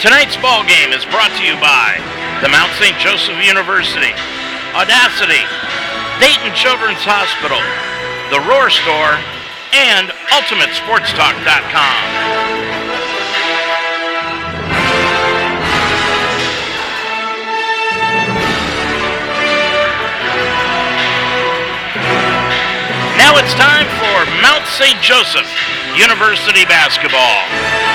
[0.00, 1.98] Tonight's ball game is brought to you by
[2.40, 2.94] the Mount St.
[3.02, 4.14] Joseph University,
[4.70, 5.42] Audacity,
[6.22, 7.58] Dayton Children's Hospital,
[8.30, 9.18] the Roar Store,
[9.74, 11.98] and UltimateSportsTalk.com.
[23.18, 25.02] Now it's time for Mount St.
[25.02, 25.50] Joseph
[25.98, 27.87] University basketball.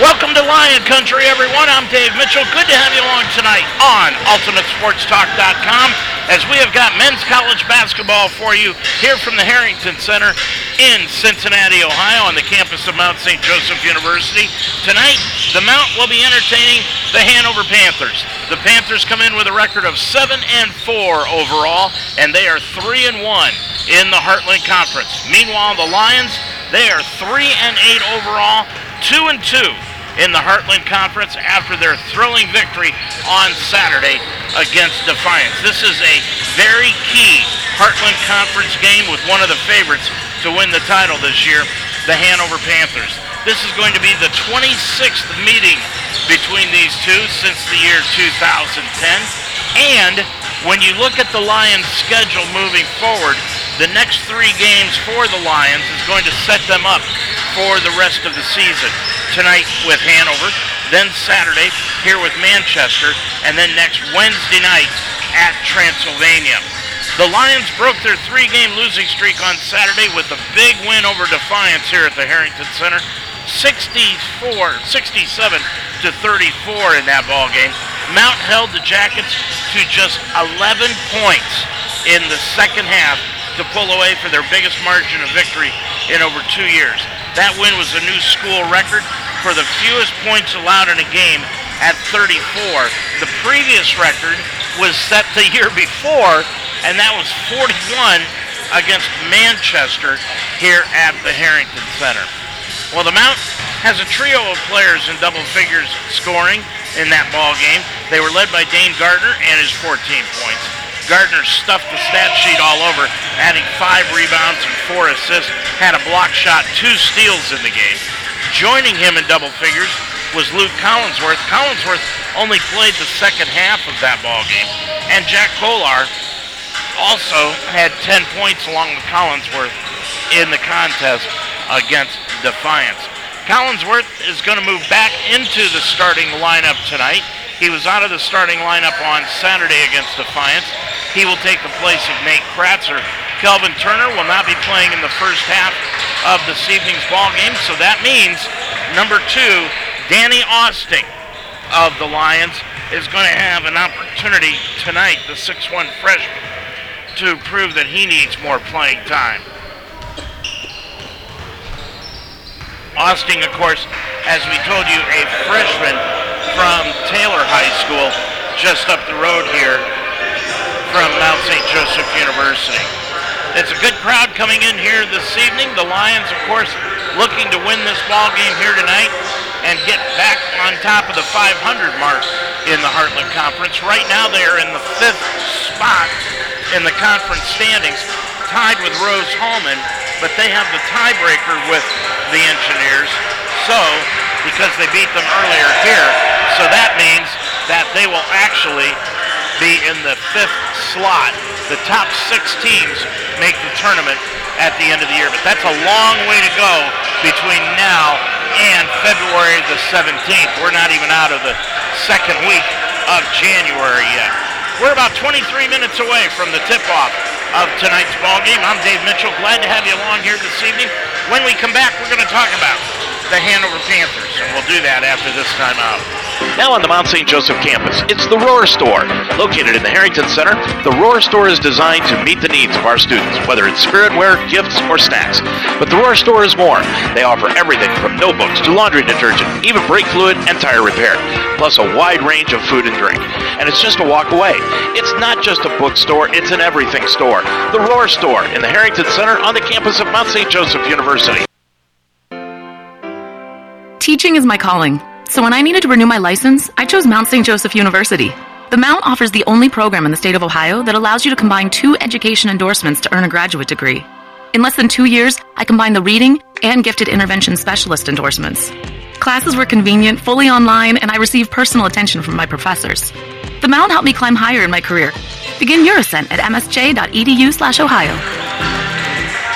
[0.00, 1.68] Welcome to Lion Country, everyone.
[1.68, 2.48] I'm Dave Mitchell.
[2.56, 5.88] Good to have you along tonight on UltimateSportsTalk.com
[6.32, 8.72] as we have got men's college basketball for you
[9.04, 10.32] here from the Harrington Center
[10.80, 13.44] in Cincinnati, Ohio, on the campus of Mount St.
[13.44, 14.48] Joseph University.
[14.88, 15.20] Tonight,
[15.52, 16.80] the Mount will be entertaining
[17.12, 18.24] the Hanover Panthers.
[18.48, 20.32] The Panthers come in with a record of 7
[20.64, 23.52] and 4 overall, and they are 3 and 1
[24.00, 25.28] in the Heartland Conference.
[25.28, 26.32] Meanwhile, the Lions,
[26.72, 28.64] they are 3 and 8 overall,
[29.04, 32.90] 2 and 2 in the Heartland Conference after their thrilling victory
[33.28, 34.18] on Saturday
[34.58, 35.54] against Defiance.
[35.62, 36.16] This is a
[36.58, 37.44] very key
[37.78, 40.10] Heartland Conference game with one of the favorites
[40.42, 41.62] to win the title this year,
[42.10, 43.14] the Hanover Panthers.
[43.46, 45.78] This is going to be the 26th meeting
[46.28, 48.82] between these two since the year 2010.
[49.78, 50.26] And
[50.68, 53.36] when you look at the Lions' schedule moving forward,
[53.80, 57.00] the next three games for the Lions is going to set them up
[57.56, 58.92] for the rest of the season.
[59.32, 60.52] Tonight with Hanover,
[60.92, 61.72] then Saturday
[62.04, 63.16] here with Manchester,
[63.48, 64.92] and then next Wednesday night
[65.32, 66.60] at Transylvania.
[67.16, 71.88] The Lions broke their three-game losing streak on Saturday with a big win over Defiance
[71.88, 73.00] here at the Harrington Center.
[73.50, 75.60] 64, 67
[76.06, 77.74] to 34 in that ball game.
[78.14, 79.34] Mount held the Jackets
[79.74, 81.54] to just 11 points
[82.06, 83.18] in the second half
[83.58, 85.74] to pull away for their biggest margin of victory
[86.08, 87.02] in over two years.
[87.34, 89.02] That win was a new school record
[89.42, 91.42] for the fewest points allowed in a game
[91.82, 92.38] at 34.
[93.20, 94.38] The previous record
[94.78, 96.46] was set the year before,
[96.86, 97.68] and that was 41
[98.72, 100.16] against Manchester
[100.62, 102.39] here at the Harrington Center.
[102.90, 103.38] Well, the Mount
[103.86, 106.58] has a trio of players in double figures scoring
[106.98, 107.78] in that ball game.
[108.10, 109.94] They were led by Dane Gardner and his 14
[110.42, 110.64] points.
[111.06, 113.06] Gardner stuffed the stat sheet all over,
[113.38, 117.98] adding five rebounds and four assists, had a block shot, two steals in the game.
[118.50, 119.90] Joining him in double figures
[120.34, 121.38] was Luke Collinsworth.
[121.46, 122.02] Collinsworth
[122.34, 124.66] only played the second half of that ball game,
[125.14, 126.10] and Jack Kolar
[127.00, 129.72] also had 10 points along with Collinsworth
[130.36, 131.24] in the contest
[131.72, 133.00] against Defiance.
[133.48, 137.24] Collinsworth is going to move back into the starting lineup tonight.
[137.58, 140.68] He was out of the starting lineup on Saturday against Defiance.
[141.16, 143.00] He will take the place of Nate Kratzer.
[143.40, 145.72] Kelvin Turner will not be playing in the first half
[146.28, 148.36] of this evening's ball game, so that means
[148.92, 149.56] number two,
[150.12, 151.04] Danny Austin
[151.72, 152.52] of the Lions,
[152.92, 156.44] is going to have an opportunity tonight, the 6-1 freshman,
[157.20, 159.44] to prove that he needs more playing time.
[162.96, 163.84] Austin, of course,
[164.24, 165.96] as we told you, a freshman
[166.56, 168.08] from Taylor High School,
[168.56, 169.76] just up the road here
[170.96, 171.60] from Mount St.
[171.68, 173.09] Joseph University.
[173.58, 175.66] It's a good crowd coming in here this evening.
[175.74, 176.70] The Lions, of course,
[177.18, 179.10] looking to win this ball game here tonight
[179.66, 181.58] and get back on top of the 500
[181.98, 182.22] mark
[182.70, 183.82] in the Heartland Conference.
[183.82, 185.18] Right now, they are in the fifth
[185.66, 186.06] spot
[186.78, 187.98] in the conference standings,
[188.46, 189.82] tied with Rose Hulman,
[190.22, 191.82] but they have the tiebreaker with
[192.30, 193.10] the Engineers.
[193.66, 193.78] So,
[194.46, 196.08] because they beat them earlier here,
[196.54, 197.26] so that means
[197.66, 198.94] that they will actually
[199.58, 200.54] be in the fifth
[200.94, 201.34] slot.
[201.66, 203.02] The top six teams
[203.40, 204.20] make the tournament
[204.60, 206.72] at the end of the year, but that's a long way to go
[207.24, 208.20] between now
[208.76, 210.52] and February the 17th.
[210.60, 211.56] We're not even out of the
[212.04, 212.64] second week
[213.08, 214.32] of January yet.
[214.78, 217.12] We're about 23 minutes away from the tip-off
[217.56, 218.60] of tonight's ball game.
[218.62, 219.32] I'm Dave Mitchell.
[219.40, 220.88] Glad to have you along here this evening.
[221.32, 222.78] When we come back, we're going to talk about
[223.32, 226.19] the Hanover Panthers, and we'll do that after this time out.
[226.56, 227.26] Now on the Mount St.
[227.26, 229.04] Joseph campus, it's the Roar Store.
[229.40, 230.52] Located in the Harrington Center,
[230.84, 234.36] the Roar Store is designed to meet the needs of our students, whether it's spiritware,
[234.50, 235.40] gifts, or snacks.
[235.80, 236.80] But the Roar Store is more.
[237.16, 241.16] They offer everything from notebooks to laundry detergent, even brake fluid and tire repair,
[241.56, 243.20] plus a wide range of food and drink.
[243.58, 244.54] And it's just a walk away.
[244.96, 247.42] It's not just a bookstore, it's an everything store.
[247.72, 250.50] The Roar Store in the Harrington Center on the campus of Mount St.
[250.50, 251.44] Joseph University.
[253.98, 255.00] Teaching is my calling.
[255.30, 257.46] So when I needed to renew my license, I chose Mount St.
[257.46, 258.32] Joseph University.
[258.72, 261.36] The Mount offers the only program in the state of Ohio that allows you to
[261.36, 264.04] combine two education endorsements to earn a graduate degree.
[264.54, 268.72] In less than two years, I combined the reading and gifted intervention specialist endorsements.
[269.20, 273.12] Classes were convenient, fully online, and I received personal attention from my professors.
[273.60, 275.12] The Mount helped me climb higher in my career.
[275.60, 278.16] Begin your ascent at msj.edu slash Ohio.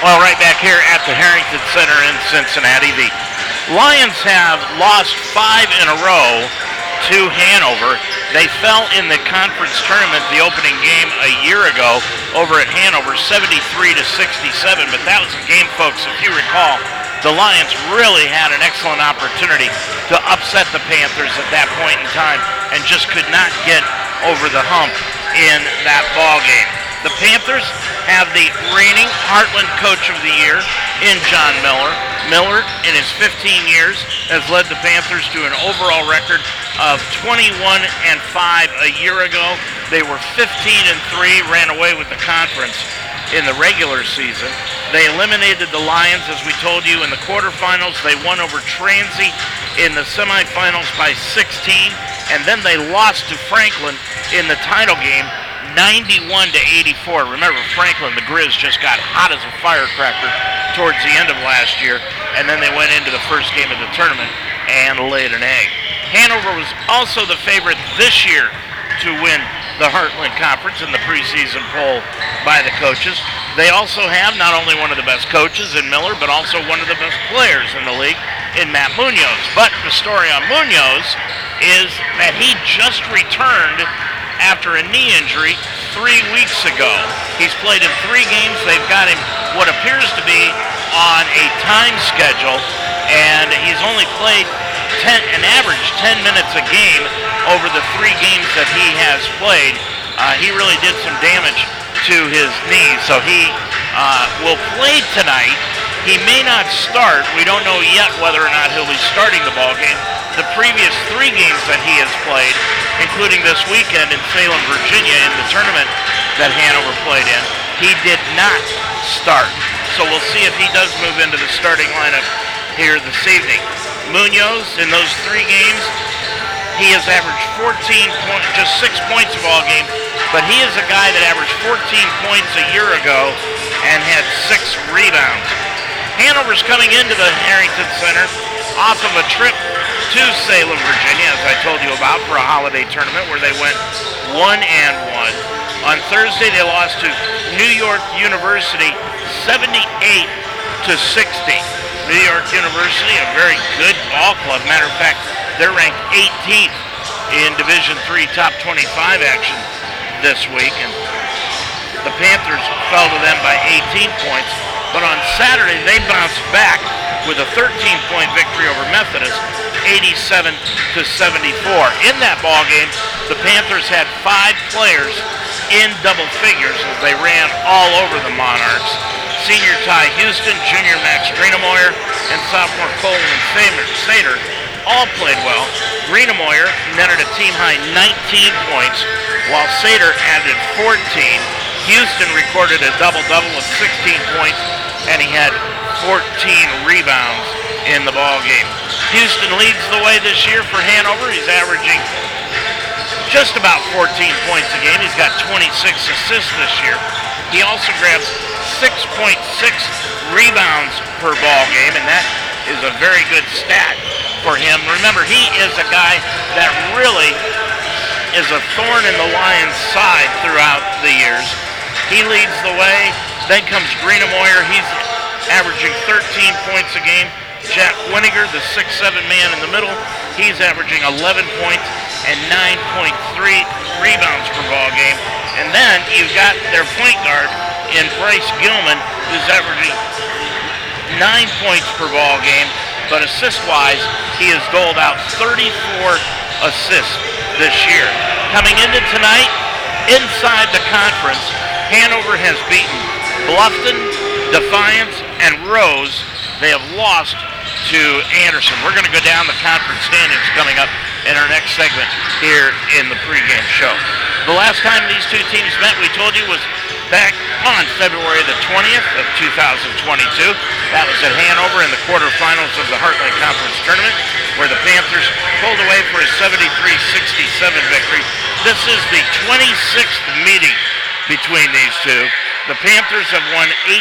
[0.05, 3.24] Well, right back here at the Harrington Center in Cincinnati, the
[3.73, 6.45] Lions have lost five in a row
[7.09, 7.97] to Hanover.
[8.37, 12.05] They fell in the conference tournament, the opening game a year ago,
[12.37, 13.57] over at Hanover, 73
[13.97, 14.53] to 67.
[14.93, 16.77] But that was a game, folks, if you recall,
[17.25, 19.73] the Lions really had an excellent opportunity
[20.13, 22.45] to upset the Panthers at that point in time
[22.77, 23.81] and just could not get
[24.29, 24.93] over the hump
[25.33, 26.84] in that ball game.
[27.05, 27.69] The Panthers
[28.09, 30.57] have the reigning Heartland Coach of the Year
[31.05, 31.93] in John Miller.
[32.33, 34.01] Miller, in his 15 years,
[34.33, 36.41] has led the Panthers to an overall record
[36.81, 37.61] of 21
[38.09, 39.53] and 5 a year ago.
[39.93, 40.49] They were 15
[40.89, 42.81] and 3, ran away with the conference
[43.37, 44.49] in the regular season.
[44.89, 48.01] They eliminated the Lions, as we told you, in the quarterfinals.
[48.01, 49.29] They won over Transy
[49.77, 51.53] in the semifinals by 16,
[52.33, 54.01] and then they lost to Franklin
[54.33, 55.29] in the title game,
[55.75, 56.63] 91 to
[56.97, 57.27] 84.
[57.35, 60.31] Remember, Franklin, the Grizz just got hot as a firecracker
[60.79, 61.99] towards the end of last year,
[62.39, 64.31] and then they went into the first game of the tournament
[64.71, 65.69] and laid an egg.
[66.15, 68.51] Hanover was also the favorite this year
[69.03, 69.43] to win
[69.83, 71.99] the Heartland Conference in the preseason poll
[72.47, 73.19] by the coaches.
[73.59, 76.79] They also have not only one of the best coaches in Miller, but also one
[76.79, 78.19] of the best players in the league
[78.55, 79.43] in Matt Munoz.
[79.59, 81.07] But the story on Munoz
[81.59, 81.91] is
[82.23, 83.83] that he just returned
[84.43, 85.55] after a knee injury
[85.95, 86.91] three weeks ago.
[87.39, 88.59] He's played in three games.
[88.67, 89.19] They've got him
[89.59, 90.43] what appears to be
[90.95, 92.59] on a time schedule,
[93.11, 94.47] and he's only played
[95.03, 97.05] 10, an average 10 minutes a game
[97.51, 99.75] over the three games that he has played.
[100.17, 101.59] Uh, he really did some damage
[102.05, 103.49] to his knee, so he
[103.97, 105.57] uh, will play tonight.
[106.05, 107.25] He may not start.
[107.33, 109.97] We don't know yet whether or not he'll be starting the ball game.
[110.37, 112.53] The previous three games that he has played,
[113.01, 115.89] including this weekend in Salem, Virginia, in the tournament
[116.37, 117.43] that Hanover played in,
[117.81, 118.61] he did not
[119.09, 119.49] start.
[119.97, 122.27] So we'll see if he does move into the starting lineup
[122.77, 123.63] here this evening.
[124.13, 125.85] Munoz, in those three games,
[126.79, 127.71] he has averaged 14
[128.27, 129.87] points, just six points a ball game,
[130.35, 131.79] but he is a guy that averaged 14
[132.27, 133.31] points a year ago
[133.87, 135.47] and had six rebounds.
[136.19, 138.27] Hanover's coming into the Harrington Center
[138.79, 139.55] off of a trip
[140.15, 143.75] to Salem, Virginia, as I told you about, for a holiday tournament where they went
[144.35, 145.35] one and one.
[145.87, 147.11] On Thursday, they lost to
[147.59, 148.91] New York University
[149.47, 149.71] 78
[150.87, 151.84] to 60.
[152.05, 154.61] New York University, a very good ball club.
[154.69, 155.17] Matter of fact,
[155.57, 156.77] they're ranked 18th
[157.33, 159.57] in Division Three top 25 action
[160.21, 160.93] this week, and
[162.05, 162.61] the Panthers
[162.93, 163.57] fell to them by
[163.97, 164.53] 18 points.
[164.93, 166.79] But on Saturday, they bounced back
[167.25, 169.41] with a 13-point victory over Methodist,
[169.89, 170.53] 87
[170.93, 171.57] to 74.
[172.05, 172.93] In that ball game,
[173.33, 175.17] the Panthers had five players
[175.73, 181.29] in double figures as they ran all over the Monarchs senior Ty Houston, junior Max
[181.37, 181.93] Greenemoyer,
[182.33, 183.41] and sophomore Coleman
[184.09, 184.41] Sater
[184.89, 185.69] all played well.
[186.09, 188.09] Greenemoyer netted a team-high 19
[188.73, 189.05] points,
[189.53, 190.97] while Sater added 14.
[191.93, 194.61] Houston recorded a double-double with 16 points,
[195.13, 195.53] and he had
[196.09, 196.25] 14
[196.89, 197.49] rebounds
[197.93, 198.69] in the ball game.
[199.13, 201.29] Houston leads the way this year for Hanover.
[201.29, 202.01] He's averaging
[203.29, 204.09] just about 14
[204.49, 205.05] points a game.
[205.05, 206.97] He's got 26 assists this year.
[207.53, 208.25] He also grabs
[208.81, 209.37] 6.6
[210.33, 212.25] rebounds per ball game, and that
[212.69, 213.97] is a very good stat
[214.41, 214.81] for him.
[214.89, 216.17] Remember, he is a guy
[216.57, 217.33] that really
[218.37, 221.47] is a thorn in the Lions' side throughout the years.
[222.11, 223.13] He leads the way.
[223.47, 224.65] Then comes Greenemoyer.
[224.69, 224.89] He's
[225.53, 226.21] averaging 13
[226.73, 227.29] points a game.
[227.73, 229.93] Jack Winiger, the 6'7 man in the middle,
[230.37, 231.89] he's averaging 11 points
[232.29, 233.09] and 9.3
[234.05, 235.17] rebounds per ball game.
[235.57, 237.49] And then you've got their point guard,
[237.93, 238.97] in Bryce Gilman,
[239.29, 239.93] who's averaging
[241.21, 242.69] nine points per ball game,
[243.13, 244.01] but assist-wise,
[244.41, 245.69] he has doled out 34
[246.65, 247.21] assists
[247.61, 248.09] this year.
[248.57, 249.51] Coming into tonight,
[250.09, 251.45] inside the conference,
[251.93, 252.99] Hanover has beaten
[253.47, 253.99] Bluffton,
[254.51, 256.25] Defiance, and Rose.
[256.63, 257.37] They have lost
[257.93, 258.01] to
[258.49, 258.75] Anderson.
[258.81, 260.89] We're going to go down the conference standings coming up
[261.29, 262.09] in our next segment
[262.41, 263.93] here in the pregame show.
[264.49, 266.61] The last time these two teams met, we told you, was
[267.15, 270.51] back on February the 20th of 2022.
[270.91, 274.11] That was at Hanover in the quarterfinals of the Heartland Conference Tournament,
[274.59, 275.23] where the Panthers
[275.63, 276.75] pulled away for a 73-67
[277.87, 278.19] victory
[278.67, 280.75] This is the 26th meeting
[281.31, 282.27] between these two.
[282.67, 283.95] The Panthers have won 18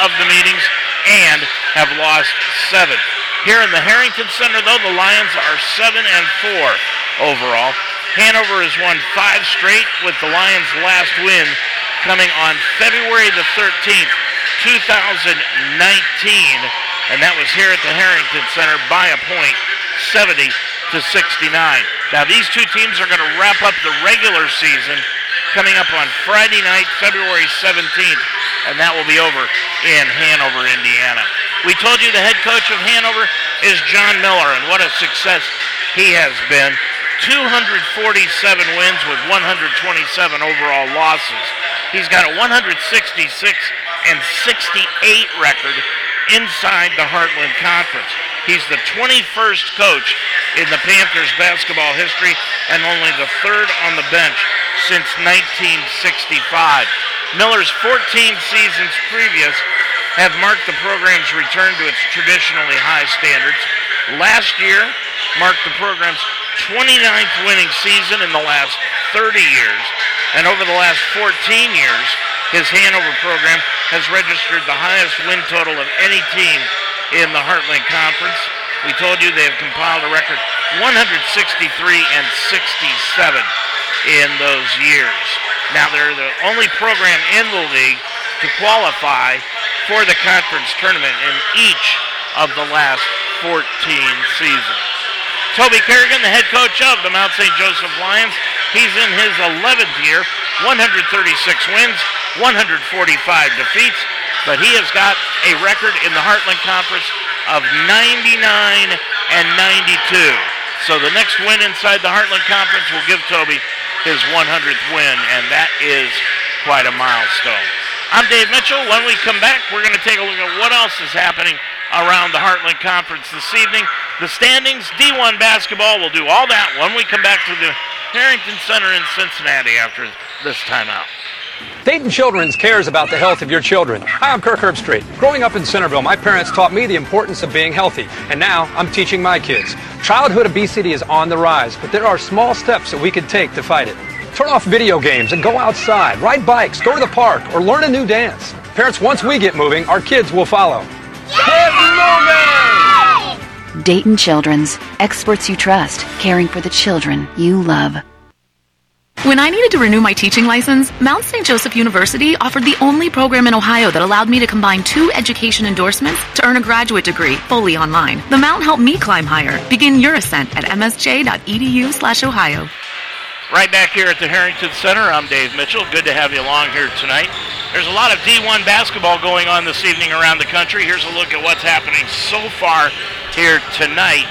[0.00, 0.64] of the meetings
[1.04, 1.44] and
[1.76, 2.32] have lost
[2.72, 2.96] seven.
[3.44, 6.68] Here in the Harrington Center, though, the Lions are seven and four
[7.28, 7.76] overall.
[8.16, 11.44] Hanover has won five straight, with the Lions' last win
[12.08, 14.08] coming on February the 13th,
[14.64, 15.28] 2019,
[17.12, 19.52] and that was here at the Harrington Center by a point,
[20.08, 20.48] 70
[20.88, 21.52] to 69.
[22.08, 24.96] Now these two teams are going to wrap up the regular season
[25.52, 28.24] coming up on Friday night, February 17th,
[28.72, 29.44] and that will be over
[29.84, 31.28] in Hanover, Indiana.
[31.68, 33.28] We told you the head coach of Hanover
[33.68, 35.44] is John Miller, and what a success
[35.92, 36.72] he has been.
[37.22, 41.46] 247 wins with 127 overall losses.
[41.90, 42.78] He's got a 166
[44.06, 45.76] and 68 record
[46.36, 48.12] inside the Heartland Conference.
[48.44, 50.16] He's the 21st coach
[50.56, 52.32] in the Panthers basketball history
[52.72, 54.38] and only the third on the bench
[54.88, 56.88] since 1965.
[57.36, 58.00] Miller's 14
[58.48, 59.52] seasons previous
[60.18, 63.62] have marked the program's return to its traditionally high standards.
[64.18, 64.82] Last year
[65.38, 66.18] marked the program's
[66.66, 68.74] 29th winning season in the last
[69.14, 69.84] 30 years,
[70.34, 71.30] and over the last 14
[71.70, 72.08] years,
[72.50, 73.62] his Hanover program
[73.94, 76.58] has registered the highest win total of any team
[77.14, 78.40] in the Heartland Conference.
[78.82, 80.40] We told you they have compiled a record
[80.82, 81.62] 163
[82.18, 82.58] and 67
[84.18, 85.26] in those years.
[85.78, 88.00] Now they're the only program in the league
[88.40, 89.38] to qualify
[89.90, 91.86] for the conference tournament in each
[92.38, 93.02] of the last
[93.42, 93.64] 14
[94.38, 94.84] seasons.
[95.56, 97.50] Toby Kerrigan, the head coach of the Mount St.
[97.58, 98.34] Joseph Lions,
[98.70, 100.22] he's in his 11th year,
[100.62, 101.02] 136
[101.74, 101.98] wins,
[102.38, 102.78] 145
[103.58, 104.00] defeats,
[104.46, 105.18] but he has got
[105.48, 107.06] a record in the Heartland Conference
[107.50, 108.38] of 99
[109.34, 109.98] and 92.
[110.86, 113.58] So the next win inside the Heartland Conference will give Toby
[114.06, 116.12] his 100th win, and that is
[116.62, 117.77] quite a milestone.
[118.10, 118.80] I'm Dave Mitchell.
[118.88, 121.52] When we come back, we're going to take a look at what else is happening
[121.92, 123.84] around the Heartland Conference this evening.
[124.20, 127.68] The standings, D1 basketball, we'll do all that when we come back to the
[128.16, 130.08] Harrington Center in Cincinnati after
[130.42, 131.04] this timeout.
[131.84, 134.00] Dayton Children's cares about the health of your children.
[134.00, 135.04] Hi, I'm Kirk Herbstreit.
[135.18, 138.64] Growing up in Centerville, my parents taught me the importance of being healthy, and now
[138.74, 139.74] I'm teaching my kids.
[140.02, 143.52] Childhood obesity is on the rise, but there are small steps that we can take
[143.52, 143.96] to fight it.
[144.34, 147.84] Turn off video games and go outside, ride bikes, go to the park, or learn
[147.84, 148.52] a new dance.
[148.74, 150.84] Parents, once we get moving, our kids will follow.
[151.46, 153.82] Get moving!
[153.82, 157.96] Dayton Children's, experts you trust, caring for the children you love.
[159.24, 161.44] When I needed to renew my teaching license, Mount St.
[161.44, 165.66] Joseph University offered the only program in Ohio that allowed me to combine two education
[165.66, 168.22] endorsements to earn a graduate degree fully online.
[168.30, 169.58] The Mount helped me climb higher.
[169.68, 172.68] Begin your ascent at msj.edu/ohio.
[173.48, 175.80] Right back here at the Harrington Center, I'm Dave Mitchell.
[175.88, 177.32] Good to have you along here tonight.
[177.72, 180.84] There's a lot of D1 basketball going on this evening around the country.
[180.84, 182.92] Here's a look at what's happening so far
[183.32, 184.28] here tonight.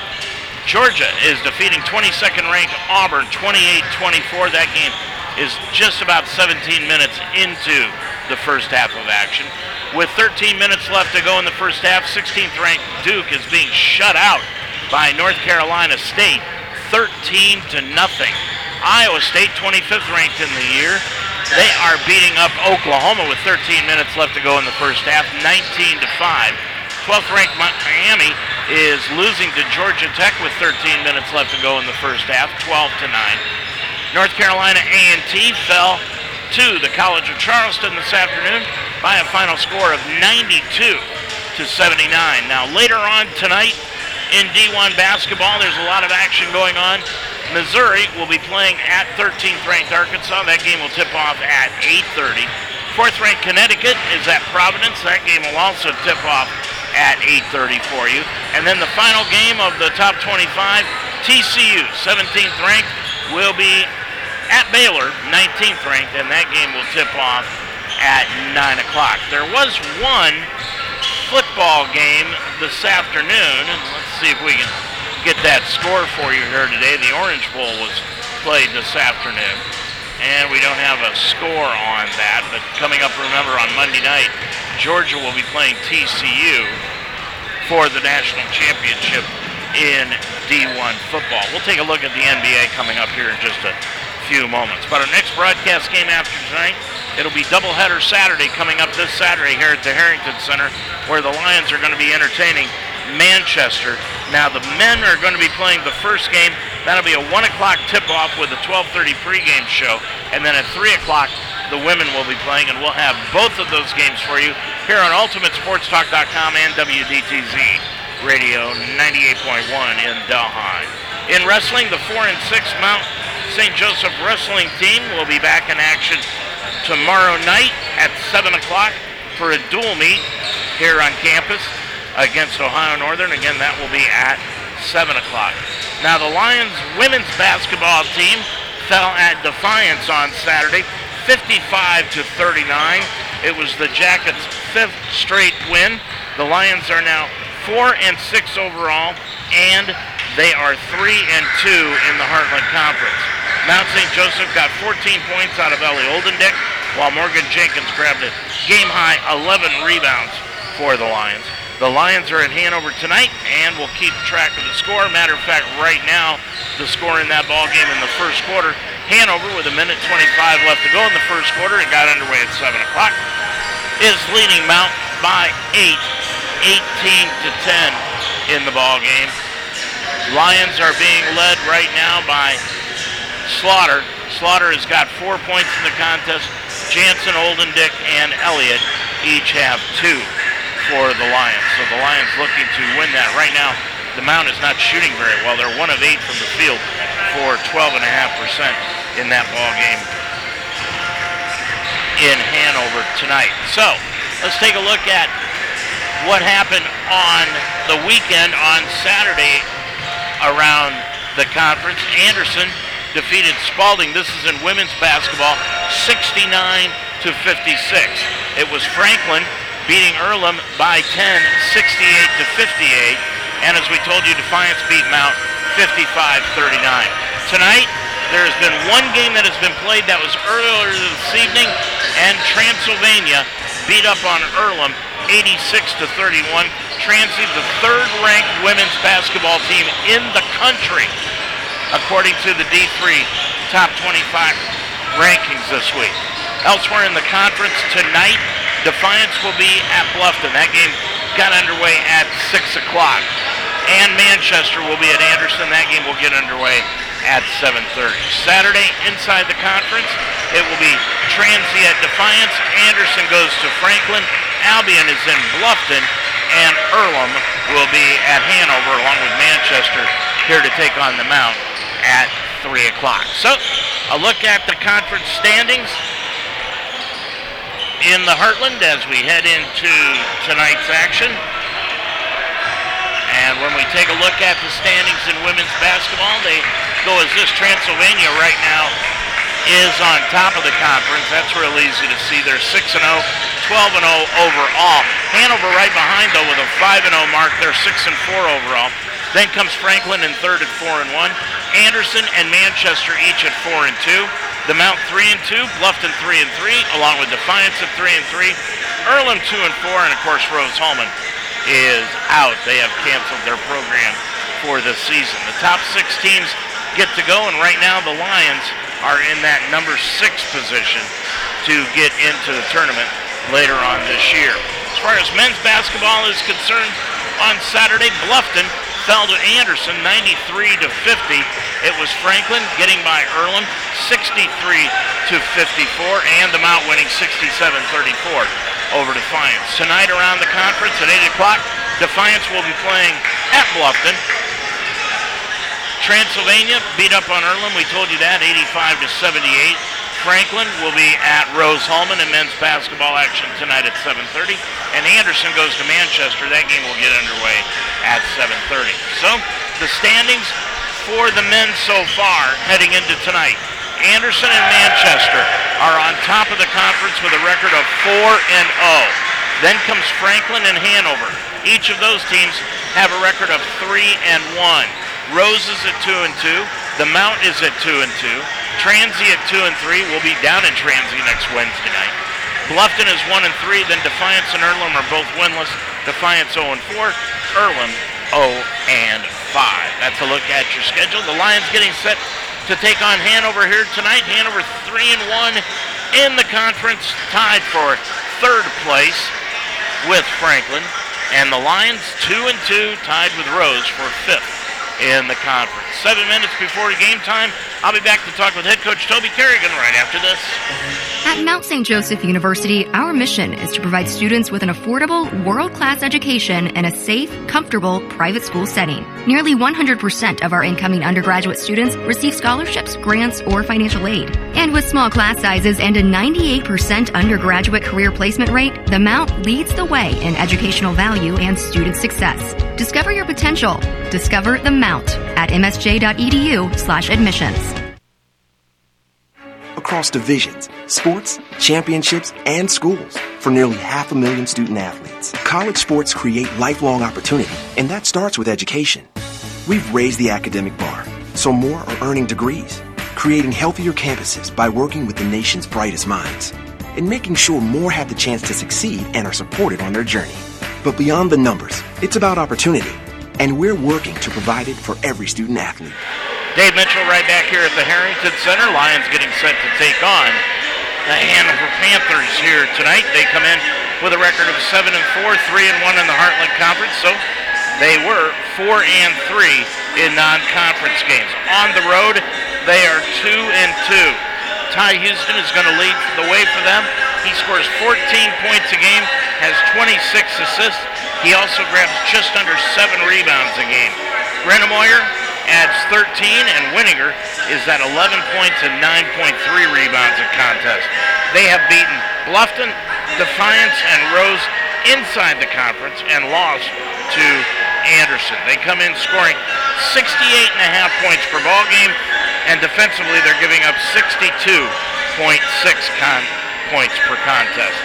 [0.69, 4.53] Georgia is defeating 22nd ranked Auburn 28-24.
[4.53, 4.93] That game
[5.41, 7.89] is just about 17 minutes into
[8.29, 9.49] the first half of action.
[9.97, 13.73] With 13 minutes left to go in the first half, 16th ranked Duke is being
[13.73, 14.45] shut out
[14.93, 16.45] by North Carolina State
[16.93, 18.37] 13 to nothing.
[18.87, 20.95] Iowa State, 25th ranked in the year.
[21.59, 25.27] They are beating up Oklahoma with 13 minutes left to go in the first half,
[25.43, 26.55] 19 to 5.
[27.03, 28.31] 12th ranked Miami
[28.71, 32.47] is losing to Georgia Tech with 13 minutes left to go in the first half,
[32.63, 33.15] 12 to 9.
[34.15, 35.99] North Carolina A&T fell
[36.55, 38.63] to the College of Charleston this afternoon
[39.03, 40.63] by a final score of 92
[41.59, 42.07] to 79.
[42.47, 43.75] Now later on tonight
[44.31, 47.03] in D1 basketball, there's a lot of action going on.
[47.53, 50.43] Missouri will be playing at 13th ranked Arkansas.
[50.43, 52.47] That game will tip off at 8:30.
[52.95, 54.99] Fourth ranked Connecticut is at Providence.
[55.05, 56.49] That game will also tip off
[56.97, 58.25] at 8:30 for you.
[58.57, 60.83] And then the final game of the top 25,
[61.23, 62.89] TCU, 17th ranked,
[63.31, 63.85] will be
[64.49, 67.45] at Baylor, 19th ranked, and that game will tip off
[67.99, 69.19] at 9 o'clock.
[69.29, 70.35] There was one
[71.29, 72.27] football game
[72.59, 76.97] this afternoon, let's see if we can get that score for you here today.
[76.99, 77.93] The Orange Bowl was
[78.45, 79.57] played this afternoon,
[80.21, 82.45] and we don't have a score on that.
[82.53, 84.29] But coming up, remember, on Monday night,
[84.77, 86.65] Georgia will be playing TCU
[87.65, 89.25] for the national championship
[89.75, 90.09] in
[90.47, 91.43] D1 football.
[91.51, 93.73] We'll take a look at the NBA coming up here in just a
[94.27, 94.87] few moments.
[94.91, 96.75] But our next broadcast game after tonight,
[97.19, 100.71] it'll be doubleheader Saturday coming up this Saturday here at the Harrington Center,
[101.07, 102.67] where the Lions are going to be entertaining
[103.15, 103.95] Manchester.
[104.31, 106.51] Now the men are going to be playing the first game
[106.87, 109.99] That'll be a 1 o'clock tip-off with a 12.30 pregame show.
[110.31, 111.27] And then at 3 o'clock,
[111.67, 114.55] the women will be playing, and we'll have both of those games for you
[114.87, 117.59] here on UltimateSportsTalk.com and WDTZ
[118.23, 119.67] Radio 98.1
[119.99, 120.87] in Delhi.
[121.27, 123.03] In wrestling, the 4 and 6 Mount
[123.51, 123.75] St.
[123.75, 126.23] Joseph wrestling team will be back in action
[126.87, 128.95] tomorrow night at 7 o'clock
[129.35, 130.23] for a dual meet
[130.79, 131.59] here on campus
[132.17, 133.31] against Ohio Northern.
[133.31, 134.41] Again, that will be at
[134.89, 135.53] 7 o'clock.
[136.01, 138.41] Now, the Lions women's basketball team
[138.89, 140.81] fell at Defiance on Saturday,
[141.29, 142.65] 55 to 39.
[143.45, 144.41] It was the Jackets'
[144.73, 146.01] fifth straight win.
[146.41, 147.29] The Lions are now
[147.69, 149.13] 4 and 6 overall,
[149.53, 149.93] and
[150.33, 153.21] they are 3 and 2 in the Heartland Conference.
[153.69, 154.09] Mount St.
[154.15, 154.95] Joseph got 14
[155.29, 156.55] points out of Ellie Oldendick,
[156.95, 158.31] while Morgan Jenkins grabbed a
[158.65, 160.33] game high 11 rebounds
[160.79, 161.45] for the Lions.
[161.77, 165.05] The Lions are at Hanover tonight, and we'll keep track of the score.
[165.13, 166.41] Matter of fact, right now,
[166.81, 168.73] the score in that ball game in the first quarter,
[169.05, 170.17] Hanover with a minute 25
[170.65, 173.13] left to go in the first quarter, it got underway at 7 o'clock,
[174.01, 174.89] is leading Mount
[175.21, 175.93] by 8,
[176.65, 179.29] 18 to 10 in the ball game.
[180.33, 182.57] Lions are being led right now by
[183.61, 184.01] Slaughter.
[184.33, 186.49] Slaughter has got four points in the contest.
[186.89, 188.81] Jansen, Oldendick, and Elliott
[189.21, 190.17] each have two
[190.87, 191.67] for the Lions.
[191.75, 193.27] So the Lions looking to win that.
[193.35, 193.75] Right now,
[194.15, 195.59] the Mount is not shooting very well.
[195.59, 196.79] They're one of eight from the field
[197.35, 198.01] for 12.5%
[199.19, 200.01] in that ball game
[202.23, 203.53] in Hanover tonight.
[203.75, 203.85] So
[204.41, 205.29] let's take a look at
[206.25, 207.45] what happened on
[207.85, 209.61] the weekend on Saturday
[210.41, 210.97] around
[211.37, 212.01] the conference.
[212.25, 212.65] Anderson
[213.13, 214.17] defeated Spalding.
[214.17, 215.53] This is in women's basketball,
[216.09, 216.49] 69
[217.21, 217.69] to 56.
[218.57, 219.45] It was Franklin
[219.87, 221.23] beating Earlham by 10,
[221.71, 221.79] 68
[222.37, 223.17] to 58.
[223.63, 225.33] And as we told you, Defiance beat Mount
[225.79, 226.77] 55-39.
[227.47, 227.87] Tonight,
[228.35, 231.65] there has been one game that has been played that was earlier this evening,
[232.19, 233.47] and Transylvania
[233.87, 234.91] beat up on Earlham
[235.31, 235.55] 86
[236.03, 236.67] to 31.
[236.99, 241.07] Transy, the third-ranked women's basketball team in the country,
[241.95, 243.23] according to the D3
[243.71, 246.13] top 25 rankings this week.
[246.67, 248.39] Elsewhere in the conference tonight,
[248.83, 250.51] Defiance will be at Bluffton.
[250.51, 250.91] That game
[251.39, 253.23] got underway at 6 o'clock.
[253.87, 255.71] And Manchester will be at Anderson.
[255.71, 256.83] That game will get underway
[257.23, 257.87] at 7.30.
[258.43, 260.11] Saturday, inside the conference,
[260.51, 260.91] it will be
[261.31, 262.51] Transy at Defiance.
[262.87, 264.23] Anderson goes to Franklin.
[264.67, 266.03] Albion is in Bluffton.
[266.47, 267.33] And Earlham
[267.75, 270.03] will be at Hanover along with Manchester
[270.47, 271.59] here to take on the Mount
[272.07, 272.31] at
[272.67, 273.23] 3 o'clock.
[273.39, 273.55] So,
[274.11, 275.87] a look at the conference standings
[278.03, 279.91] in the Heartland as we head into
[280.43, 281.31] tonight's action.
[283.47, 286.59] And when we take a look at the standings in women's basketball, they
[287.07, 287.47] go as this.
[287.55, 288.91] Transylvania right now
[289.83, 291.23] is on top of the conference.
[291.31, 292.43] That's real easy to see.
[292.43, 293.23] They're 6 and 0,
[293.71, 295.01] 12 and 0 overall.
[295.31, 297.55] Hanover right behind though with a 5 and 0 mark.
[297.63, 298.91] They're 6 and 4 overall.
[299.35, 301.31] Then comes Franklin in third at 4 and 1.
[301.87, 304.23] Anderson and Manchester each at 4 and 2.
[304.71, 308.27] The Mount 3 and 2, Bluffton 3 and 3, along with Defiance at 3 and
[308.31, 308.51] 3.
[309.07, 311.07] Earlham 2 and 4, and of course Rose-Hulman
[311.67, 312.55] is out.
[312.67, 314.11] They have canceled their program
[314.63, 315.39] for the season.
[315.47, 316.51] The top six teams
[316.99, 318.65] get to go, and right now the Lions
[319.05, 321.03] are in that number six position
[321.69, 323.07] to get into the tournament
[323.53, 324.55] later on this year.
[324.91, 326.91] As far as men's basketball is concerned,
[327.37, 328.65] on Saturday, Bluffton
[329.07, 330.35] fell to Anderson 93
[330.83, 331.39] to 50.
[331.87, 333.63] It was Franklin getting by Earlham
[334.11, 334.43] 63
[335.31, 337.87] to 54 and the Mount winning 67-34
[338.99, 339.63] over Defiance.
[339.79, 341.63] Tonight around the conference at 8 o'clock,
[342.03, 343.15] Defiance will be playing
[343.55, 344.11] at Bluffton.
[346.03, 347.71] Transylvania beat up on Earlham.
[347.79, 349.39] We told you that, 85 to 78.
[350.25, 354.57] Franklin will be at Rose-Hulman in men's basketball action tonight at 7.30.
[354.97, 356.49] And Anderson goes to Manchester.
[356.49, 357.57] That game will get underway
[358.01, 358.93] at 7.30.
[359.21, 359.29] So
[359.77, 360.47] the standings
[361.05, 363.55] for the men so far heading into tonight.
[364.13, 365.41] Anderson and Manchester
[365.81, 368.13] are on top of the conference with a record of 4
[368.57, 369.65] and 0.
[369.65, 371.29] Then comes Franklin and Hanover.
[371.65, 372.53] Each of those teams
[372.93, 375.06] have a record of 3 and 1.
[375.35, 377.03] Rose is at 2 and 2.
[377.03, 378.31] The Mount is at 2 and 2.
[378.79, 380.07] Transy at 2 and 3.
[380.07, 382.15] We'll be down in Transy next Wednesday night.
[382.71, 383.83] Bluffton is 1 and 3.
[383.91, 385.67] Then Defiance and Earlham are both winless.
[386.07, 387.11] Defiance 0 and 4.
[387.59, 387.91] Earlham
[388.31, 388.55] 0
[388.87, 389.99] and 5.
[389.99, 391.19] That's a look at your schedule.
[391.27, 392.15] The Lions getting set
[392.71, 394.23] to take on Hanover here tonight.
[394.31, 397.03] Hanover 3 and 1 in the conference,
[397.35, 397.99] tied for
[398.39, 399.19] third place
[400.07, 400.83] with Franklin.
[401.35, 404.66] And the Lions 2 and 2 tied with Rose for fifth
[405.01, 405.87] in the conference.
[406.01, 407.51] Seven minutes before game time,
[407.83, 410.39] I'll be back to talk with head coach Toby Kerrigan right after this.
[411.25, 411.85] At Mount St.
[411.85, 416.85] Joseph University, our mission is to provide students with an affordable, world class education in
[416.85, 419.05] a safe, comfortable private school setting.
[419.27, 424.35] Nearly 100% of our incoming undergraduate students receive scholarships, grants, or financial aid.
[424.55, 429.73] And with small class sizes and a 98% undergraduate career placement rate, the Mount leads
[429.75, 432.66] the way in educational value and student success.
[432.77, 433.77] Discover your potential.
[434.11, 437.73] Discover the Mount at msj.edu/admissions
[439.75, 445.31] across divisions, sports, championships, and schools for nearly half a million student athletes.
[445.43, 449.07] College sports create lifelong opportunity, and that starts with education.
[449.67, 451.03] We've raised the academic bar,
[451.35, 452.79] so more are earning degrees,
[453.15, 456.53] creating healthier campuses by working with the nation's brightest minds,
[456.97, 460.35] and making sure more have the chance to succeed and are supported on their journey.
[460.83, 462.91] But beyond the numbers, it's about opportunity,
[463.39, 465.93] and we're working to provide it for every student athlete.
[466.55, 468.65] Dave Mitchell right back here at the Harrington Center.
[468.73, 470.29] Lions getting set to take on
[471.05, 473.05] the Hanover Panthers here tonight.
[473.15, 473.59] They come in
[474.03, 476.91] with a record of 7 and 4, 3 and 1 in the Heartland Conference.
[476.99, 477.13] So
[477.79, 481.29] they were 4 and 3 in non-conference games.
[481.63, 482.19] On the road,
[482.67, 484.36] they are 2 and 2.
[484.71, 486.83] Ty Houston is going to lead the way for them.
[487.23, 487.95] He scores 14
[488.45, 489.03] points a game,
[489.43, 489.99] has 26
[490.39, 490.83] assists.
[491.25, 493.93] He also grabs just under 7 rebounds a game.
[494.45, 495.01] Greenemoyer
[495.47, 497.15] adds 13, and Winninger
[497.51, 499.33] is at 11 points and 9.3
[499.71, 500.87] rebounds a contest.
[501.31, 502.71] They have beaten Bluffton,
[503.15, 504.43] Defiance, and Rose
[504.91, 506.67] inside the conference and lost
[507.15, 507.25] to
[508.03, 508.35] Anderson.
[508.43, 509.35] They come in scoring
[509.95, 510.11] 68
[510.51, 511.91] and a half points per ball game,
[512.47, 514.63] and defensively they're giving up 62.6
[515.99, 516.27] con-
[516.71, 517.79] points per contest.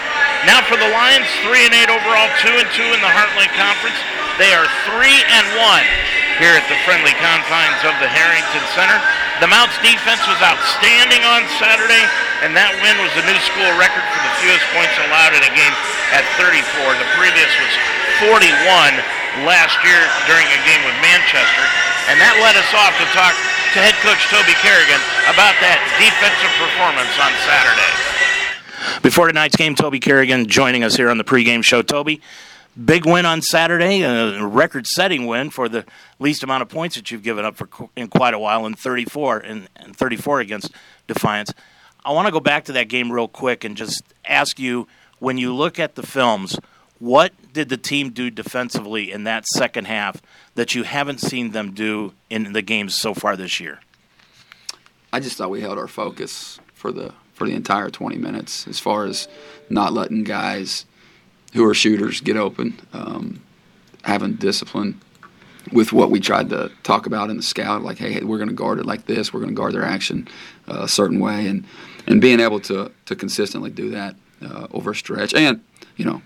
[0.46, 3.98] Now for the Lions, 3 and 8 overall, 2 and 2 in the Heartland Conference.
[4.38, 8.98] They are 3 and 1 here at the friendly confines of the Harrington Center.
[9.38, 12.02] The Mounts defense was outstanding on Saturday,
[12.42, 15.52] and that win was the new school record for the fewest points allowed in a
[15.54, 15.74] game
[16.14, 16.58] at 34.
[16.98, 17.72] The previous was
[18.30, 21.64] 41 last year during a game with Manchester.
[22.10, 23.34] And that led us off to talk
[23.72, 25.00] to head coach Toby Kerrigan
[25.32, 29.00] about that defensive performance on Saturday.
[29.00, 31.80] Before tonight's game, Toby Kerrigan joining us here on the pregame show.
[31.80, 32.20] Toby,
[32.84, 35.86] big win on Saturday, a record-setting win for the
[36.18, 39.38] least amount of points that you've given up for in quite a while, in 34
[39.38, 40.70] and, and 34 against
[41.06, 41.54] Defiance.
[42.04, 44.86] I want to go back to that game real quick and just ask you,
[45.18, 46.58] when you look at the films,
[46.98, 50.22] what did the team do defensively in that second half
[50.54, 53.80] that you haven't seen them do in the games so far this year?
[55.12, 58.78] I just thought we held our focus for the for the entire 20 minutes, as
[58.78, 59.26] far as
[59.70, 60.84] not letting guys
[61.54, 63.42] who are shooters get open, um,
[64.04, 65.00] having discipline
[65.72, 68.48] with what we tried to talk about in the scout, like, hey, hey we're going
[68.48, 70.28] to guard it like this, we're going to guard their action
[70.68, 71.64] uh, a certain way, and
[72.06, 75.62] and being able to to consistently do that uh, over a stretch, and
[75.96, 76.22] you know,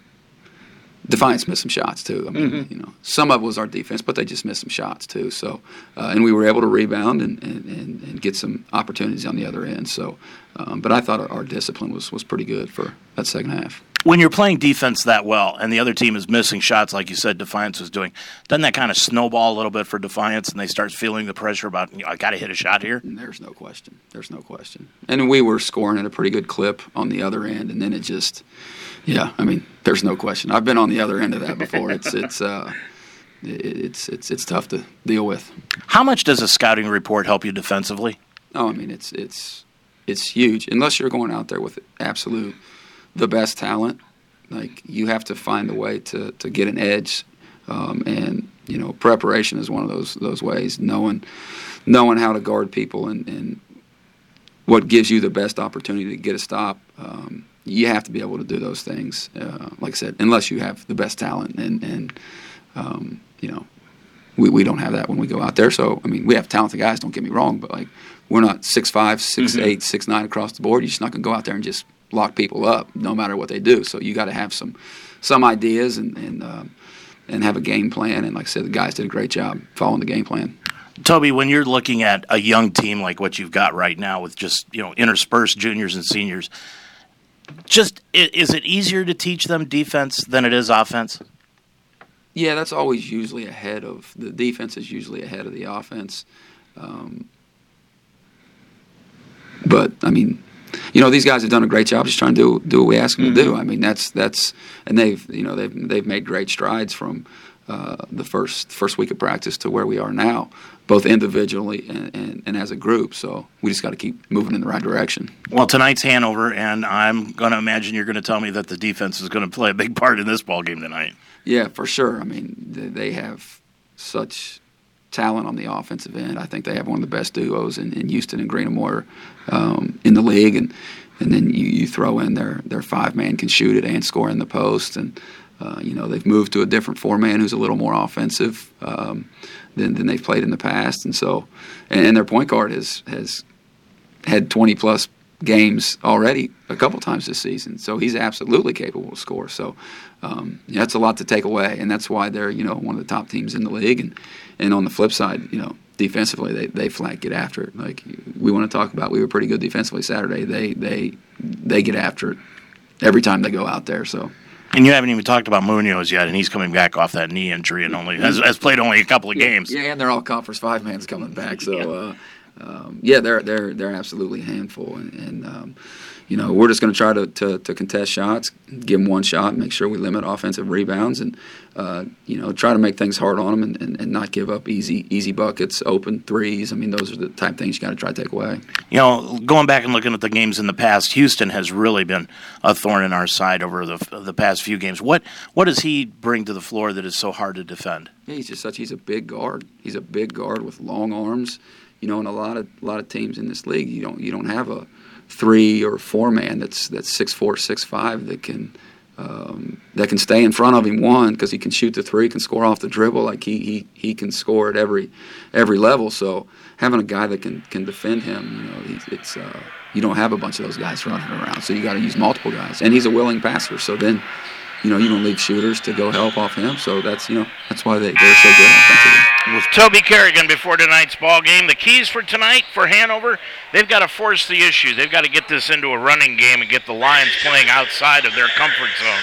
[1.08, 2.24] Defiance missed some shots too.
[2.26, 2.72] I mean, mm-hmm.
[2.72, 5.30] you know, some of it was our defense, but they just missed some shots too.
[5.30, 5.60] So,
[5.96, 9.36] uh, and we were able to rebound and, and, and, and, get some opportunities on
[9.36, 9.88] the other end.
[9.88, 10.18] So,
[10.56, 13.82] um, but I thought our, our discipline was was pretty good for that second half
[14.06, 17.16] when you're playing defense that well and the other team is missing shots like you
[17.16, 18.12] said defiance was doing
[18.46, 21.34] doesn't that kind of snowball a little bit for defiance and they start feeling the
[21.34, 24.38] pressure about you know, i gotta hit a shot here there's no question there's no
[24.38, 27.82] question and we were scoring at a pretty good clip on the other end and
[27.82, 28.44] then it just
[29.06, 31.90] yeah i mean there's no question i've been on the other end of that before
[31.90, 32.70] it's it's uh
[33.42, 35.50] it's it's it's tough to deal with
[35.86, 38.18] how much does a scouting report help you defensively
[38.54, 39.64] oh i mean it's it's
[40.06, 42.54] it's huge unless you're going out there with absolute
[43.16, 44.00] the best talent.
[44.50, 47.24] Like you have to find a way to, to get an edge,
[47.66, 50.78] um, and you know preparation is one of those those ways.
[50.78, 51.24] Knowing
[51.84, 53.60] knowing how to guard people and, and
[54.66, 56.78] what gives you the best opportunity to get a stop.
[56.98, 59.28] Um, you have to be able to do those things.
[59.38, 62.18] Uh, like I said, unless you have the best talent, and and
[62.74, 63.66] um, you know,
[64.36, 65.70] we, we don't have that when we go out there.
[65.70, 67.00] So I mean, we have talented guys.
[67.00, 67.88] Don't get me wrong, but like
[68.28, 69.64] we're not six five, six mm-hmm.
[69.64, 70.82] eight, six nine across the board.
[70.82, 73.48] You're just not gonna go out there and just lock people up no matter what
[73.48, 73.82] they do.
[73.84, 74.76] So you got to have some
[75.20, 76.64] some ideas and and uh,
[77.28, 78.24] and have a game plan.
[78.24, 80.58] And like I said, the guys did a great job following the game plan.
[81.04, 84.36] Toby, when you're looking at a young team like what you've got right now, with
[84.36, 86.50] just you know interspersed juniors and seniors,
[87.64, 91.20] just is it easier to teach them defense than it is offense?
[92.34, 96.26] Yeah, that's always usually ahead of the defense is usually ahead of the offense.
[96.76, 97.28] Um,
[99.64, 100.42] but I mean,
[100.92, 102.88] you know, these guys have done a great job just trying to do do what
[102.88, 103.34] we ask them mm-hmm.
[103.34, 103.50] to do.
[103.52, 103.60] Mm-hmm.
[103.60, 104.52] I mean, that's that's
[104.86, 107.26] and they've you know they've they've made great strides from
[107.68, 110.48] uh, the first first week of practice to where we are now,
[110.86, 113.14] both individually and, and, and as a group.
[113.14, 115.30] So we just got to keep moving in the right direction.
[115.50, 118.76] Well, tonight's Hanover, and I'm going to imagine you're going to tell me that the
[118.76, 121.14] defense is going to play a big part in this ball game tonight.
[121.44, 122.20] Yeah, for sure.
[122.20, 123.60] I mean, they have
[123.96, 124.60] such
[125.10, 126.38] talent on the offensive end.
[126.38, 129.06] I think they have one of the best duos in, in Houston and Greenamore
[129.48, 130.72] um, in the league, and
[131.18, 134.28] and then you, you throw in their their five man can shoot it and score
[134.28, 135.18] in the post, and
[135.60, 138.72] uh, you know they've moved to a different four man who's a little more offensive
[138.80, 139.28] um,
[139.76, 141.46] than than they've played in the past, and so
[141.90, 143.44] and, and their point guard has has
[144.26, 145.08] had 20 plus
[145.44, 147.78] games already a couple times this season.
[147.78, 149.48] So he's absolutely capable to score.
[149.48, 149.76] So
[150.22, 152.96] um, yeah, that's a lot to take away, and that's why they're you know one
[152.96, 154.00] of the top teams in the league.
[154.00, 154.18] And
[154.58, 157.76] and on the flip side, you know defensively they they flat get after it.
[157.76, 158.02] Like
[158.38, 160.44] we want to talk about, we were pretty good defensively Saturday.
[160.44, 162.38] They they they get after it
[163.00, 164.04] every time they go out there.
[164.04, 164.30] So.
[164.76, 167.50] And you haven't even talked about Munoz yet, and he's coming back off that knee
[167.50, 169.72] injury and only has, has played only a couple of yeah, games.
[169.72, 171.62] Yeah, and they're all conference five man's coming back.
[171.62, 171.72] So.
[171.72, 171.84] yeah.
[171.86, 172.14] Uh,
[172.58, 175.76] um, yeah, they're they're they're absolutely a handful, and, and um,
[176.28, 179.56] you know we're just going to try to, to contest shots, give them one shot,
[179.56, 181.36] make sure we limit offensive rebounds, and
[181.76, 184.48] uh, you know try to make things hard on them and, and, and, not give
[184.48, 186.72] up easy easy buckets, open threes.
[186.72, 188.60] I mean those are the type of things you got to try to take away.
[188.90, 192.04] You know, going back and looking at the games in the past, Houston has really
[192.04, 192.28] been
[192.62, 195.00] a thorn in our side over the the past few games.
[195.00, 195.22] What
[195.54, 198.10] what does he bring to the floor that is so hard to defend?
[198.26, 199.66] Yeah, he's just such he's a big guard.
[199.80, 201.60] He's a big guard with long arms
[202.00, 204.20] you know, in a lot of a lot of teams in this league, you don't
[204.20, 204.86] you don't have a
[205.28, 208.74] three or four man that's that's six four six five that can
[209.18, 212.28] um, that can stay in front of him one because he can shoot the three,
[212.28, 215.10] can score off the dribble, like he, he he can score at every
[215.54, 216.10] every level.
[216.10, 219.60] So having a guy that can can defend him, you know, he's, it's uh,
[219.94, 222.16] you don't have a bunch of those guys running around, so you got to use
[222.16, 223.78] multiple guys, and he's a willing passer.
[223.78, 224.22] So then
[224.86, 226.76] you know, you don't leave shooters to go help off him.
[226.76, 229.54] So that's you know that's why they, they're so good offensively.
[229.56, 233.40] With Toby Kerrigan before tonight's ball game, the keys for tonight for Hanover,
[233.72, 234.94] they've got to force the issue.
[234.94, 238.26] They've got to get this into a running game and get the Lions playing outside
[238.26, 239.22] of their comfort zone.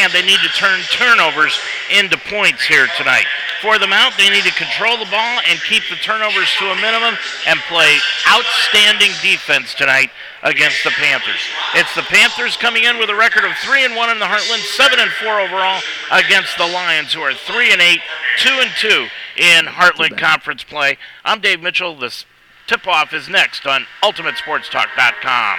[0.00, 1.60] And they need to turn turnovers
[1.92, 3.26] into points here tonight.
[3.60, 6.76] For the Mount, they need to control the ball and keep the turnovers to a
[6.76, 7.98] minimum and play
[8.32, 10.10] outstanding defense tonight
[10.46, 11.42] against the Panthers.
[11.74, 14.62] It's the Panthers coming in with a record of three and one in the Heartland,
[14.76, 15.82] seven and four overall
[16.12, 18.00] against the Lions, who are three and eight,
[18.38, 20.98] two and two in Heartland Conference play.
[21.24, 21.96] I'm Dave Mitchell.
[21.98, 22.24] This
[22.68, 25.58] tip-off is next on UltimateSportsTalk.com.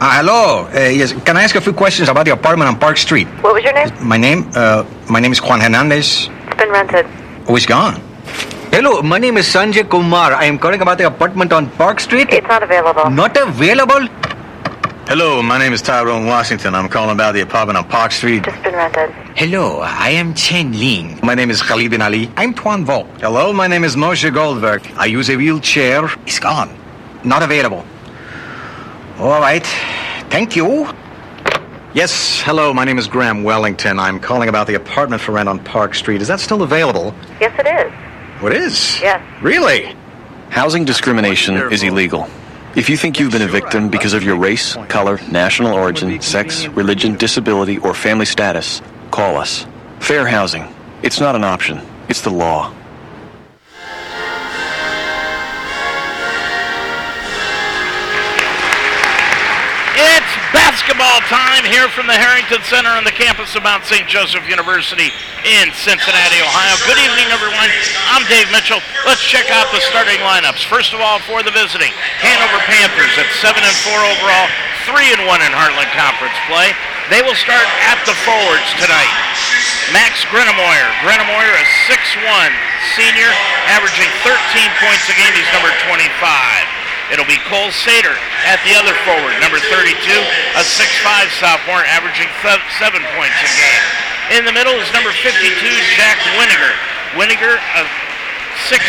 [0.00, 0.66] Uh, hello.
[0.66, 3.28] Uh, yes, can I ask a few questions about the apartment on Park Street?
[3.40, 3.88] What was your name?
[4.04, 6.28] My name, uh, my name is Juan Hernandez.
[6.48, 7.06] It's been rented.
[7.46, 8.11] Oh, it's gone.
[8.74, 10.32] Hello, my name is Sanjay Kumar.
[10.32, 12.28] I am calling about the apartment on Park Street.
[12.30, 13.10] It's not available.
[13.10, 14.06] Not available?
[15.06, 16.74] Hello, my name is Tyrone Washington.
[16.74, 18.44] I'm calling about the apartment on Park Street.
[18.44, 19.10] Just been rented.
[19.36, 21.20] Hello, I am Chen Ling.
[21.22, 22.30] My name is Khalid bin Ali.
[22.38, 23.02] I'm Tuan Vo.
[23.20, 24.90] Hello, my name is Moshe Goldberg.
[24.96, 26.06] I use a wheelchair.
[26.26, 26.74] It's gone.
[27.24, 27.84] Not available.
[29.18, 29.66] All right.
[30.30, 30.88] Thank you.
[31.92, 33.98] Yes, hello, my name is Graham Wellington.
[33.98, 36.22] I'm calling about the apartment for rent on Park Street.
[36.22, 37.14] Is that still available?
[37.38, 37.92] Yes, it is.
[38.42, 39.00] What is?
[39.00, 39.22] Yes.
[39.40, 39.94] Really?
[40.50, 42.28] Housing discrimination is illegal.
[42.74, 46.66] If you think you've been a victim because of your race, color, national origin, sex,
[46.66, 49.64] religion, disability, or family status, call us.
[50.00, 50.66] Fair housing.
[51.04, 52.74] It's not an option, it's the law.
[60.72, 64.08] Basketball time here from the Harrington Center on the campus of Mount St.
[64.08, 65.12] Joseph University
[65.44, 66.72] in Cincinnati, Ohio.
[66.88, 67.68] Good evening, everyone.
[68.08, 68.80] I'm Dave Mitchell.
[69.04, 70.64] Let's check out the starting lineups.
[70.64, 71.92] First of all, for the visiting
[72.24, 74.48] Hanover Panthers at 7 and 4 overall,
[74.88, 76.72] 3 and 1 in Heartland Conference play.
[77.12, 79.12] They will start at the forwards tonight.
[79.92, 80.88] Max Grenemoyer.
[81.04, 82.48] Grenemoyer, a 6'1
[82.96, 83.28] senior,
[83.68, 84.40] averaging 13
[84.80, 85.36] points a game.
[85.36, 86.81] He's number 25.
[87.12, 88.16] It'll be Cole Sater
[88.48, 89.92] at the other forward, number 32,
[90.56, 92.32] a 6'5 sophomore, averaging
[92.80, 93.84] seven points a game.
[94.40, 95.28] In the middle is number 52,
[95.92, 96.72] Jack Winiger.
[97.12, 97.84] Winiger, a
[98.64, 98.80] 6'7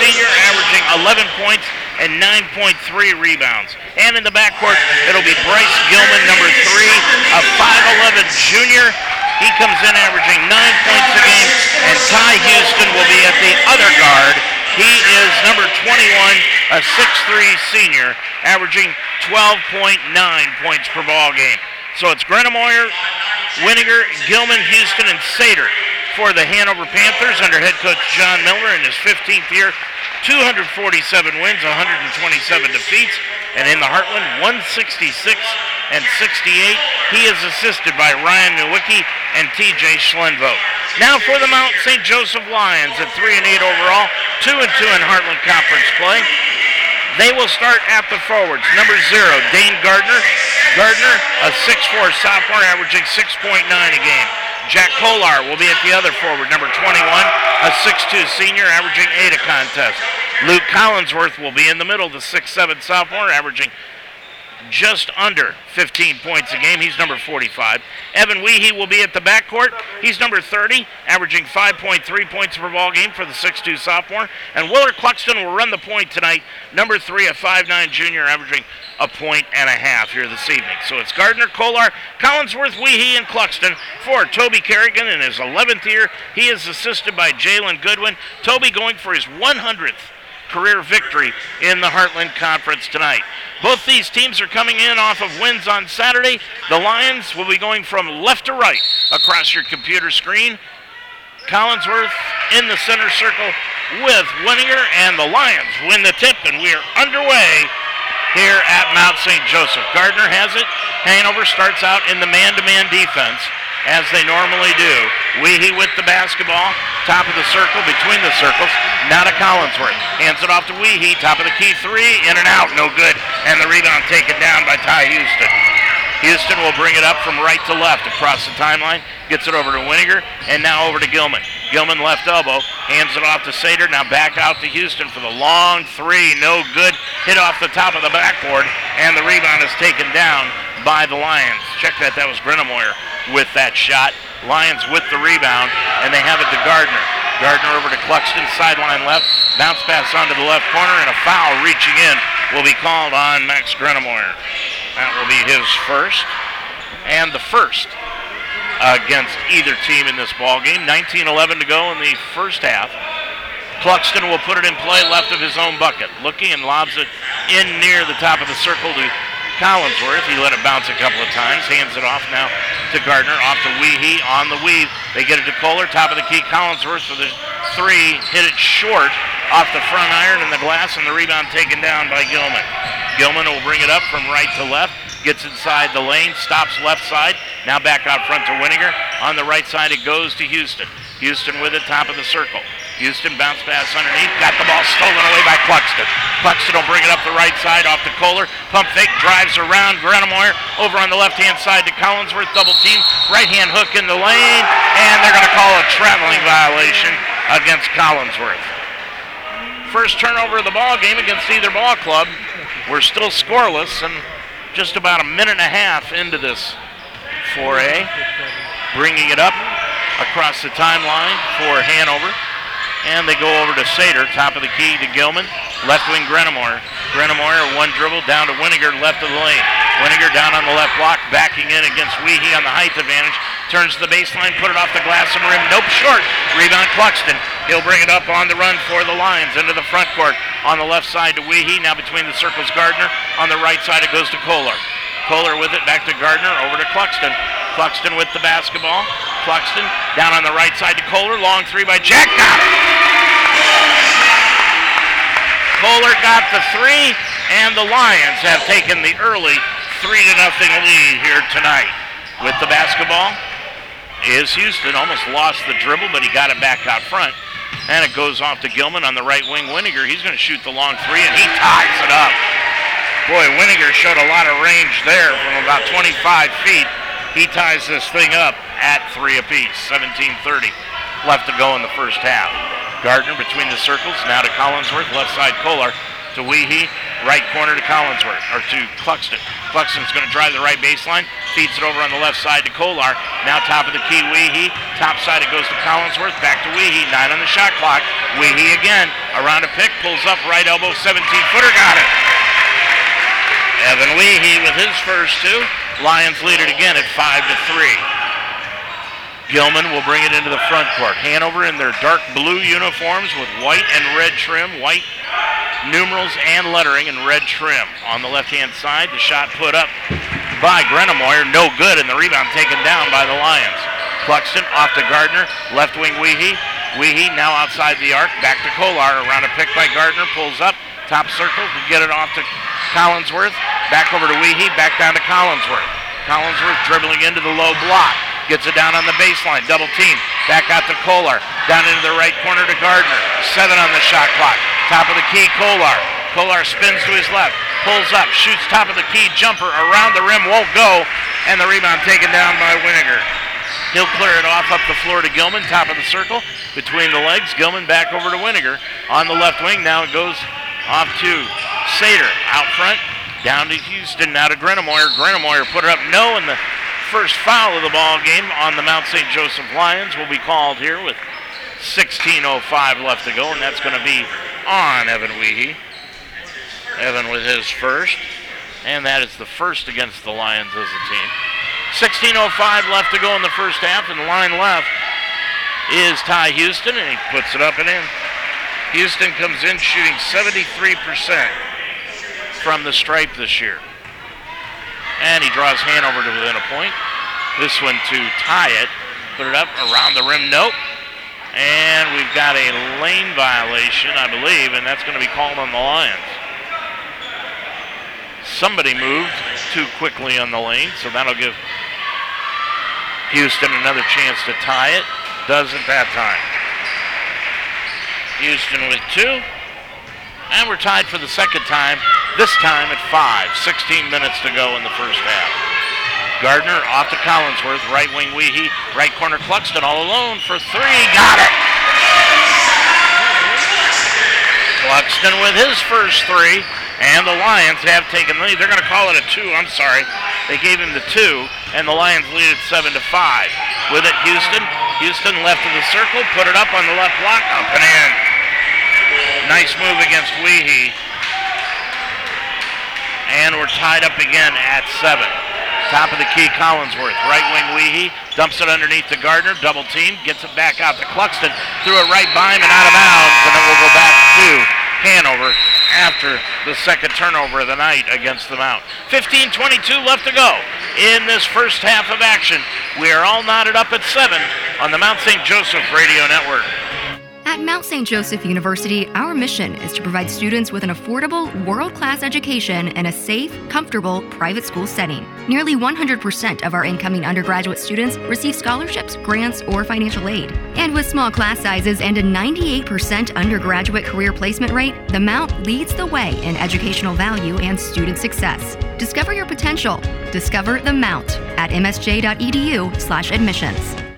[0.00, 1.68] senior, averaging 11 points
[2.00, 3.76] and 9.3 rebounds.
[4.00, 4.80] And in the backcourt,
[5.12, 6.96] it'll be Bryce Gilman, number three,
[7.36, 8.88] a 5'11 junior.
[9.36, 11.50] He comes in averaging nine points a game,
[11.92, 14.36] and Ty Houston will be at the other guard,
[14.78, 15.94] he is number 21,
[16.74, 18.94] a 6'3 senior, averaging
[19.26, 19.98] 12.9
[20.62, 21.58] points per ball game.
[21.98, 22.88] So it's Grenemoyer,
[23.66, 25.66] Winiger, Gilman, Houston, and Sater
[26.14, 29.72] for the Hanover Panthers under head coach John Miller in his 15th year.
[30.24, 33.16] 247 wins, 127 defeats,
[33.56, 35.16] and in the Heartland, 166
[35.90, 36.76] and 68.
[37.10, 39.02] He is assisted by Ryan Nowicki
[39.34, 40.52] and TJ Schlenvo.
[40.98, 42.02] Now for the Mount St.
[42.02, 44.06] Joseph Lions at 3 and 8 overall,
[44.42, 46.20] 2 and 2 in Heartland Conference play.
[47.18, 48.62] They will start at the forwards.
[48.78, 50.20] Number zero, Dane Gardner.
[50.78, 54.28] Gardner, a 6'4 sophomore, averaging 6.9 a game.
[54.70, 59.34] Jack Kolar will be at the other forward, number 21, a 6'2 senior, averaging 8
[59.34, 59.98] a contest.
[60.46, 63.70] Luke Collinsworth will be in the middle, the 6'7 sophomore, averaging
[64.70, 66.80] just under 15 points a game.
[66.80, 67.80] He's number 45.
[68.14, 69.70] Evan Weehee will be at the backcourt.
[70.02, 74.28] He's number 30, averaging 5.3 points per ball game for the 6'2 sophomore.
[74.54, 76.42] And Willard Cluxton will run the point tonight.
[76.74, 78.64] Number 3, a 5'9 junior, averaging
[78.98, 80.76] a point and a half here this evening.
[80.86, 86.08] So it's Gardner, Kolar, Collinsworth, Weehee, and Cluxton for Toby Kerrigan in his 11th year.
[86.34, 88.16] He is assisted by Jalen Goodwin.
[88.42, 90.10] Toby going for his 100th
[90.50, 91.32] career victory
[91.62, 93.22] in the Heartland Conference tonight.
[93.62, 96.38] Both these teams are coming in off of wins on Saturday.
[96.68, 98.80] The Lions will be going from left to right
[99.12, 100.58] across your computer screen.
[101.46, 102.12] Collinsworth
[102.58, 103.50] in the center circle
[104.04, 107.66] with Winninger, and the Lions win the tip, and we are underway
[108.34, 109.42] here at Mount St.
[109.50, 109.82] Joseph.
[109.92, 110.66] Gardner has it.
[111.02, 113.42] Hanover starts out in the man-to-man defense
[113.86, 114.96] as they normally do.
[115.40, 116.74] Weehee with the basketball,
[117.08, 118.72] top of the circle, between the circles.
[119.08, 119.96] Now to Collinsworth.
[120.20, 123.16] Hands it off to Weehee, top of the key three, in and out, no good.
[123.48, 125.52] And the rebound taken down by Ty Houston.
[126.20, 129.00] Houston will bring it up from right to left across the timeline,
[129.32, 130.20] gets it over to Winninger,
[130.52, 131.40] and now over to Gilman.
[131.72, 132.60] Gilman left elbow,
[132.92, 136.60] hands it off to Sater, now back out to Houston for the long three, no
[136.74, 136.92] good.
[137.24, 138.68] Hit off the top of the backboard,
[139.00, 140.52] and the rebound is taken down
[140.84, 141.62] by the Lions.
[141.78, 142.92] Check that, that was Greenemoyer
[143.32, 144.16] with that shot.
[144.48, 145.68] Lions with the rebound,
[146.00, 147.04] and they have it to Gardner.
[147.40, 149.24] Gardner over to Cluxton, sideline left.
[149.56, 152.16] Bounce pass onto the left corner, and a foul reaching in
[152.52, 154.36] will be called on Max Greenemoyer.
[154.96, 156.24] That will be his first,
[157.08, 157.88] and the first
[158.80, 160.88] against either team in this ball game.
[160.88, 162.88] 19-11 to go in the first half.
[163.84, 166.08] Cluxton will put it in play left of his own bucket.
[166.20, 167.08] Looking and lobs it
[167.48, 169.04] in near the top of the circle to
[169.60, 170.24] Collinsworth.
[170.24, 171.68] He let it bounce a couple of times.
[171.68, 172.48] Hands it off now
[172.96, 173.36] to Gardner.
[173.44, 174.88] Off to Weehee on the weave.
[175.12, 175.84] They get it to Kolar.
[175.92, 176.40] Top of the key.
[176.48, 177.28] Collinsworth for the
[177.76, 178.16] three.
[178.32, 179.12] Hit it short
[179.52, 182.64] off the front iron and the glass, and the rebound taken down by Gilman.
[183.18, 184.96] Gilman will bring it up from right to left.
[185.24, 186.32] Gets inside the lane.
[186.40, 187.36] Stops left side.
[187.66, 188.92] Now back out front to Winninger.
[189.20, 190.88] On the right side, it goes to Houston.
[191.20, 192.60] Houston with it, top of the circle.
[193.00, 194.28] Houston bounce pass underneath.
[194.40, 196.04] Got the ball stolen away by Cluxton.
[196.44, 198.44] Cluxton will bring it up the right side off to Kolar.
[198.68, 202.52] Pump fake drives around Greenemoyer over on the left hand side to Collinsworth.
[202.52, 203.00] Double team.
[203.32, 204.64] Right hand hook in the lane.
[205.00, 207.12] And they're going to call a traveling violation
[207.56, 208.60] against Collinsworth.
[209.92, 212.28] First turnover of the ball game against either ball club.
[212.88, 214.12] We're still scoreless and
[214.76, 216.76] just about a minute and a half into this
[217.56, 218.04] foray.
[218.92, 219.56] Bringing it up
[220.20, 222.30] across the timeline for Hanover.
[223.08, 225.48] And they go over to Sater, top of the key to Gilman.
[225.88, 226.84] Left wing Greenemoyer.
[227.16, 229.64] Greenemoyer, one dribble down to Winninger, left of the lane.
[230.04, 233.32] Winninger down on the left block, backing in against Weehee on the height advantage.
[233.72, 235.64] Turns to the baseline, put it off the glass and rim.
[235.72, 236.20] Nope, short.
[236.60, 237.40] Rebound Cluxton.
[237.64, 240.36] He'll bring it up on the run for the Lions into the front court.
[240.68, 241.80] On the left side to Weehee.
[241.80, 243.08] Now between the circles, Gardner.
[243.40, 244.76] On the right side, it goes to Kolar.
[245.30, 247.30] Kolar with it, back to Gardner, over to Cluxton.
[247.78, 249.06] Cluxton with the basketball.
[249.46, 249.86] Cluxton
[250.18, 251.38] down on the right side to Kolar.
[251.38, 252.26] Long three by Jack.
[252.34, 252.74] Got it.
[255.78, 257.14] Kolar got the three,
[257.62, 259.54] and the Lions have taken the early
[260.02, 261.94] three to nothing lead here tonight.
[262.42, 263.30] With the basketball
[264.26, 264.98] is Houston.
[264.98, 267.32] Almost lost the dribble, but he got it back out front.
[267.86, 269.70] And it goes off to Gilman on the right wing.
[269.70, 272.34] Winninger, he's going to shoot the long three, and he ties it up.
[273.30, 276.90] Boy, Winninger showed a lot of range there from about 25 feet.
[277.30, 280.42] He ties this thing up at three apiece, 17-30
[281.30, 282.50] left to go in the first half.
[283.06, 285.94] Gardner between the circles, now to Collinsworth, left side Kolar
[286.34, 286.90] to Weehee,
[287.22, 289.38] right corner to Collinsworth, or to Cluxton.
[289.70, 291.22] Cluxton's going to drive the right baseline,
[291.54, 293.14] feeds it over on the left side to Kolar.
[293.46, 294.74] Now top of the key, Weehee.
[294.98, 298.02] Top side it goes to Collinsworth, back to Weehee, nine on the shot clock.
[298.42, 299.06] Weehee again,
[299.38, 302.10] around a pick, pulls up right elbow, 17-footer, got it.
[303.88, 305.60] Evan Weehee with his first two.
[306.04, 307.96] Lions lead it again at five to three.
[309.50, 311.18] Gilman will bring it into the front court.
[311.18, 315.02] Hanover in their dark blue uniforms with white and red trim, white
[315.90, 317.88] numerals and lettering and red trim.
[318.06, 319.88] On the left-hand side, the shot put up
[320.62, 323.80] by Greenemoyer, no good, and the rebound taken down by the Lions.
[324.28, 326.54] Cluxton off to Gardner, left wing Weehee.
[327.00, 330.76] Weehee now outside the arc, back to Kolar, around a pick by Gardner, pulls up,
[331.08, 332.42] top circle to get it off to
[332.90, 333.54] Collinsworth
[333.90, 335.90] back over to Weehee, back down to Collinsworth.
[336.30, 338.14] Collinsworth dribbling into the low block.
[338.50, 339.62] Gets it down on the baseline.
[339.70, 340.18] Double team.
[340.50, 341.38] Back out to Kolar.
[341.70, 343.20] Down into the right corner to Gardner.
[343.54, 344.58] Seven on the shot clock.
[344.90, 345.94] Top of the key, Kolar.
[346.34, 347.54] Kolar spins to his left.
[347.86, 348.26] Pulls up.
[348.34, 349.30] Shoots top of the key.
[349.38, 350.50] Jumper around the rim.
[350.50, 351.06] Won't go.
[351.46, 353.22] And the rebound taken down by Winiger.
[353.94, 355.62] He'll clear it off up the floor to Gilman.
[355.70, 356.42] Top of the circle.
[356.74, 357.54] Between the legs.
[357.54, 358.82] Gilman back over to Winiger.
[359.10, 359.86] On the left wing.
[359.86, 360.34] Now it goes
[360.90, 361.32] off to
[362.02, 362.28] Sater.
[362.50, 362.98] Out front.
[363.44, 364.32] Down to Houston.
[364.34, 365.14] Now to Greenemoyer.
[365.14, 366.02] Greenemoyer put it up.
[366.10, 366.36] No.
[366.36, 366.58] And the
[367.10, 369.26] first foul of the ball game on the Mount St.
[369.30, 371.16] Joseph Lions will be called here with
[371.78, 374.26] 16.05 left to go, and that's going to be
[374.68, 375.74] on Evan Weehee.
[376.98, 378.18] Evan with his first,
[378.84, 381.28] and that is the first against the Lions as a team.
[381.96, 384.86] 16.05 left to go in the first half, and the line left
[385.90, 388.02] is Ty Houston, and he puts it up and in.
[388.92, 391.46] Houston comes in shooting 73%
[392.62, 393.78] from the stripe this year.
[395.22, 396.92] And he draws Hanover to within a point.
[397.60, 398.88] This one to tie it.
[399.36, 400.50] Put it up around the rim.
[400.50, 400.74] Nope.
[401.54, 402.68] And we've got a
[403.02, 406.30] lane violation, I believe, and that's going to be called on the Lions.
[408.44, 409.34] Somebody moved
[409.72, 411.54] too quickly on the lane, so that'll give
[413.30, 415.04] Houston another chance to tie it.
[415.46, 416.59] Doesn't that time.
[418.40, 419.40] Houston with two.
[420.50, 422.00] And we're tied for the second time,
[422.40, 423.54] this time at five.
[423.62, 425.52] 16 minutes to go in the first half.
[426.42, 431.00] Gardner off to Collinsworth, right wing Weehee, right corner Cluxton all alone for three.
[431.12, 431.52] Got it!
[434.88, 436.64] Cluxton with his first three,
[436.98, 438.56] and the Lions have taken the lead.
[438.56, 439.52] They're going to call it a two.
[439.52, 440.02] I'm sorry.
[440.48, 441.44] They gave him the two,
[441.76, 443.52] and the Lions lead at seven to five.
[443.92, 444.64] With it, Houston.
[445.04, 448.29] Houston left of the circle, put it up on the left block, up and in.
[449.50, 450.94] Nice move against Weehee.
[453.42, 455.26] And we're tied up again at seven.
[455.90, 457.18] Top of the key, Collinsworth.
[457.26, 458.14] Right wing Weehee.
[458.38, 459.58] Dumps it underneath to Gardner.
[459.58, 460.14] Double team.
[460.22, 461.50] Gets it back out to Cluxton.
[461.82, 463.34] Threw it right by him and out of bounds.
[463.42, 464.48] And it will go back to
[465.02, 465.50] Hanover
[465.98, 468.86] after the second turnover of the night against the Mount.
[469.10, 470.62] 15-22 left to go
[470.94, 472.62] in this first half of action.
[473.02, 474.38] We are all knotted up at seven
[474.78, 475.42] on the Mount St.
[475.42, 476.62] Joseph Radio Network.
[477.46, 478.06] At Mount St.
[478.06, 483.06] Joseph University, our mission is to provide students with an affordable, world class education in
[483.06, 485.26] a safe, comfortable private school setting.
[485.48, 490.52] Nearly 100% of our incoming undergraduate students receive scholarships, grants, or financial aid.
[490.76, 495.94] And with small class sizes and a 98% undergraduate career placement rate, the Mount leads
[495.94, 498.76] the way in educational value and student success.
[498.98, 500.00] Discover your potential.
[500.30, 504.09] Discover the Mount at msj.edu/admissions.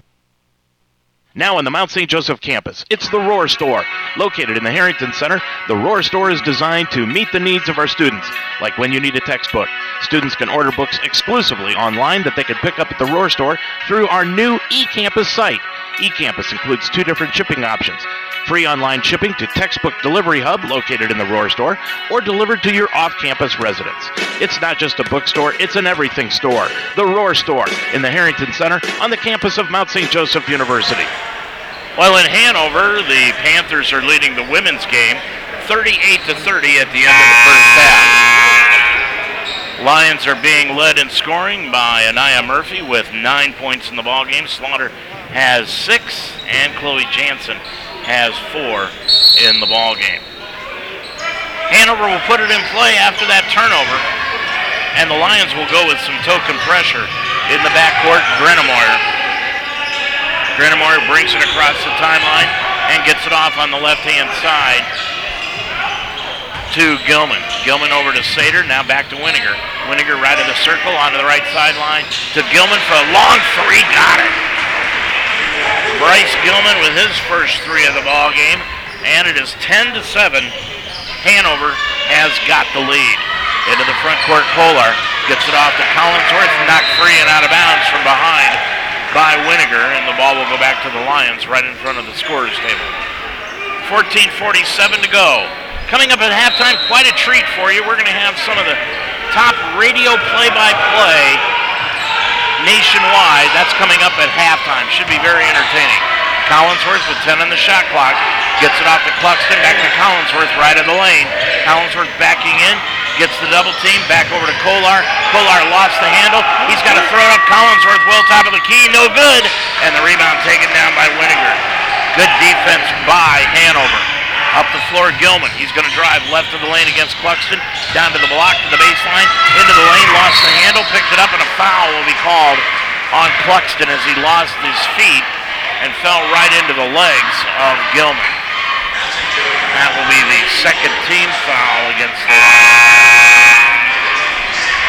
[1.35, 2.11] Now on the Mount St.
[2.11, 3.83] Joseph campus, it's the Roar Store.
[4.19, 7.79] Located in the Harrington Center, the Roar Store is designed to meet the needs of
[7.79, 8.29] our students,
[8.61, 9.69] like when you need a textbook.
[10.03, 13.59] Students can order books exclusively online that they can pick up at the Roar Store
[13.89, 15.61] through our new eCampus site.
[15.97, 18.05] eCampus includes two different shipping options.
[18.47, 21.79] Free online shipping to Textbook Delivery Hub located in the Roar store
[22.11, 24.11] or delivered to your off campus residence.
[24.41, 26.67] It's not just a bookstore, it's an everything store.
[26.97, 30.11] The Roar store in the Harrington Center on the campus of Mount St.
[30.11, 31.05] Joseph University.
[31.97, 35.19] Well, in Hanover, the Panthers are leading the women's game
[35.69, 39.87] 38 to 30 at the end of the first half.
[39.87, 44.25] Lions are being led in scoring by Anaya Murphy with nine points in the ball
[44.25, 44.49] game.
[44.49, 44.89] Slaughter
[45.31, 47.59] has six, and Chloe Jansen
[48.05, 48.91] has four
[49.47, 50.23] in the ball game.
[51.73, 53.99] Hanover will put it in play after that turnover,
[55.01, 57.07] and the Lions will go with some token pressure
[57.49, 58.21] in the backcourt.
[58.43, 58.97] Greenemoyer.
[60.61, 62.51] Greenemoyer brings it across the timeline
[62.93, 64.85] and gets it off on the left-hand side
[66.77, 67.41] to Gilman.
[67.65, 69.57] Gilman over to Sater, now back to Winiger.
[69.89, 72.05] Winiger right of the circle onto the right sideline
[72.37, 73.81] to Gilman for a long three.
[73.93, 74.33] Got it.
[76.43, 78.59] Gilman with his first three of the ball game,
[79.07, 80.43] and it is 10 to 7.
[81.23, 81.71] Hanover
[82.11, 83.19] has got the lead.
[83.71, 84.91] Into the front court, Kolar
[85.31, 88.59] gets it off to Collinsworth, knocked free and out of bounds from behind
[89.15, 92.11] by Winiger, and the ball will go back to the Lions right in front of
[92.11, 92.91] the scorers table.
[93.87, 95.47] 14:47 to go.
[95.87, 97.87] Coming up at halftime, quite a treat for you.
[97.87, 98.75] We're going to have some of the
[99.31, 101.23] top radio play-by-play
[102.67, 103.51] nationwide.
[103.55, 104.91] That's coming up at halftime.
[104.91, 106.03] Should be very entertaining.
[106.51, 108.15] Collinsworth with 10 on the shot clock.
[108.63, 109.59] Gets it off to Cluxton.
[109.63, 111.27] Back to Collinsworth, right of the lane.
[111.67, 112.77] Collinsworth backing in.
[113.21, 113.99] Gets the double team.
[114.09, 115.03] Back over to Kolar.
[115.35, 116.41] Kolar lost the handle.
[116.71, 117.43] He's got to throw it up.
[117.51, 118.89] Collinsworth well top of the key.
[118.95, 119.43] No good.
[119.85, 121.55] And the rebound taken down by Winiger.
[122.15, 124.01] Good defense by Hanover.
[124.53, 125.49] Up the floor, Gilman.
[125.57, 127.57] He's going to drive left of the lane against Cluxton.
[127.97, 129.29] Down to the block, to the baseline.
[129.57, 132.61] Into the lane, lost the handle, picked it up, and a foul will be called
[133.17, 135.25] on Cluxton as he lost his feet
[135.83, 138.33] and fell right into the legs of Gilman.
[139.77, 142.39] That will be the second team foul against the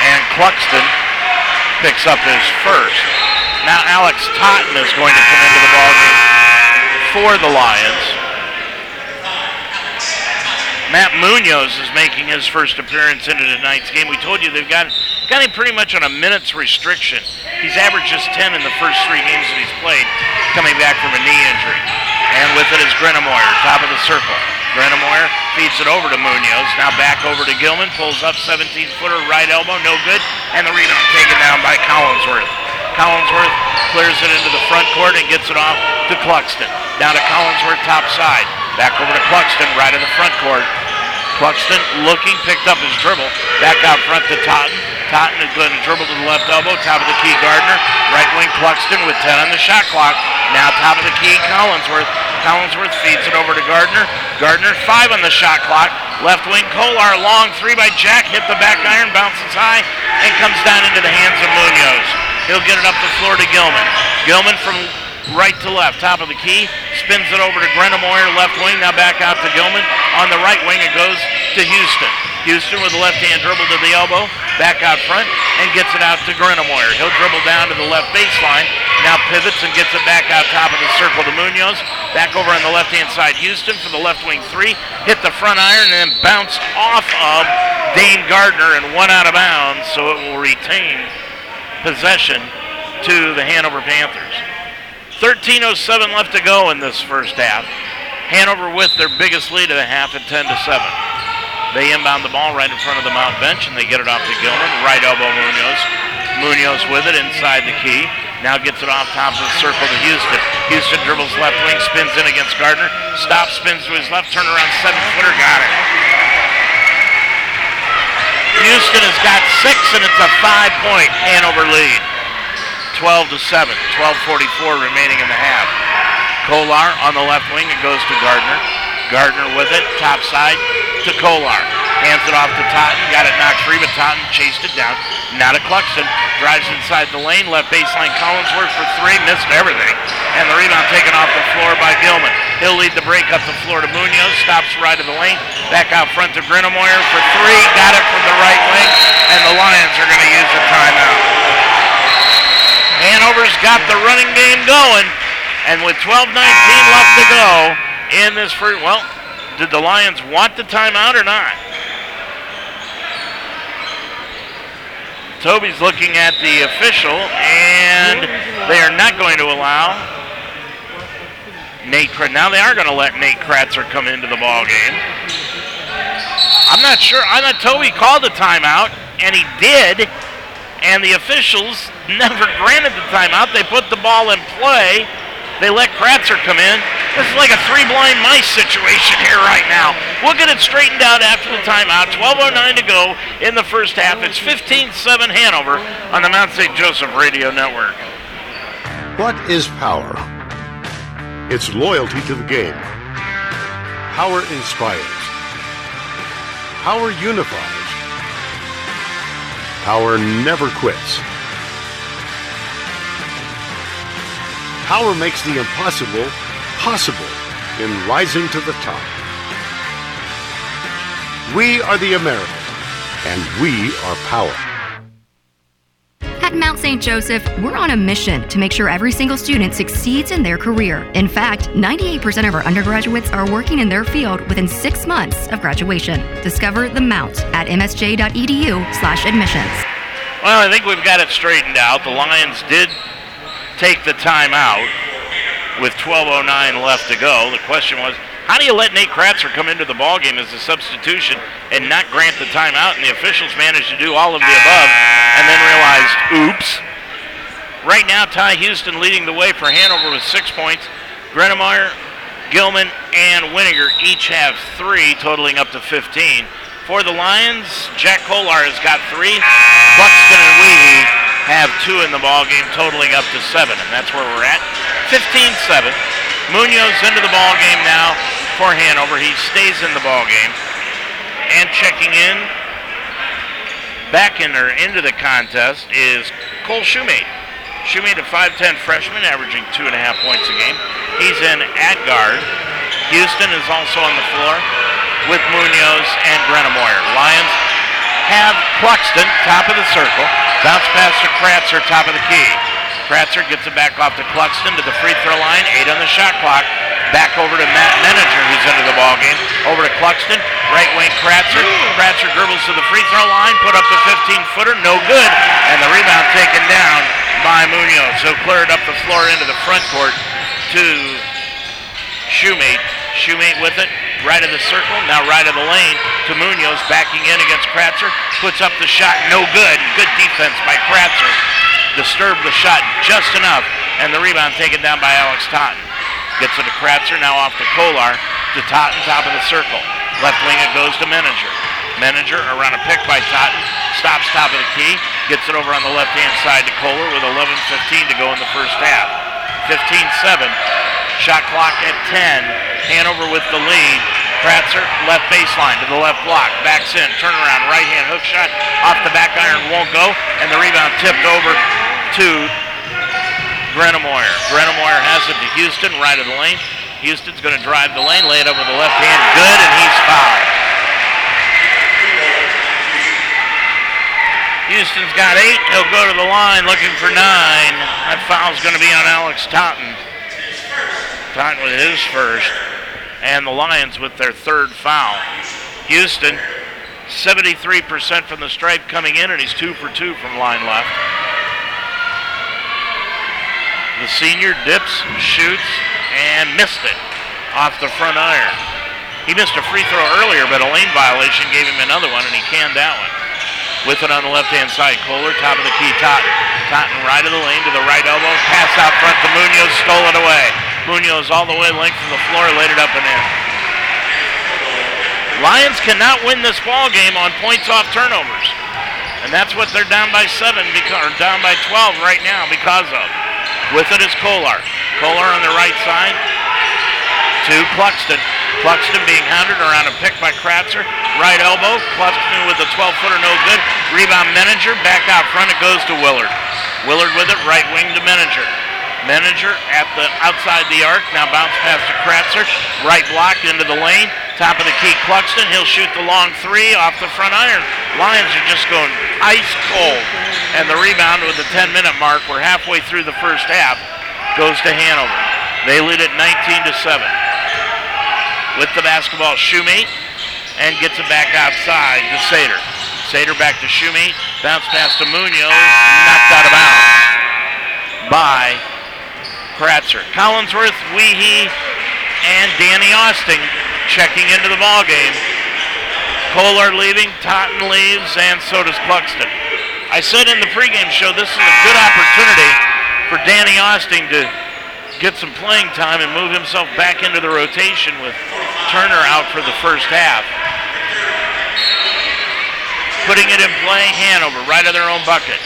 [0.06, 0.86] And Cluxton
[1.82, 3.04] picks up his first.
[3.66, 6.20] Now Alex Totten is going to come into the ballgame
[7.16, 8.06] for the Lions.
[10.94, 14.08] Matt Munoz is making his first appearance into tonight's game.
[14.08, 14.94] We told you they've got,
[15.34, 17.18] got him pretty much on a minutes restriction.
[17.58, 20.06] He's averaged just 10 in the first three games that he's played,
[20.54, 21.82] coming back from a knee injury.
[22.38, 24.38] And with it is Greenemoyer, top of the circle.
[24.78, 25.26] Greenemoyer
[25.58, 26.70] feeds it over to Munoz.
[26.78, 27.90] Now back over to Gilman.
[27.98, 30.22] Pulls up 17-footer, right elbow, no good.
[30.54, 32.46] And the rebound taken down by Collinsworth.
[32.94, 33.58] Collinsworth
[33.90, 35.82] clears it into the front court and gets it off
[36.14, 36.70] to Cluxton.
[37.02, 38.46] Down to Collinsworth, top side.
[38.78, 40.66] Back over to Cluxton, right in the front court.
[41.42, 43.26] Cluxton looking, picked up his dribble.
[43.66, 44.93] Back out front to Totten.
[45.14, 46.74] Totten is going to dribble to the left elbow.
[46.82, 47.78] Top of the key, Gardner.
[48.18, 50.18] Right wing, Cluxton with 10 on the shot clock.
[50.58, 52.10] Now top of the key, Collinsworth.
[52.42, 54.10] Collinsworth feeds it over to Gardner.
[54.42, 55.94] Gardner, five on the shot clock.
[56.26, 58.26] Left wing, Kolar, long three by Jack.
[58.26, 59.86] Hit the back iron, bounces high,
[60.26, 62.10] and comes down into the hands of Munoz.
[62.50, 63.86] He'll get it up the floor to Gilman.
[64.26, 64.82] Gilman from
[65.38, 66.66] right to left, top of the key,
[66.98, 69.86] spins it over to Greenemoyer, left wing, now back out to Gilman.
[70.18, 71.22] On the right wing, it goes
[71.54, 72.33] to Houston.
[72.44, 74.28] Houston with the left hand dribble to the elbow,
[74.60, 75.28] back out front,
[75.64, 76.92] and gets it out to Greenemoyer.
[77.00, 78.68] He'll dribble down to the left baseline,
[79.08, 81.80] now pivots and gets it back out top of the circle to Munoz.
[82.12, 84.76] Back over on the left hand side, Houston for the left wing three,
[85.08, 87.48] hit the front iron and then bounced off of
[87.96, 91.00] Dane Gardner and one out of bounds, so it will retain
[91.84, 92.44] possession
[93.08, 94.36] to the Hanover Panthers.
[95.20, 97.64] 13.07 left to go in this first half.
[98.28, 101.23] Hanover with their biggest lead of the half at 10 to 7.
[101.72, 104.12] They inbound the ball right in front of the Mount bench and they get it
[104.12, 104.72] off to Gilman.
[104.84, 105.80] Right elbow Munoz.
[106.44, 108.06] Munoz with it inside the key.
[108.44, 110.42] Now gets it off top of the circle to Houston.
[110.68, 112.92] Houston dribbles left wing, spins in against Gardner.
[113.24, 115.74] Stops, spins to his left, turn around seven footer, got it.
[118.68, 122.02] Houston has got six and it's a five point Hanover lead.
[123.02, 123.76] 12 to 7.
[123.98, 125.68] 12:44 remaining in the half.
[126.46, 127.68] Kolar on the left wing.
[127.72, 128.60] It goes to Gardner.
[129.14, 130.58] Gardner with it, top side
[131.06, 131.62] to Kolar.
[132.02, 133.00] Hands it off to Totten.
[133.14, 134.98] Got it knocked free, but Totten chased it down.
[135.38, 136.04] Now to Cluxton.
[136.42, 137.48] Drives inside the lane.
[137.48, 139.16] Left baseline Collinsworth for three.
[139.30, 139.94] Missed everything.
[140.36, 142.34] And the rebound taken off the floor by Gilman.
[142.60, 144.34] He'll lead the break up the floor to Munoz.
[144.44, 145.40] Stops right of the lane.
[145.70, 147.62] Back out front to Greenemoyer for three.
[147.78, 148.92] Got it from the right wing.
[149.30, 151.20] And the Lions are going to use the timeout.
[153.06, 155.08] Hanover's got the running game going.
[155.70, 159.02] And with 12-19 left to go in this first, well,
[159.58, 161.54] did the Lions want the timeout or not?
[165.44, 168.24] Toby's looking at the official, and
[168.72, 169.92] they are not going to allow
[171.86, 172.32] Nate Kratzer.
[172.32, 174.96] Now they are going to let Nate Kratzer come into the ball game.
[176.72, 177.22] I'm not sure.
[177.28, 180.08] I thought Toby called the timeout, and he did,
[180.82, 183.52] and the officials never granted the timeout.
[183.52, 185.06] They put the ball in play.
[185.64, 186.78] They let Kratzer come in.
[187.16, 189.96] This is like a three blind mice situation here right now.
[190.20, 192.12] We'll get it straightened out after the timeout.
[192.12, 194.22] 12.09 to go in the first half.
[194.24, 195.80] It's 15 7 Hanover
[196.12, 196.76] on the Mount St.
[196.76, 197.96] Joseph Radio Network.
[199.18, 200.12] What is power?
[201.50, 202.76] It's loyalty to the game.
[204.20, 205.24] Power inspires.
[206.84, 207.88] Power unifies.
[209.86, 211.33] Power never quits.
[214.86, 216.26] Power makes the impossible
[216.78, 217.26] possible
[217.80, 219.02] in rising to the top.
[221.56, 222.50] We are the Americans,
[223.26, 224.54] and we are power.
[226.42, 227.02] At Mount St.
[227.02, 231.04] Joseph, we're on a mission to make sure every single student succeeds in their career.
[231.14, 235.62] In fact, 98% of our undergraduates are working in their field within six months of
[235.62, 236.20] graduation.
[236.44, 239.72] Discover the Mount at msj.edu slash admissions.
[240.44, 242.04] Well, I think we've got it straightened out.
[242.04, 242.90] The Lions did
[243.78, 244.86] take the timeout
[245.82, 247.50] with 12:09 left to go.
[247.52, 248.16] The question was,
[248.46, 251.40] how do you let Nate Kratzer come into the ballgame as a substitution
[251.72, 252.96] and not grant the timeout?
[252.96, 254.90] And the officials managed to do all of the above,
[255.40, 256.16] and then realized,
[256.52, 256.80] oops.
[257.86, 260.84] Right now, Ty Houston leading the way for Hanover with six points.
[261.32, 261.92] Greenemoyer,
[262.52, 266.46] Gilman, and Winiger each have three, totaling up to 15.
[266.84, 269.40] For the Lions, Jack Kolar has got three.
[269.96, 271.04] Cluxton and Weehee
[271.48, 274.60] have two in the ball game, totaling up to seven, and that's where we're at.
[275.08, 275.88] 15-7.
[276.52, 278.12] Munoz into the ball game now.
[278.60, 279.16] for Hanover.
[279.16, 280.52] He stays in the ball game.
[281.56, 282.36] And checking in,
[284.12, 286.36] back in or into the contest is
[286.68, 287.28] Cole Shoemate.
[287.88, 290.76] Shoemate, a 5'10 freshman, averaging two and a half points a game.
[291.16, 292.44] He's in at guard.
[293.16, 294.84] Houston is also on the floor
[295.32, 297.02] with Munoz and Greenemoyer.
[297.16, 297.54] Lions
[298.28, 300.28] have Cluxton, top of the circle.
[300.64, 302.50] Bounce pass to Kratzer, top of the key.
[303.12, 306.08] Kratzer gets it back off to Cluxton to the free throw line, eight on the
[306.08, 306.64] shot clock.
[307.12, 309.38] Back over to Matt Meninger, who's into the ball game.
[309.70, 310.40] Over to Cluxton,
[310.74, 311.62] right wing Kratzer.
[312.00, 315.32] Kratzer dribbles to the free throw line, put up the 15-footer, no good,
[315.70, 317.00] and the rebound taken down
[317.46, 318.24] by Munoz.
[318.24, 320.16] So cleared up the floor into the front court
[320.74, 320.84] to
[322.32, 323.03] Shoemate.
[323.14, 323.90] Shoemate with it,
[324.26, 328.10] right of the circle, now right of the lane to Munoz, backing in against Kratzer,
[328.42, 329.78] puts up the shot, no good.
[329.94, 331.34] Good defense by Kratzer.
[331.94, 333.62] Disturbed the shot just enough,
[334.02, 335.78] and the rebound taken down by Alex Totten.
[336.42, 338.18] Gets it to Kratzer, now off to Kolar,
[338.58, 339.82] to Totten, top of the circle.
[340.26, 341.54] Left wing it goes to Meninger.
[342.02, 343.64] Meninger around a pick by Totten,
[344.02, 344.98] stops top of the key,
[345.30, 348.50] gets it over on the left-hand side to Kolar with 11.15 to go in the
[348.58, 349.33] first half.
[349.70, 350.50] 15-7.
[351.22, 352.44] Shot clock at 10.
[352.90, 354.00] Hanover with the lead.
[354.44, 356.52] Kratzer, left baseline to the left block.
[356.68, 358.52] Backs in, turnaround, right hand hook shot.
[358.84, 360.12] Off the back iron, won't go.
[360.44, 361.52] And the rebound tipped over
[362.20, 362.28] to
[363.72, 364.36] Greenemoyer.
[364.52, 366.60] Greenemoyer has it to Houston, right of the lane.
[367.02, 369.72] Houston's going to drive the lane, lay it up with the left hand, good, and
[369.80, 370.63] he's fouled.
[374.74, 375.62] Houston's got eight.
[375.70, 377.78] He'll go to the line looking for nine.
[378.10, 379.86] That foul's going to be on Alex Totten.
[381.38, 382.50] Totten with his first.
[383.22, 385.14] And the Lions with their third foul.
[385.94, 386.42] Houston,
[387.06, 390.90] 73% from the stripe coming in, and he's two for two from line left.
[394.02, 395.70] The senior dips, shoots,
[396.18, 396.98] and missed it
[397.54, 398.58] off the front iron.
[399.30, 402.34] He missed a free throw earlier, but a lane violation gave him another one, and
[402.34, 403.23] he canned that one.
[403.84, 406.32] With it on the left-hand side, Kolar, top of the key, Totten.
[406.72, 408.34] Totten right of the lane to the right elbow.
[408.48, 410.46] Pass out front to Munoz, stole it away.
[410.88, 413.22] Munoz all the way length of the floor, laid it up and in.
[415.44, 418.48] Lions cannot win this ball game on points off turnovers.
[419.28, 422.88] And that's what they're down by seven, because, or down by 12 right now because
[422.88, 423.08] of.
[423.76, 424.64] With it is Kolar.
[425.04, 426.16] Kolar on the right side
[427.52, 428.20] to Cluxton.
[428.62, 430.86] Cluxton being hounded around a pick by Kratzer.
[431.18, 431.82] Right elbow.
[431.98, 433.62] Cluxton with a 12-footer, no good.
[433.98, 434.78] Rebound Meninger.
[434.86, 435.50] Back out front.
[435.50, 436.30] It goes to Willard.
[436.86, 437.40] Willard with it.
[437.50, 438.46] Right wing to Meninger.
[439.10, 441.04] Meninger at the outside the arc.
[441.12, 442.46] Now bounce pass to Kratzer.
[442.88, 444.08] Right block into the lane.
[444.40, 445.46] Top of the key, Cluxton.
[445.52, 447.62] He'll shoot the long three off the front iron.
[448.00, 448.90] Lions are just going
[449.20, 450.04] ice cold.
[450.56, 452.24] And the rebound with the 10-minute mark.
[452.32, 453.76] We're halfway through the first half.
[454.40, 455.14] Goes to Hanover.
[455.68, 457.33] They lead it 19 to 7
[458.58, 459.90] with the basketball, Shoemate,
[460.60, 462.60] and gets it back outside to Sater.
[463.10, 467.04] Sater back to Shoemate, bounce pass to Munoz, knocked out of bounds
[468.10, 468.58] by
[469.58, 470.06] Kratzer.
[470.14, 471.50] Collinsworth, Weehee,
[472.26, 473.42] and Danny Austin
[473.88, 475.14] checking into the ball game.
[476.34, 479.30] Kolar leaving, Totten leaves, and so does Cluxton.
[479.94, 482.52] I said in the pregame show this is a good opportunity
[483.14, 484.43] for Danny Austin to
[485.04, 488.16] get some playing time and move himself back into the rotation with
[488.72, 490.24] Turner out for the first half.
[493.04, 495.44] Putting it in play, Hanover, right of their own bucket.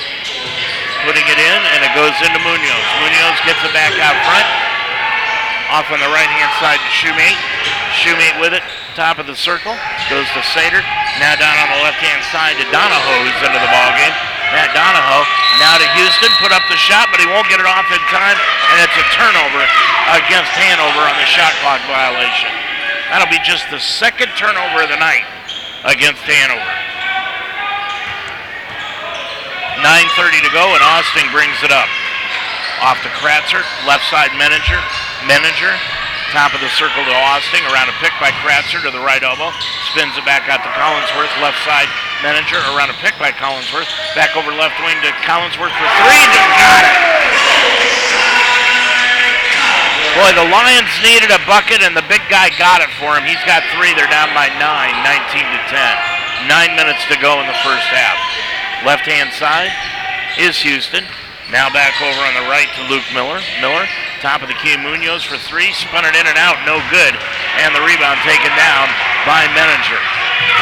[1.09, 2.85] Putting it in, and it goes into Munoz.
[3.01, 4.45] Munoz gets it back out front.
[5.73, 7.41] Off on the right-hand side to Shoemate.
[7.97, 8.61] Shoemate with it,
[8.93, 9.73] top of the circle.
[10.05, 10.85] Goes to Sater.
[11.17, 14.36] Now down on the left-hand side to Donahoe, who's into the ball game.
[14.55, 15.27] Matt Donahoe
[15.59, 18.37] now to Houston, put up the shot, but he won't get it off in time,
[18.37, 19.63] and it's a turnover
[20.13, 22.49] against Hanover on the shot clock violation.
[23.09, 25.25] That'll be just the second turnover of the night
[25.83, 26.73] against Hanover.
[29.81, 31.89] 9.30 to go, and Austin brings it up.
[32.81, 34.81] Off to Kratzer, left side Meninger.
[35.25, 35.73] Meninger,
[36.35, 39.51] top of the circle to Austin, around a pick by Kratzer to the right elbow.
[39.91, 41.87] Spins it back out to Collinsworth, left side
[42.25, 42.59] Meninger.
[42.73, 43.87] around a pick by Collinsworth.
[44.17, 46.97] Back over left wing to Collinsworth for three, and got it.
[50.17, 53.21] Boy, the Lions needed a bucket, and the big guy got it for him.
[53.21, 53.93] He's got three.
[53.93, 56.49] They're down by nine, 19 to 10.
[56.49, 58.17] Nine minutes to go in the first half.
[58.81, 59.69] Left-hand side
[60.41, 61.05] is Houston.
[61.53, 63.37] Now back over on the right to Luke Miller.
[63.61, 63.85] Miller,
[64.19, 65.73] top of the key, Munoz for three.
[65.73, 67.13] Spun it in and out, no good.
[67.61, 68.85] And the rebound taken down
[69.25, 70.01] by Meninger.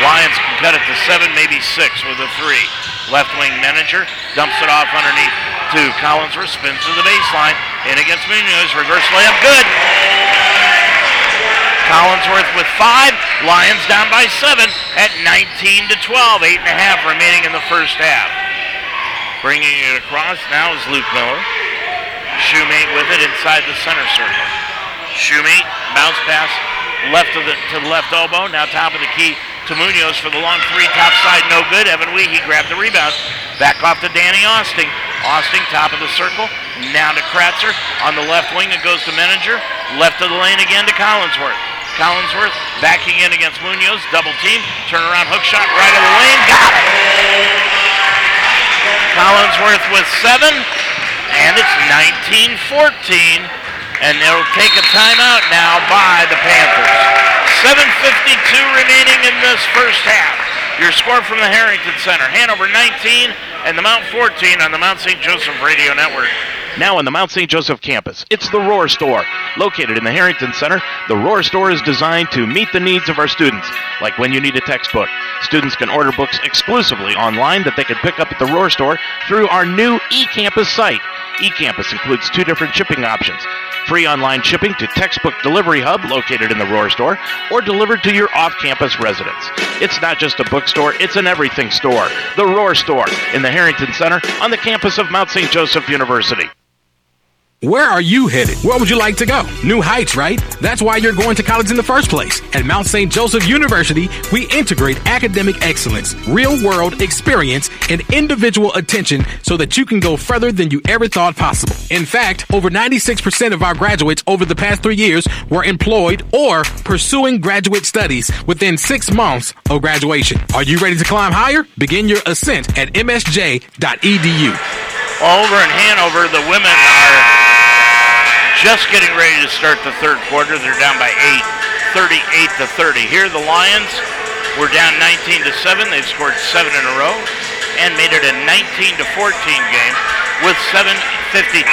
[0.03, 2.66] Lions can cut it to seven, maybe six with a three.
[3.12, 4.03] Left wing Meninger
[4.34, 5.36] dumps it off underneath
[5.76, 7.58] to Collinsworth, spins to the baseline,
[7.89, 9.68] in against Munoz, reverse layup, good.
[11.86, 13.14] Collinsworth with five.
[13.45, 14.66] Lions down by seven
[14.97, 16.43] at 19 to 12.
[16.43, 18.30] Eight and a half remaining in the first half.
[19.45, 21.38] Bringing it across now is Luke Miller.
[22.42, 24.48] Shoemate with it inside the center circle.
[25.16, 26.52] Shoemate bounce pass
[27.12, 28.48] left to the to the left elbow.
[28.48, 29.36] Now top of the key
[29.68, 31.90] to Munoz for the long three, top side, no good.
[31.90, 33.18] Evan Weehee grabbed the rebound.
[33.58, 34.86] Back off to Danny Austin.
[35.26, 36.46] Austin, top of the circle.
[36.94, 37.74] Now to Kratzer.
[38.06, 39.58] On the left wing, it goes to Menninger.
[39.98, 41.58] Left of the lane again to Collinsworth.
[41.98, 44.06] Collinsworth backing in against Munoz.
[44.14, 44.62] Double team.
[44.86, 46.42] Turnaround hook shot right of the lane.
[46.46, 47.66] Got it.
[49.18, 50.54] Collinsworth with seven.
[51.44, 51.76] And it's
[52.32, 53.44] 19-14.
[54.04, 57.26] And they'll take a timeout now by the Panthers.
[57.64, 60.36] 7.52 remaining in this first half.
[60.80, 62.28] Your score from the Harrington Center.
[62.28, 63.32] Hanover 19
[63.64, 65.20] and the Mount 14 on the Mount St.
[65.22, 66.28] Joseph Radio Network.
[66.78, 67.50] Now on the Mount St.
[67.50, 69.24] Joseph campus, it's the Roar Store.
[69.56, 73.18] Located in the Harrington Center, the Roar Store is designed to meet the needs of
[73.18, 73.66] our students.
[74.02, 75.08] Like when you need a textbook,
[75.42, 79.00] students can order books exclusively online that they can pick up at the Roar Store
[79.26, 81.00] through our new eCampus site.
[81.42, 83.42] eCampus includes two different shipping options
[83.88, 87.18] free online shipping to Textbook Delivery Hub located in the Roar Store
[87.52, 89.46] or delivered to your off campus residence.
[89.80, 92.08] It's not just a bookstore, it's an everything store.
[92.36, 95.52] The Roar Store in the Harrington Center on the campus of Mount St.
[95.52, 96.46] Joseph University.
[97.62, 98.58] Where are you headed?
[98.60, 99.41] Where would you like to go?
[99.64, 100.39] New heights, right?
[100.62, 102.41] That's why you're going to college in the first place.
[102.53, 103.10] At Mount St.
[103.12, 109.86] Joseph University, we integrate academic excellence, real world experience, and individual attention so that you
[109.86, 111.76] can go further than you ever thought possible.
[111.89, 116.64] In fact, over 96% of our graduates over the past three years were employed or
[116.84, 120.39] pursuing graduate studies within six months of graduation.
[120.53, 121.66] Are you ready to climb higher?
[121.78, 123.62] Begin your ascent at msj.edu.
[125.24, 127.18] Over in Hanover, the women are
[128.59, 130.59] just getting ready to start the third quarter.
[130.59, 131.45] They're down by eight,
[131.95, 132.20] 38
[132.59, 133.07] to 30.
[133.07, 133.88] Here, the Lions
[134.59, 135.88] were down 19 to 7.
[135.88, 137.16] They've scored seven in a row
[137.80, 139.32] and made it a 19 to 14
[139.72, 139.95] game
[140.43, 141.63] with 7.52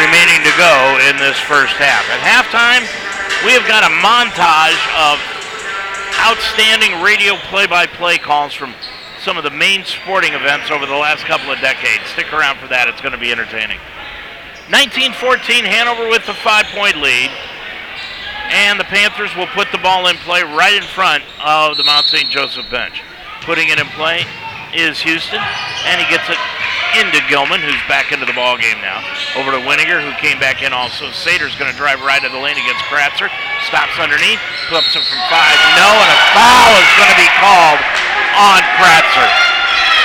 [0.00, 2.08] remaining to go in this first half.
[2.08, 2.88] At halftime,
[3.44, 5.20] we have got a montage of
[6.16, 8.72] outstanding radio play-by-play calls from
[9.24, 12.04] some of the main sporting events over the last couple of decades.
[12.12, 12.92] Stick around for that.
[12.92, 13.80] It's going to be entertaining.
[14.68, 17.32] 1914 Hanover with the five-point lead.
[18.52, 22.04] And the Panthers will put the ball in play right in front of the Mount
[22.04, 22.28] St.
[22.28, 23.00] Joseph bench.
[23.48, 24.28] Putting it in play
[24.76, 25.40] is Houston,
[25.88, 26.36] and he gets it
[27.00, 29.00] into Gilman, who's back into the ball game now.
[29.40, 31.08] Over to Winiger, who came back in also.
[31.16, 33.32] Sater's going to drive right of the lane against Kratzer.
[33.64, 35.56] Stops underneath, flips him from five.
[35.80, 37.80] No, and a foul is going to be called
[38.36, 39.30] on Kratzer.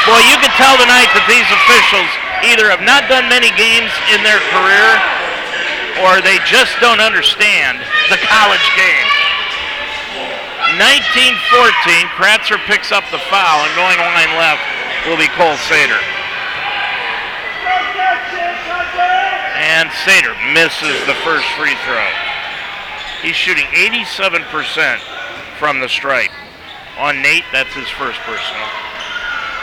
[0.07, 2.09] Boy, you can tell tonight that these officials
[2.45, 4.87] either have not done many games in their career
[6.05, 9.09] or they just don't understand the college game.
[10.77, 14.61] 1914, Kratzer picks up the foul, and going line left
[15.07, 15.99] will be Cole Sater.
[19.59, 22.07] And Sater misses the first free throw.
[23.21, 24.99] He's shooting 87%
[25.57, 26.31] from the stripe.
[26.99, 28.67] On Nate, that's his first personal.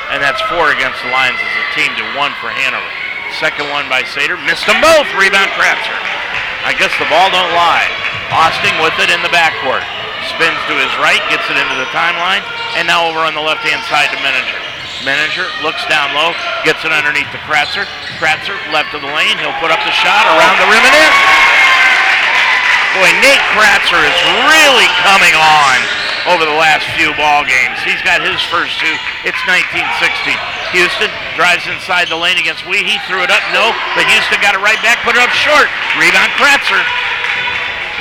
[0.09, 2.89] And that's four against the Lions as a team to one for Hanover.
[3.37, 4.41] Second one by Sater.
[4.49, 5.05] Missed them both.
[5.21, 6.01] Rebound Kratzer.
[6.65, 7.85] I guess the ball don't lie.
[8.33, 9.85] Austin with it in the backcourt.
[10.33, 12.41] Spins to his right, gets it into the timeline,
[12.75, 14.59] and now over on the left-hand side to Menninger.
[15.05, 16.33] Menninger looks down low,
[16.65, 17.85] gets it underneath to Kratzer.
[18.17, 19.37] Kratzer left of the lane.
[19.39, 21.13] He'll put up the shot around the rim and in.
[22.97, 24.19] Boy, Nate Kratzer is
[24.49, 27.79] really coming on over the last few ball games.
[27.87, 28.95] He's got his first two.
[29.23, 30.35] It's 1960.
[30.75, 32.99] Houston drives inside the lane against Weehee.
[33.07, 35.71] Threw it up, no, but Houston got it right back, put it up short.
[35.99, 36.83] Rebound Kratzer.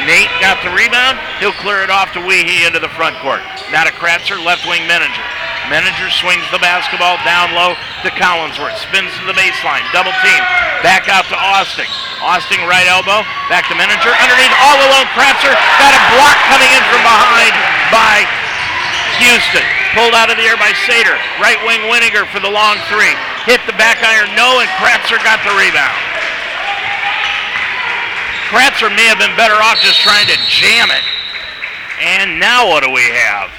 [0.03, 1.15] Nate got the rebound.
[1.39, 3.39] He'll clear it off to Weehee into the front court.
[3.71, 5.23] Now to Kratzer, left wing Menninger.
[5.71, 7.73] Menninger swings the basketball down low
[8.05, 8.77] to Collinsworth.
[8.77, 9.81] Spins to the baseline.
[9.95, 10.41] Double team.
[10.85, 11.89] Back out to Austin.
[12.21, 13.25] Austin right elbow.
[13.49, 14.13] Back to Menninger.
[14.21, 15.53] Underneath all alone Kratzer.
[15.81, 17.53] Got a block coming in from behind
[17.89, 18.27] by
[19.25, 19.65] Houston.
[19.97, 21.17] Pulled out of the air by Sater.
[21.41, 23.15] Right wing Winiger for the long three.
[23.49, 24.29] Hit the back iron.
[24.37, 25.97] No, and Kratzer got the rebound.
[28.49, 31.05] Kratzer may have been better off just trying to jam it.
[32.01, 33.49] And now what do we have?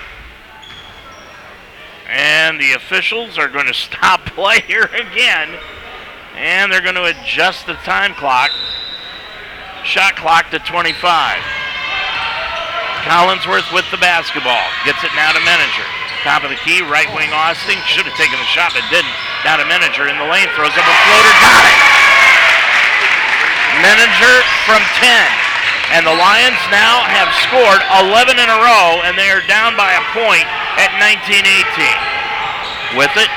[2.08, 5.58] And the officials are going to stop play here again.
[6.36, 8.50] And they're going to adjust the time clock.
[9.82, 10.94] Shot clock to 25.
[13.06, 14.62] Collinsworth with the basketball.
[14.84, 15.86] Gets it now to Menninger.
[16.22, 17.78] Top of the key, right wing Austin.
[17.86, 19.14] Should have taken the shot, but didn't.
[19.42, 20.50] Now to Menninger in the lane.
[20.54, 21.34] Throws up a floater.
[21.42, 22.45] Got it.
[23.84, 25.12] Menninger from 10.
[25.94, 29.94] And the Lions now have scored 11 in a row, and they are down by
[29.94, 30.50] a point
[30.82, 32.98] at 19-18.
[32.98, 33.30] With it,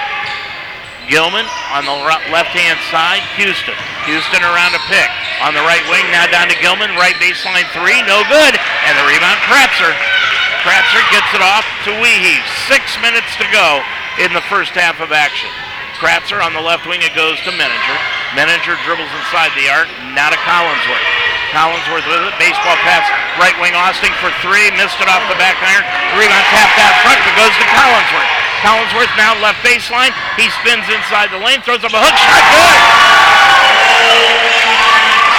[1.09, 1.97] Gilman on the
[2.29, 3.21] left-hand side.
[3.37, 3.73] Houston.
[4.05, 5.09] Houston around a pick.
[5.41, 6.93] On the right wing, now down to Gilman.
[6.97, 8.53] Right baseline three, no good.
[8.57, 9.93] And the rebound, Kratzer.
[10.61, 12.41] Kratzer gets it off to Weehee.
[12.69, 13.81] Six minutes to go
[14.21, 15.49] in the first half of action.
[15.99, 17.97] Kratzer on the left wing, it goes to Menninger.
[18.31, 21.07] Menninger dribbles inside the arc, now to Collinsworth.
[21.51, 23.03] Collinsworth with it, baseball pass,
[23.35, 25.83] right wing Austin for three, missed it off the back iron.
[26.15, 28.31] Rebound tapped out front, but goes to Collinsworth.
[28.63, 30.15] Collinsworth now left baseline.
[30.39, 32.43] He spins inside the lane, throws up a hook shot.
[32.47, 32.79] Good.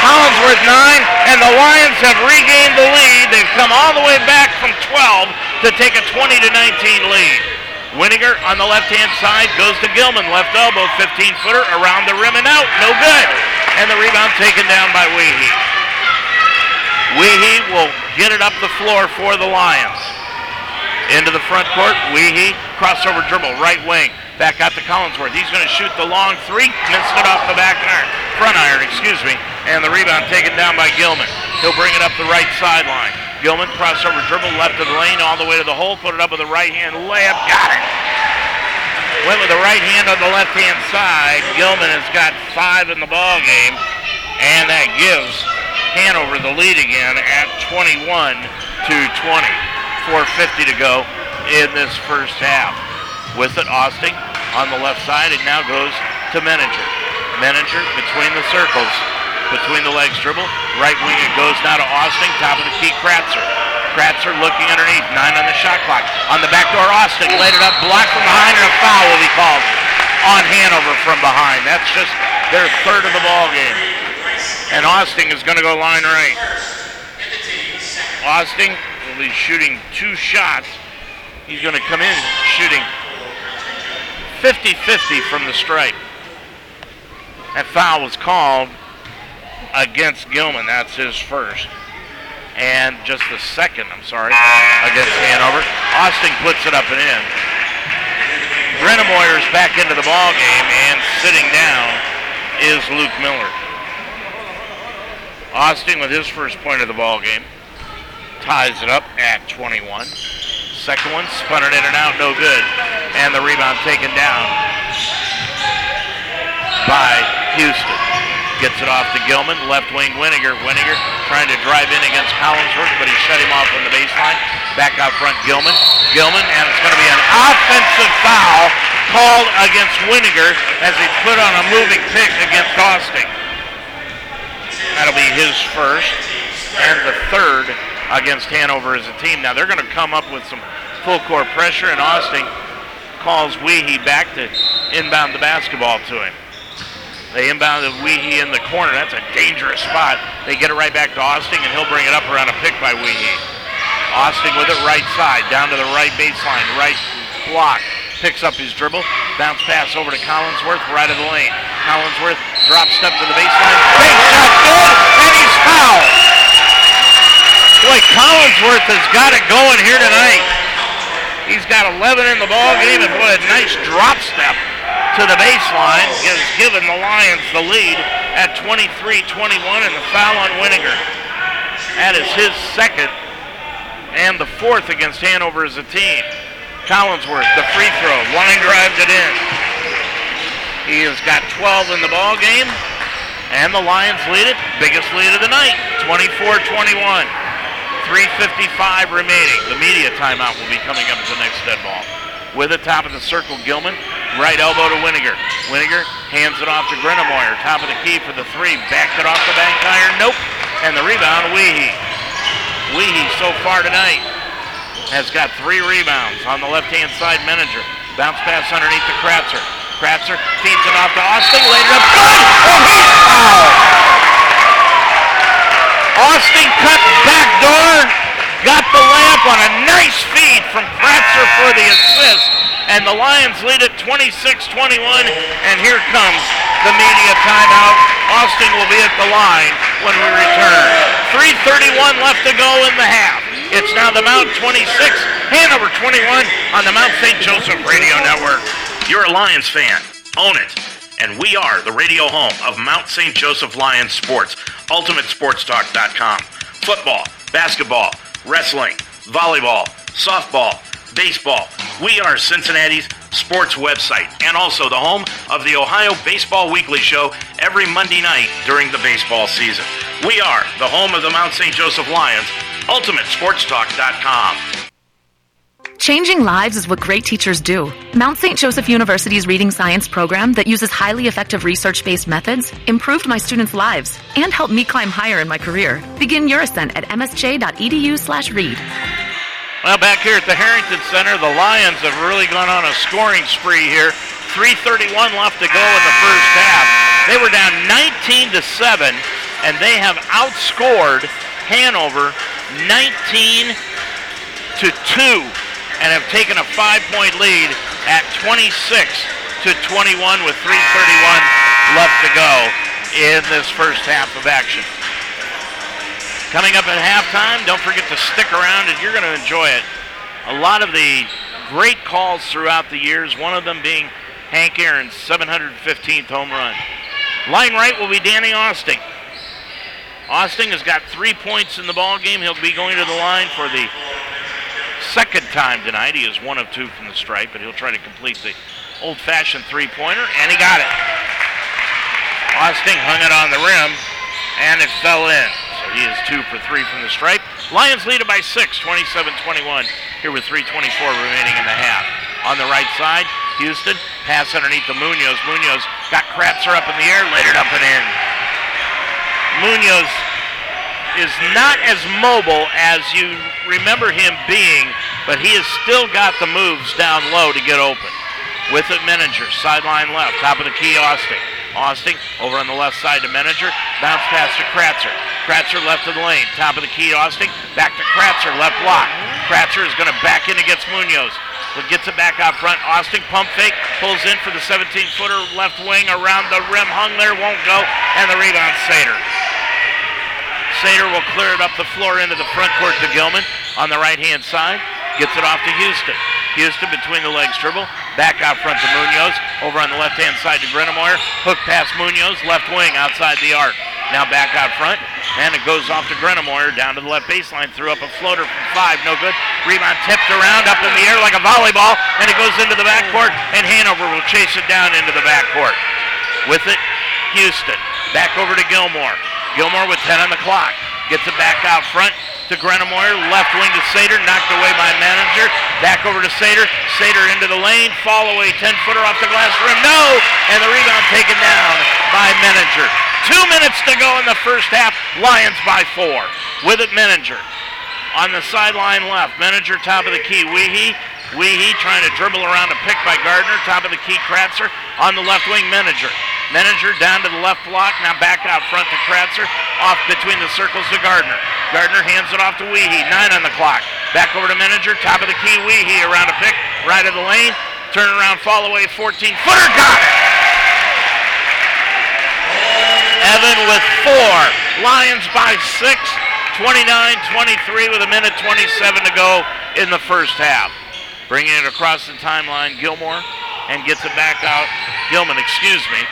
[0.05, 3.33] Collinsworth nine, and the Lions have regained the lead.
[3.33, 5.29] They've come all the way back from 12
[5.65, 7.50] to take a 20 to 19 lead.
[7.99, 12.47] Winiger on the left-hand side goes to Gilman, left elbow, 15-footer around the rim and
[12.47, 13.29] out, no good.
[13.83, 15.55] And the rebound taken down by Weehee.
[17.19, 19.99] Weehee will get it up the floor for the Lions.
[21.11, 24.15] Into the front court, Weehee, crossover dribble, right wing.
[24.41, 25.37] Back out to Collinsworth.
[25.37, 26.73] He's going to shoot the long three.
[26.89, 28.09] Missed it off the back iron,
[28.41, 29.37] front iron, excuse me.
[29.69, 31.29] And the rebound taken down by Gilman.
[31.61, 33.13] He'll bring it up the right sideline.
[33.45, 36.01] Gilman, crossover dribble, left of the lane, all the way to the hole.
[36.01, 37.37] Put it up with the right hand layup.
[37.53, 37.85] Got it.
[39.29, 41.45] Went with the right hand on the left hand side.
[41.61, 43.77] Gilman has got five in the ball game,
[44.41, 45.37] and that gives
[45.93, 48.09] Hanover the lead again at 21
[48.89, 49.53] to 20.
[50.09, 51.05] 4.50 to go
[51.53, 52.73] in this first half.
[53.37, 54.17] With it, Austin
[54.55, 55.31] on the left side.
[55.31, 55.93] It now goes
[56.35, 56.87] to Menninger.
[57.39, 58.95] Menninger between the circles,
[59.51, 60.47] between the legs dribble.
[60.79, 62.31] Right wing it goes now to Austin.
[62.43, 63.43] Top of the key, Kratzer.
[63.97, 65.07] Kratzer looking underneath.
[65.15, 66.07] Nine on the shot clock.
[66.31, 69.23] On the back door, Austin laid it up, blocked from behind, and a foul will
[69.23, 69.65] be called
[70.31, 71.67] on Hanover from behind.
[71.67, 72.13] That's just
[72.55, 73.79] their third of the ball game.
[74.73, 76.39] And Austin is going to go line right.
[78.25, 78.77] Austin
[79.09, 80.69] will be shooting two shots.
[81.47, 82.17] He's going to come in
[82.55, 82.83] shooting
[84.41, 85.95] 50-50 from the stripe.
[87.53, 88.73] That foul was called
[89.77, 90.65] against Gilman.
[90.67, 91.69] That's his first.
[92.57, 94.33] And just the second, I'm sorry,
[94.89, 95.61] against Hanover.
[96.01, 97.23] Austin puts it up and in.
[98.81, 101.89] Greenemoyer's back into the ball game, and sitting down
[102.65, 103.49] is Luke Miller.
[105.53, 107.43] Austin with his first point of the ball game
[108.41, 110.07] ties it up at 21.
[110.81, 112.65] Second one, spun it in and out, no good.
[113.21, 114.45] And the rebound taken down
[116.89, 117.21] by
[117.61, 118.01] Houston.
[118.65, 120.57] Gets it off to Gilman, left wing Winiger.
[120.65, 120.97] Winiger
[121.29, 124.41] trying to drive in against Collinsworth, but he shut him off on the baseline.
[124.73, 125.77] Back out front, Gilman.
[126.17, 128.73] Gilman, and it's going to be an offensive foul
[129.13, 133.29] called against Winiger as he put on a moving pick against Austin.
[134.97, 136.17] That'll be his first
[136.81, 137.69] and the third
[138.11, 139.43] against Hanover as a team.
[139.43, 140.61] Now they're going to come up with some
[141.07, 142.45] full court pressure, and Austin
[143.23, 144.51] calls Weehee back to
[144.93, 146.35] inbound the basketball to him.
[147.33, 148.91] They inbound the Weehee in the corner.
[148.91, 150.19] That's a dangerous spot.
[150.47, 152.75] They get it right back to Austin, and he'll bring it up around a pick
[152.83, 153.39] by Weehee.
[154.11, 156.99] Austin with it right side, down to the right baseline, right
[157.47, 157.79] block.
[158.19, 159.01] Picks up his dribble,
[159.39, 161.55] bounce pass over to Collinsworth, right of the lane.
[161.87, 162.37] Collinsworth
[162.67, 163.79] drop step to the baseline.
[163.97, 166.20] Big shot, good, and he's fouled.
[167.91, 170.47] Boy, Collinsworth has got it going here tonight.
[171.51, 174.55] He's got 11 in the ball game, and boy, a nice drop step
[175.19, 177.99] to the baseline has given the Lions the lead
[178.39, 179.35] at 23-21,
[179.83, 180.95] and the foul on Winiger.
[181.99, 183.11] That is his second
[184.15, 186.23] and the fourth against Hanover as a team.
[186.87, 189.33] Collinsworth, the free throw, line drives it in.
[190.87, 192.71] He has got 12 in the ball game,
[193.51, 195.75] and the Lions lead it, biggest lead of the night,
[196.07, 197.50] 24-21.
[198.11, 199.61] 3.55 remaining.
[199.71, 202.03] The media timeout will be coming up at the next dead ball.
[202.59, 203.95] With the top of the circle, Gilman.
[204.35, 205.39] Right elbow to Winiger.
[205.71, 206.03] Winiger
[206.35, 207.55] hands it off to Greenemoyer.
[207.63, 208.75] Top of the key for the three.
[208.91, 210.19] Backed it off the bank iron.
[210.19, 210.35] Nope.
[210.83, 211.95] And the rebound, Weehee.
[212.99, 214.19] Weehee so far tonight
[215.15, 216.43] has got three rebounds.
[216.51, 217.87] On the left-hand side, Menninger.
[218.19, 219.63] Bounce pass underneath to Kratzer.
[220.03, 220.35] Kratzer
[220.67, 221.63] feeds it off to Austin.
[221.63, 222.03] Laid it up.
[222.11, 222.43] Good!
[222.67, 223.71] Oh, he's fouled!
[223.71, 224.10] Oh!
[226.21, 227.97] Austin cut back door,
[228.69, 232.45] got the layup on a nice feed from Kratzer for the assist,
[232.93, 236.43] and the Lions lead it 26-21, and here comes
[236.85, 237.97] the media timeout.
[238.37, 239.73] Austin will be at the line
[240.05, 240.89] when we return.
[241.33, 243.41] 3.31 left to go in the half.
[243.73, 244.93] It's now the Mount 26,
[245.49, 246.45] Hanover 21
[246.77, 247.41] on the Mount St.
[247.41, 248.61] Joseph Radio Network.
[249.09, 250.05] You're a Lions fan.
[250.37, 253.35] Own it and we are the radio home of Mount St.
[253.35, 254.57] Joseph Lions Sports,
[254.89, 256.39] UltimateSportsTalk.com.
[256.83, 258.11] football, basketball,
[258.47, 259.85] wrestling, volleyball,
[260.17, 260.81] softball,
[261.15, 261.69] baseball.
[262.03, 267.33] We are Cincinnati's sports website and also the home of the Ohio Baseball Weekly Show
[267.59, 269.85] every Monday night during the baseball season.
[270.27, 271.75] We are the home of the Mount St.
[271.75, 272.47] Joseph Lions,
[272.87, 274.57] UltimateSportsTalk.com.
[276.01, 277.93] Changing lives is what great teachers do.
[278.15, 278.57] Mount St.
[278.57, 283.75] Joseph University's Reading Science program that uses highly effective research based methods improved my students'
[283.75, 286.03] lives and helped me climb higher in my career.
[286.19, 288.79] Begin your ascent at msj.edu/slash read.
[289.85, 293.45] Well, back here at the Harrington Center, the Lions have really gone on a scoring
[293.45, 294.13] spree here.
[294.57, 296.89] 3:31 left to go in the first half.
[297.29, 297.77] They were down
[298.25, 299.15] 19 to 7,
[299.69, 301.29] and they have outscored
[301.69, 302.33] Hanover
[302.89, 303.77] 19
[304.81, 305.60] to 2
[306.01, 307.69] and have taken a five-point lead
[308.09, 308.73] at 26
[309.63, 311.43] to 21 with 3:31
[311.97, 312.55] left to go
[313.13, 314.85] in this first half of action.
[316.51, 319.85] Coming up at halftime, don't forget to stick around and you're going to enjoy it.
[320.49, 321.27] A lot of the
[321.69, 324.09] great calls throughout the years, one of them being
[324.51, 326.75] Hank Aaron's 715th home run.
[327.49, 328.97] Line right will be Danny Austin.
[330.29, 332.41] Austin has got three points in the ball game.
[332.41, 333.87] He'll be going to the line for the
[335.01, 336.15] second time tonight.
[336.15, 338.55] He is one of two from the stripe, but he'll try to complete the
[339.03, 340.91] old-fashioned three-pointer, and he got it.
[342.61, 343.91] Austin hung it on the rim,
[344.61, 345.49] and it fell in.
[345.81, 347.41] So he is two for three from the stripe.
[347.73, 349.89] Lions lead it by six, 27-21,
[350.21, 352.05] here with 3.24 remaining in the half.
[352.45, 353.25] On the right side,
[353.61, 355.41] Houston, pass underneath the Munoz.
[355.49, 358.05] Munoz got Kratzer up in the air, laid it up and in.
[359.65, 360.09] Munoz
[361.19, 363.35] is not as mobile as you
[363.67, 364.87] remember him being,
[365.27, 368.11] but he has still got the moves down low to get open.
[368.71, 371.41] With it, Meninger, sideline left, top of the key, Austin.
[371.75, 373.71] Austin over on the left side to Meninger,
[374.03, 375.11] bounce pass to Kratzer.
[375.47, 377.51] Kratzer left of the lane, top of the key, Austin.
[377.75, 379.11] Back to Kratzer, left block.
[379.51, 381.35] Kratzer is going to back in against Munoz.
[381.75, 382.83] But gets it back out front.
[382.83, 387.35] Austin pump fake, pulls in for the 17-footer left wing around the rim, hung there,
[387.35, 387.79] won't go,
[388.19, 389.15] and the rebound Sater.
[390.81, 393.45] Sater will clear it up the floor into the front court to Gilman
[393.77, 394.81] on the right-hand side.
[395.21, 396.17] Gets it off to Houston.
[396.57, 397.85] Houston between the legs dribble.
[398.17, 399.37] Back out front to Munoz.
[399.61, 401.21] Over on the left-hand side to Greenemoyer.
[401.45, 402.41] Hook pass Munoz.
[402.49, 403.77] Left wing outside the arc.
[404.09, 404.97] Now back out front.
[405.37, 407.69] And it goes off to Greenemoyer down to the left baseline.
[407.77, 408.97] Threw up a floater from five.
[409.05, 409.37] No good.
[409.69, 411.93] Rebound tipped around up in the air like a volleyball.
[412.25, 413.31] And it goes into the backcourt.
[413.53, 415.77] And Hanover will chase it down into the backcourt.
[416.49, 416.81] With it,
[417.37, 417.79] Houston.
[418.17, 419.15] Back over to Gilmore.
[419.59, 420.75] Gilmore with 10 on the clock.
[421.11, 422.15] Gets it back out front
[422.51, 423.19] to Greenemoyer.
[423.35, 424.19] Left wing to Sater.
[424.23, 425.51] Knocked away by Meninger.
[425.83, 426.67] Back over to Sater.
[426.99, 427.91] Sater into the lane.
[428.07, 428.55] Fall away.
[428.59, 429.79] 10-footer off the glass rim.
[429.83, 430.03] No!
[430.55, 431.75] And the rebound taken down
[432.15, 432.87] by Meninger.
[433.27, 434.95] Two minutes to go in the first half.
[435.19, 436.23] Lions by four.
[436.63, 437.39] With it, Meninger.
[438.19, 439.35] On the sideline left.
[439.39, 440.47] Meninger top of the key.
[440.47, 440.95] Weehee.
[441.39, 443.55] Weehee trying to dribble around a pick by Gardner.
[443.63, 444.67] Top of the key, Kratzer.
[444.99, 446.11] On the left wing, Meninger.
[446.51, 447.95] Meninger down to the left block.
[448.03, 449.47] Now back out front to Kratzer.
[449.79, 451.39] Off between the circles to Gardner.
[451.71, 453.07] Gardner hands it off to Weehee.
[453.07, 453.87] Nine on the clock.
[454.11, 454.99] Back over to Meninger.
[455.07, 456.59] Top of the key, Weehee around a pick.
[456.83, 457.55] Right of the lane.
[457.95, 459.71] Turn around, fall away, 14-footer.
[459.79, 460.15] Got it!
[463.39, 464.39] Evan with four.
[464.83, 465.99] Lions by six.
[466.59, 469.43] 29-23 with a minute 27 to go
[469.79, 470.75] in the first half.
[471.31, 473.23] Bringing it across the timeline, Gilmore,
[473.71, 474.67] and gets it back out.
[475.15, 476.03] Gilman, excuse me.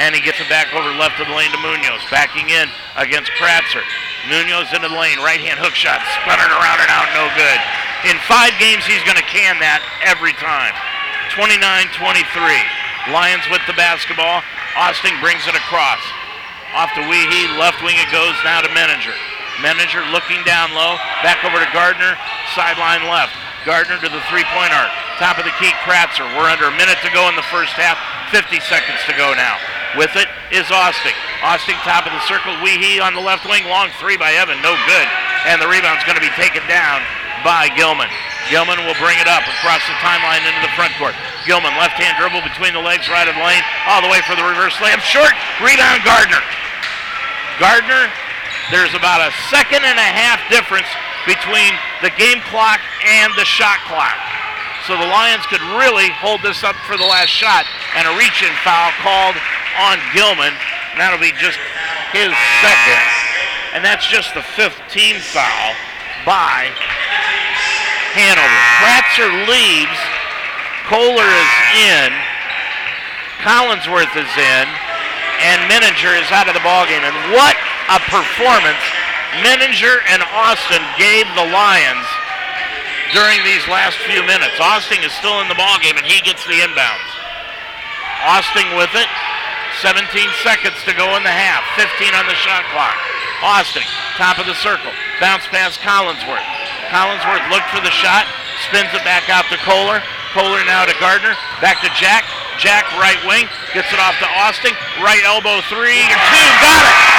[0.00, 2.00] And he gets it back over left of the lane to Munoz.
[2.08, 3.84] Backing in against Kratzer.
[4.32, 5.20] Munoz into the lane.
[5.20, 6.00] Right hand hook shot.
[6.24, 7.04] Spinning around and out.
[7.12, 7.60] No good.
[8.08, 10.72] In five games, he's going to can that every time.
[11.36, 13.12] 29-23.
[13.12, 14.40] Lions with the basketball.
[14.72, 16.00] Austin brings it across.
[16.72, 17.60] Off to Weehee.
[17.60, 19.12] Left wing it goes now to Meninger.
[19.60, 20.96] Meninger looking down low.
[21.20, 22.16] Back over to Gardner.
[22.56, 23.36] Sideline left.
[23.64, 24.90] Gardner to the three-point arc.
[25.22, 26.26] Top of the key, Kratzer.
[26.34, 27.94] We're under a minute to go in the first half.
[28.34, 29.54] 50 seconds to go now.
[29.94, 31.14] With it is Austin.
[31.44, 32.56] Austin top of the circle.
[32.64, 33.62] Weehee on the left wing.
[33.70, 34.58] Long three by Evan.
[34.64, 35.08] No good.
[35.46, 37.04] And the rebound's going to be taken down
[37.46, 38.10] by Gilman.
[38.50, 41.14] Gilman will bring it up across the timeline into the front court.
[41.46, 44.42] Gilman, left-hand dribble between the legs, right of the lane, all the way for the
[44.42, 45.02] reverse layup.
[45.02, 46.42] Short, rebound Gardner.
[47.62, 48.10] Gardner,
[48.74, 50.90] there's about a second and a half difference
[51.26, 54.16] between the game clock and the shot clock.
[54.86, 58.50] So the Lions could really hold this up for the last shot and a reach-in
[58.66, 59.38] foul called
[59.78, 60.50] on Gilman.
[60.50, 61.58] And that'll be just
[62.10, 63.06] his second.
[63.78, 65.72] And that's just the fifth team foul
[66.26, 66.68] by
[68.18, 68.60] Hanover.
[68.82, 69.98] Kratzer leaves.
[70.90, 72.10] Kolar is in.
[73.46, 74.66] Collinsworth is in.
[75.46, 77.06] And Meninger is out of the ballgame.
[77.06, 77.54] And what
[77.86, 78.82] a performance
[79.40, 82.04] Meninger and Austin gave the Lions
[83.16, 84.60] during these last few minutes.
[84.60, 87.08] Austin is still in the ball game, and he gets the inbounds.
[88.28, 89.08] Austin with it.
[89.80, 90.04] 17
[90.44, 91.64] seconds to go in the half.
[91.80, 92.96] 15 on the shot clock.
[93.40, 93.82] Austin,
[94.20, 94.92] top of the circle.
[95.18, 96.44] Bounce past Collinsworth.
[96.92, 98.28] Collinsworth looked for the shot.
[98.68, 100.04] Spins it back out to Kolar.
[100.36, 101.34] Kolar now to Gardner.
[101.60, 102.24] Back to Jack.
[102.60, 103.48] Jack right wing.
[103.72, 104.72] Gets it off to Austin.
[105.00, 106.04] Right elbow three.
[106.04, 106.20] Two.
[106.60, 107.11] Got it.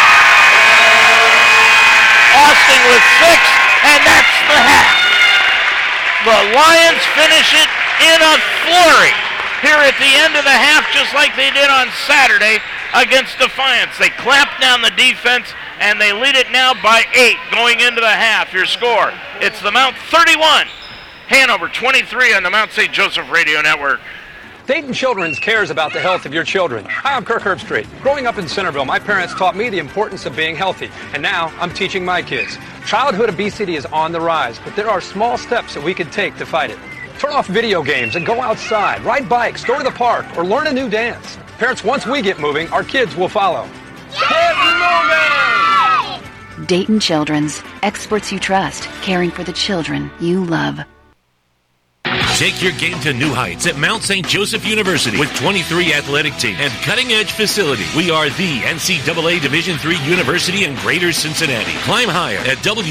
[2.73, 3.41] Austin with six.
[3.85, 4.97] And that's the half.
[6.25, 7.69] The Lions finish it
[8.01, 9.13] in a flurry
[9.61, 12.59] here at the end of the half, just like they did on Saturday
[12.95, 13.97] against Defiance.
[13.97, 18.09] They clamped down the defense and they lead it now by eight going into the
[18.09, 18.53] half.
[18.53, 20.67] Your score, it's the Mount 31,
[21.27, 22.91] Hanover 23 on the Mount St.
[22.91, 23.99] Joseph Radio Network.
[24.65, 26.85] Dayton Children's cares about the health of your children.
[26.85, 27.85] Hi, I'm Kirk Herbstreit.
[28.01, 31.51] Growing up in Centerville, my parents taught me the importance of being healthy, and now
[31.59, 32.57] I'm teaching my kids.
[32.85, 36.37] Childhood obesity is on the rise, but there are small steps that we can take
[36.37, 36.79] to fight it.
[37.19, 40.67] Turn off video games and go outside, ride bikes, go to the park, or learn
[40.67, 41.37] a new dance.
[41.57, 43.67] Parents, once we get moving, our kids will follow.
[44.29, 44.55] Get
[46.15, 46.67] moving!
[46.67, 50.79] Dayton Children's, experts you trust, caring for the children you love.
[52.37, 54.27] Take your game to new heights at Mount St.
[54.27, 57.85] Joseph University with 23 athletic teams and cutting-edge facility.
[57.95, 61.73] We are the NCAA Division III university in Greater Cincinnati.
[61.83, 62.83] Climb higher at www.msj.edu.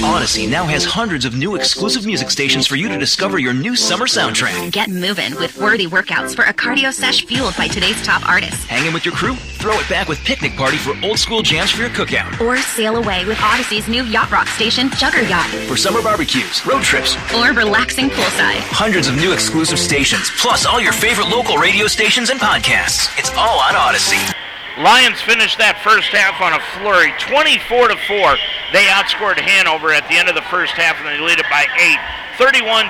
[0.00, 3.76] Audacy now has hundreds of new exclusive music stations for you to discover your new
[3.76, 4.72] summer soundtrack.
[4.72, 8.64] Get moving with worthy workouts for a cardio sesh fueled by today's top artists.
[8.64, 9.34] Hanging with your crew?
[9.36, 12.40] Throw it back with Picnic Party for old school jams for your cookout.
[12.40, 15.48] Or sail away with Audacy's new yacht rock station, Jugger Yacht.
[15.68, 18.60] For summer barbecues, road trips, or relaxing poolside.
[18.72, 23.16] Hundreds of new exclusive stations, plus all your favorite local radio stations and podcasts.
[23.18, 24.32] It's all on Audacy.
[24.80, 28.40] Lions finished that first half on a flurry, 24 to 4.
[28.72, 31.68] They outscored Hanover at the end of the first half, and they lead it by
[31.76, 32.00] eight,
[32.40, 32.88] 31-23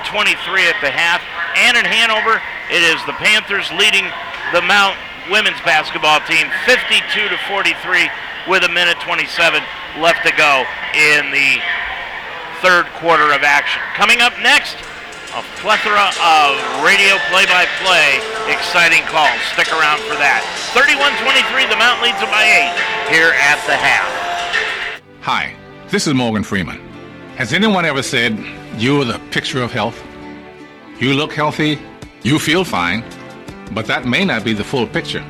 [0.71, 1.19] at the half.
[1.59, 2.39] And in Hanover,
[2.71, 4.07] it is the Panthers leading
[4.55, 4.95] the Mount
[5.27, 8.07] women's basketball team, 52 to 43,
[8.47, 9.59] with a minute 27
[9.99, 10.63] left to go
[10.95, 11.59] in the
[12.63, 13.83] third quarter of action.
[13.99, 14.79] Coming up next
[15.33, 16.53] a plethora of
[16.85, 18.21] radio play-by-play
[18.53, 19.33] exciting calls.
[19.53, 20.45] Stick around for that.
[20.77, 22.69] 31-23, the Mount leads it by eight
[23.09, 24.05] here at the half.
[25.21, 25.55] Hi,
[25.89, 26.77] this is Morgan Freeman.
[27.35, 28.37] Has anyone ever said
[28.77, 29.99] you're the picture of health?
[30.99, 31.79] You look healthy,
[32.21, 33.03] you feel fine,
[33.71, 35.25] but that may not be the full picture.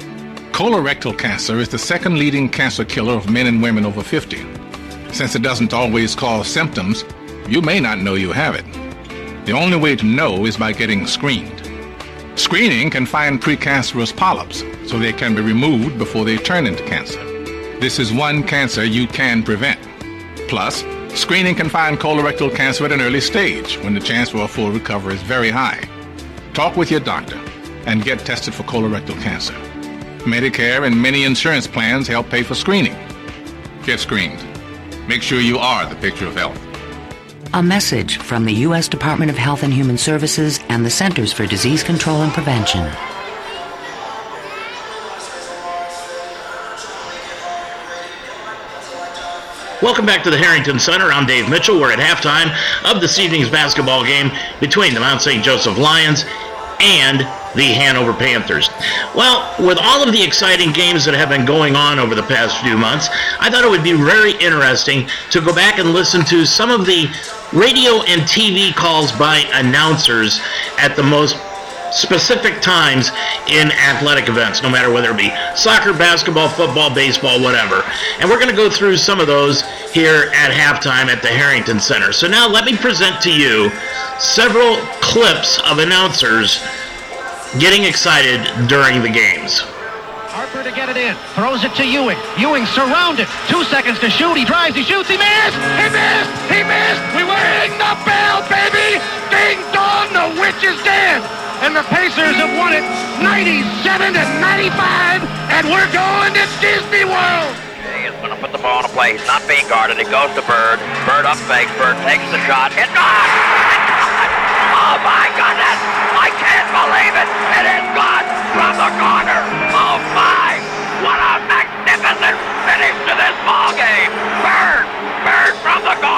[0.51, 4.45] Colorectal cancer is the second leading cancer killer of men and women over 50.
[5.13, 7.05] Since it doesn't always cause symptoms,
[7.47, 8.82] you may not know you have it.
[9.45, 11.69] The only way to know is by getting screened.
[12.35, 17.21] Screening can find precancerous polyps so they can be removed before they turn into cancer.
[17.81, 19.81] This is one cancer you can prevent.
[20.47, 24.47] Plus, screening can find colorectal cancer at an early stage when the chance for a
[24.47, 25.83] full recovery is very high.
[26.53, 27.37] Talk with your doctor
[27.85, 29.55] and get tested for colorectal cancer.
[30.23, 32.95] Medicare and many insurance plans help pay for screening.
[33.83, 34.41] Get screened.
[35.09, 36.62] Make sure you are the picture of health.
[37.55, 38.87] A message from the U.S.
[38.87, 42.81] Department of Health and Human Services and the Centers for Disease Control and Prevention.
[49.83, 51.11] Welcome back to the Harrington Center.
[51.11, 51.79] I'm Dave Mitchell.
[51.79, 52.49] We're at halftime
[52.91, 55.43] of this evening's basketball game between the Mount St.
[55.43, 56.25] Joseph Lions
[56.79, 57.19] and
[57.55, 58.69] the Hanover Panthers.
[59.15, 62.61] Well, with all of the exciting games that have been going on over the past
[62.61, 63.09] few months,
[63.39, 66.85] I thought it would be very interesting to go back and listen to some of
[66.85, 67.07] the
[67.53, 70.41] radio and TV calls by announcers
[70.79, 71.37] at the most
[71.93, 73.11] specific times
[73.47, 77.83] in athletic events, no matter whether it be soccer, basketball, football, baseball, whatever.
[78.19, 79.61] And we're going to go through some of those
[79.91, 82.11] here at halftime at the Harrington Center.
[82.11, 83.69] So now let me present to you
[84.19, 86.59] several clips of announcers
[87.59, 89.61] getting excited during the games.
[90.33, 91.13] Harper to get it in.
[91.37, 92.17] Throws it to Ewing.
[92.41, 93.29] Ewing surrounded.
[93.45, 94.33] Two seconds to shoot.
[94.33, 94.73] He drives.
[94.75, 95.05] He shoots.
[95.05, 95.57] He missed.
[95.77, 96.33] He missed.
[96.49, 97.03] He missed.
[97.13, 98.97] We ring the bell, baby.
[99.29, 100.09] Ding dong.
[100.09, 101.21] The witch is dead.
[101.63, 102.83] And the Pacers have won it
[103.23, 105.23] 97 to 95.
[105.47, 107.55] And we're going to Disney World.
[108.03, 109.15] He's going to put the ball in a play.
[109.15, 109.95] He's not being guarded.
[109.95, 110.83] It goes to Bird.
[111.07, 111.71] Bird up fake.
[111.79, 112.75] Bird takes the shot.
[112.75, 113.63] It not.
[114.75, 115.79] Oh my goodness!
[116.19, 117.29] I can't believe it!
[117.55, 119.39] It is gone from the corner!
[119.71, 120.59] Oh my!
[121.01, 122.37] What a magnificent
[122.67, 124.11] finish to this ball game!
[124.43, 124.85] Bird!
[125.23, 126.12] Bird from the corner!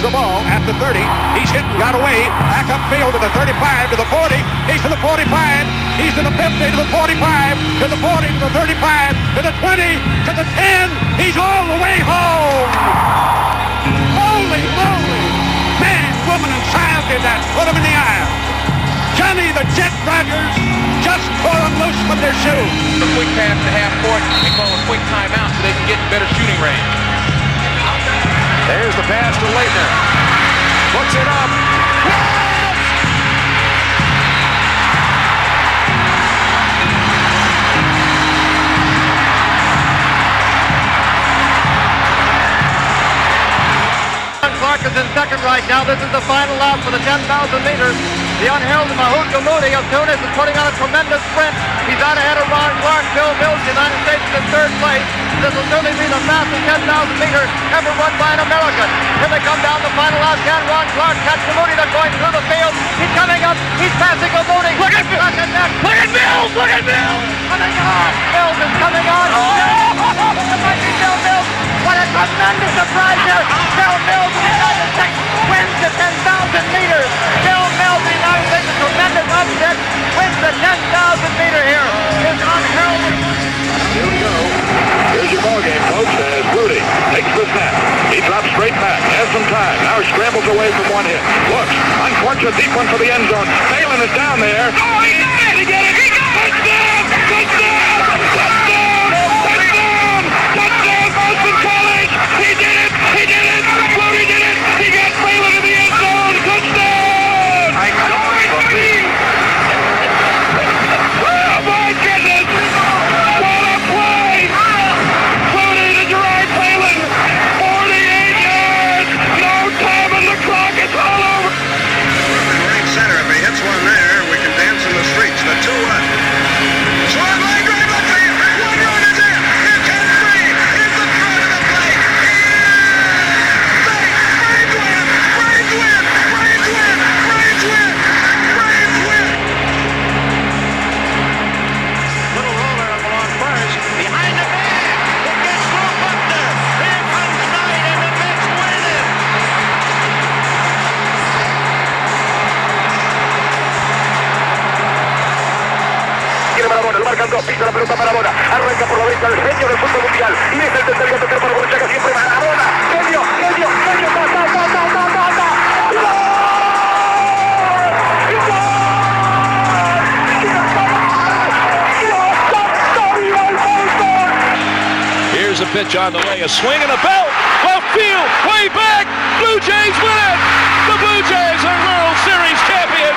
[0.00, 0.96] The ball at the 30.
[1.36, 2.24] He's hit and got away.
[2.48, 3.52] Back upfield to the 35,
[3.92, 4.32] to the 40.
[4.64, 5.28] He's to the 45.
[6.00, 8.80] He's to the 50, to the 45, to the 40, to the 35,
[9.36, 11.20] to the 20, to the 10.
[11.20, 12.72] He's all the way home.
[14.16, 15.24] Holy moly.
[15.84, 17.44] Man, woman, and child did that.
[17.60, 18.32] Put him in the aisle.
[19.20, 20.56] Johnny the Jet Rodgers
[21.04, 22.72] just tore them loose with their shoes.
[23.04, 26.00] A quick pass to half court and call a quick timeout so they can get
[26.08, 27.09] better shooting range.
[28.66, 29.88] There's the pass to Laettner.
[30.92, 31.50] Puts it up.
[44.60, 45.84] Clarke is in second right now.
[45.84, 48.29] This is the final lap for the 10,000 meters.
[48.40, 51.52] The unheralded Mahout Gammoudi of Tunis is putting on a tremendous sprint.
[51.84, 53.04] He's out ahead of Ron Clarke.
[53.12, 55.04] Bill Mills, the United States, is in third place.
[55.44, 56.88] This will certainly be the fastest 10,000
[57.20, 57.44] meter
[57.76, 58.88] ever run by an American.
[59.20, 60.40] Here they come down the final lap.
[60.40, 61.76] Can Ron Clarke catch Gammoudi?
[61.76, 62.72] They're going through the field.
[62.96, 63.60] He's coming up.
[63.76, 64.72] He's passing Gammoudi.
[64.80, 65.36] Look at Mills.
[65.84, 66.50] Look at Mills.
[66.56, 67.28] Look at Mills.
[67.44, 68.10] Coming on.
[68.40, 69.28] Mills is coming on.
[69.36, 69.92] Oh,
[70.32, 71.48] it might be Bill Mills.
[71.84, 73.44] What a tremendous surprise here.
[73.76, 77.10] Bill Mills, the United States, wins the 10,000 meters.
[77.44, 77.89] Bill Mills,
[78.30, 79.76] United States, a tremendous upset,
[80.14, 81.88] wins the 10,000 meter here.
[82.22, 83.14] His unheralded.
[83.90, 84.34] Here we go.
[85.10, 86.78] Here's your ball game, folks, as uh, Flutie
[87.10, 87.74] takes the snap.
[88.14, 91.18] He drops straight back, has some time, now scrambles away from one hit.
[91.50, 91.74] Looks,
[92.06, 93.50] unfortunate deep one for the end zone.
[93.74, 94.70] Phelan is down there.
[94.78, 95.58] Oh, he got it!
[95.58, 95.94] He got it!
[95.98, 96.09] He
[157.80, 161.08] pisa Maradona, arranca por la derecha el genio del fútbol mundial, y es el tercer
[161.08, 162.12] para siempre
[162.92, 164.08] genio, genio, genio.
[175.32, 177.32] Here's a pitch on the way, a swing and a belt,
[177.64, 179.08] left field, way back.
[179.40, 180.38] Blue Jays win it.
[180.84, 183.09] The Blue Jays are World Series champions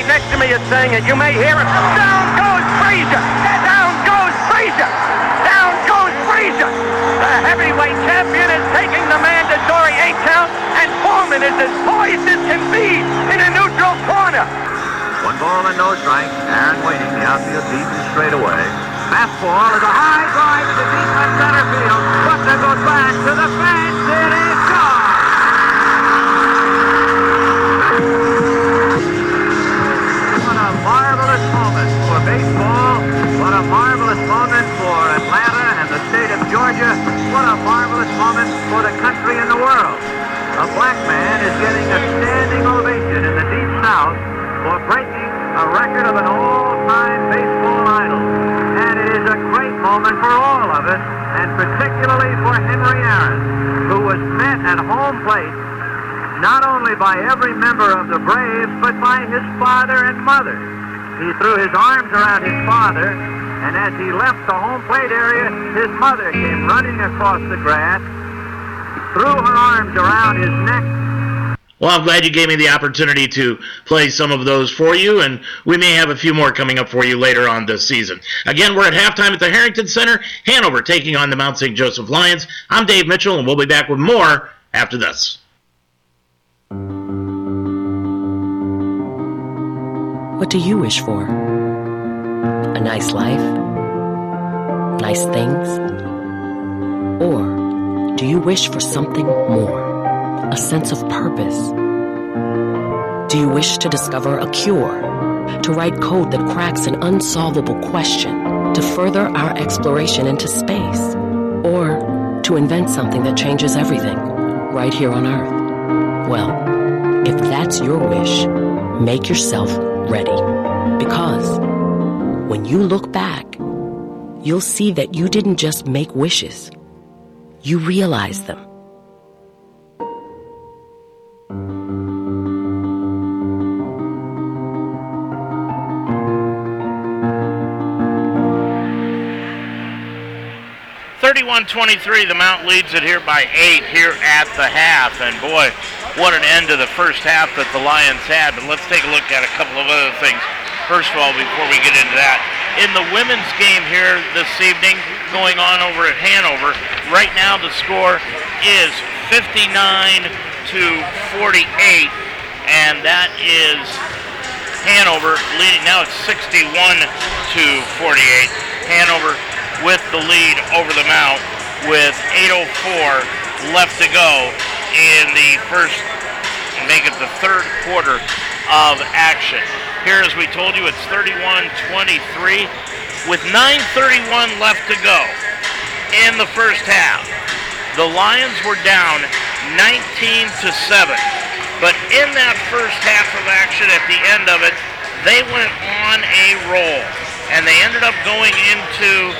[0.00, 1.04] right next to me is saying it.
[1.04, 1.68] You may hear it.
[1.92, 3.20] Down goes Frazier.
[3.68, 4.88] Down goes Frazier.
[5.44, 6.70] Down goes Frazier.
[7.20, 10.48] The heavyweight champion is taking the mandatory eight count,
[10.80, 14.48] and Foreman is as poised as can be in a neutral corner.
[15.20, 16.32] One ball and no strike.
[16.48, 17.12] Aaron waiting.
[17.20, 18.62] The outfield deep and straight away.
[19.12, 22.02] Fastball is a high drive to deep left center field.
[22.24, 24.00] Buckner goes back to the fence.
[24.16, 24.69] It is
[35.90, 36.94] the state of Georgia.
[37.34, 39.98] What a marvelous moment for the country and the world.
[40.62, 44.14] A black man is getting a standing ovation in the Deep South
[44.62, 48.22] for breaking a record of an all-time baseball idol.
[48.86, 51.02] And it is a great moment for all of us,
[51.42, 55.54] and particularly for Henry Aaron, who was met at home plate
[56.38, 60.56] not only by every member of the Braves, but by his father and mother.
[61.20, 63.12] He threw his arms around his father,
[63.60, 68.00] and as he left the home plate area, his mother came running across the grass,
[69.12, 73.58] threw her arms around his neck, Well, I'm glad you gave me the opportunity to
[73.84, 76.88] play some of those for you, and we may have a few more coming up
[76.88, 78.20] for you later on this season.
[78.46, 81.76] Again, we're at halftime at the Harrington Center, Hanover taking on the Mount St.
[81.76, 82.46] Joseph Lions.
[82.70, 85.36] I'm Dave Mitchell, and we'll be back with more after this.
[90.38, 91.49] What do you wish for?
[92.80, 93.42] A nice life?
[95.02, 95.68] Nice things?
[97.20, 100.48] Or do you wish for something more?
[100.50, 101.58] A sense of purpose?
[103.30, 105.02] Do you wish to discover a cure?
[105.62, 108.72] To write code that cracks an unsolvable question?
[108.72, 111.14] To further our exploration into space?
[111.66, 116.30] Or to invent something that changes everything right here on Earth?
[116.30, 118.46] Well, if that's your wish,
[119.02, 119.68] make yourself
[120.10, 120.32] ready.
[121.04, 121.69] Because
[122.50, 123.46] when you look back,
[124.42, 126.68] you'll see that you didn't just make wishes,
[127.62, 128.58] you realized them.
[141.20, 142.24] Thirty-one twenty-three.
[142.24, 145.70] The Mount leads it here by eight here at the half, and boy,
[146.20, 148.58] what an end to the first half that the Lions had.
[148.58, 150.42] But let's take a look at a couple of other things.
[150.90, 152.42] First of all, before we get into that,
[152.82, 154.98] in the women's game here this evening,
[155.30, 156.74] going on over at Hanover,
[157.14, 158.18] right now the score
[158.66, 158.90] is
[159.30, 159.70] 59
[160.74, 160.82] to
[161.38, 162.10] 48,
[162.66, 163.78] and that is
[164.82, 165.78] Hanover leading.
[165.86, 167.64] Now it's 61 to
[168.02, 168.50] 48.
[168.90, 169.38] Hanover
[169.86, 171.38] with the lead over the Mount
[171.86, 174.50] with 8.04 left to go
[174.98, 176.02] in the first,
[176.90, 178.18] make it the third quarter
[178.74, 179.62] of action.
[180.04, 181.68] Here, as we told you, it's 31-23
[183.28, 185.20] with 9.31 left to go
[186.24, 187.28] in the first half.
[188.00, 189.20] The Lions were down
[189.76, 191.12] 19 to 7.
[191.84, 194.72] But in that first half of action, at the end of it,
[195.28, 195.68] they went
[196.00, 197.04] on a roll.
[197.52, 199.36] And they ended up going into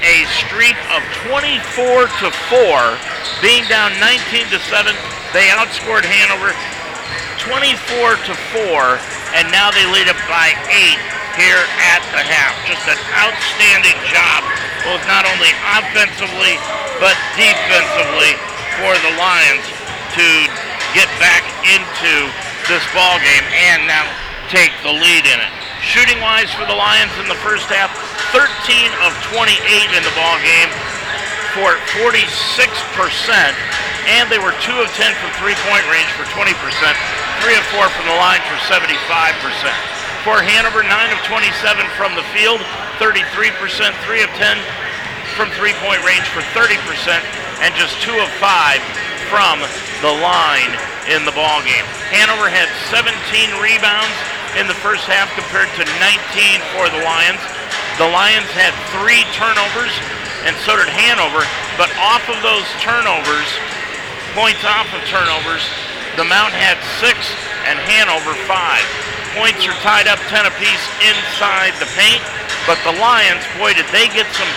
[0.00, 4.88] a streak of 24 to 4, being down 19 to 7.
[5.36, 6.56] They outscored Hanover
[7.44, 10.96] 24 to 4, and now they lead it by 8
[11.36, 12.54] here at the half.
[12.64, 14.42] Just an outstanding job,
[14.86, 16.56] both not only offensively
[16.98, 18.34] but defensively
[18.82, 19.66] for the Lions
[20.18, 20.26] to
[20.94, 22.14] get back into
[22.66, 24.06] this ball game and now
[24.50, 25.52] take the lead in it.
[25.78, 27.94] Shooting wise for the Lions in the first half,
[28.34, 28.44] 13
[29.06, 29.56] of 28
[29.94, 30.70] in the ball game
[31.56, 32.28] for 46%,
[34.08, 38.06] and they were 2 of 10 from three-point range for 20%, 3 of 4 from
[38.08, 38.80] the line for 75%.
[40.26, 42.60] For Hanover, 9 of 27 from the field,
[43.00, 44.58] 33%, 3 of 10
[45.38, 46.74] from three-point range for 30%,
[47.62, 48.82] and just 2 of 5
[49.30, 49.62] from
[50.02, 50.72] the line
[51.08, 51.86] in the ball game.
[52.12, 53.08] Hanover had 17
[53.60, 54.16] rebounds
[54.56, 57.40] in the first half compared to 19 for the Lions.
[57.98, 59.90] The Lions had three turnovers,
[60.46, 61.42] and so did Hanover.
[61.74, 63.50] But off of those turnovers,
[64.38, 65.66] points off of turnovers,
[66.14, 67.18] the Mount had six
[67.66, 68.86] and Hanover five.
[69.34, 72.22] Points are tied up 10 apiece inside the paint,
[72.70, 74.50] but the Lions, boy, did they get some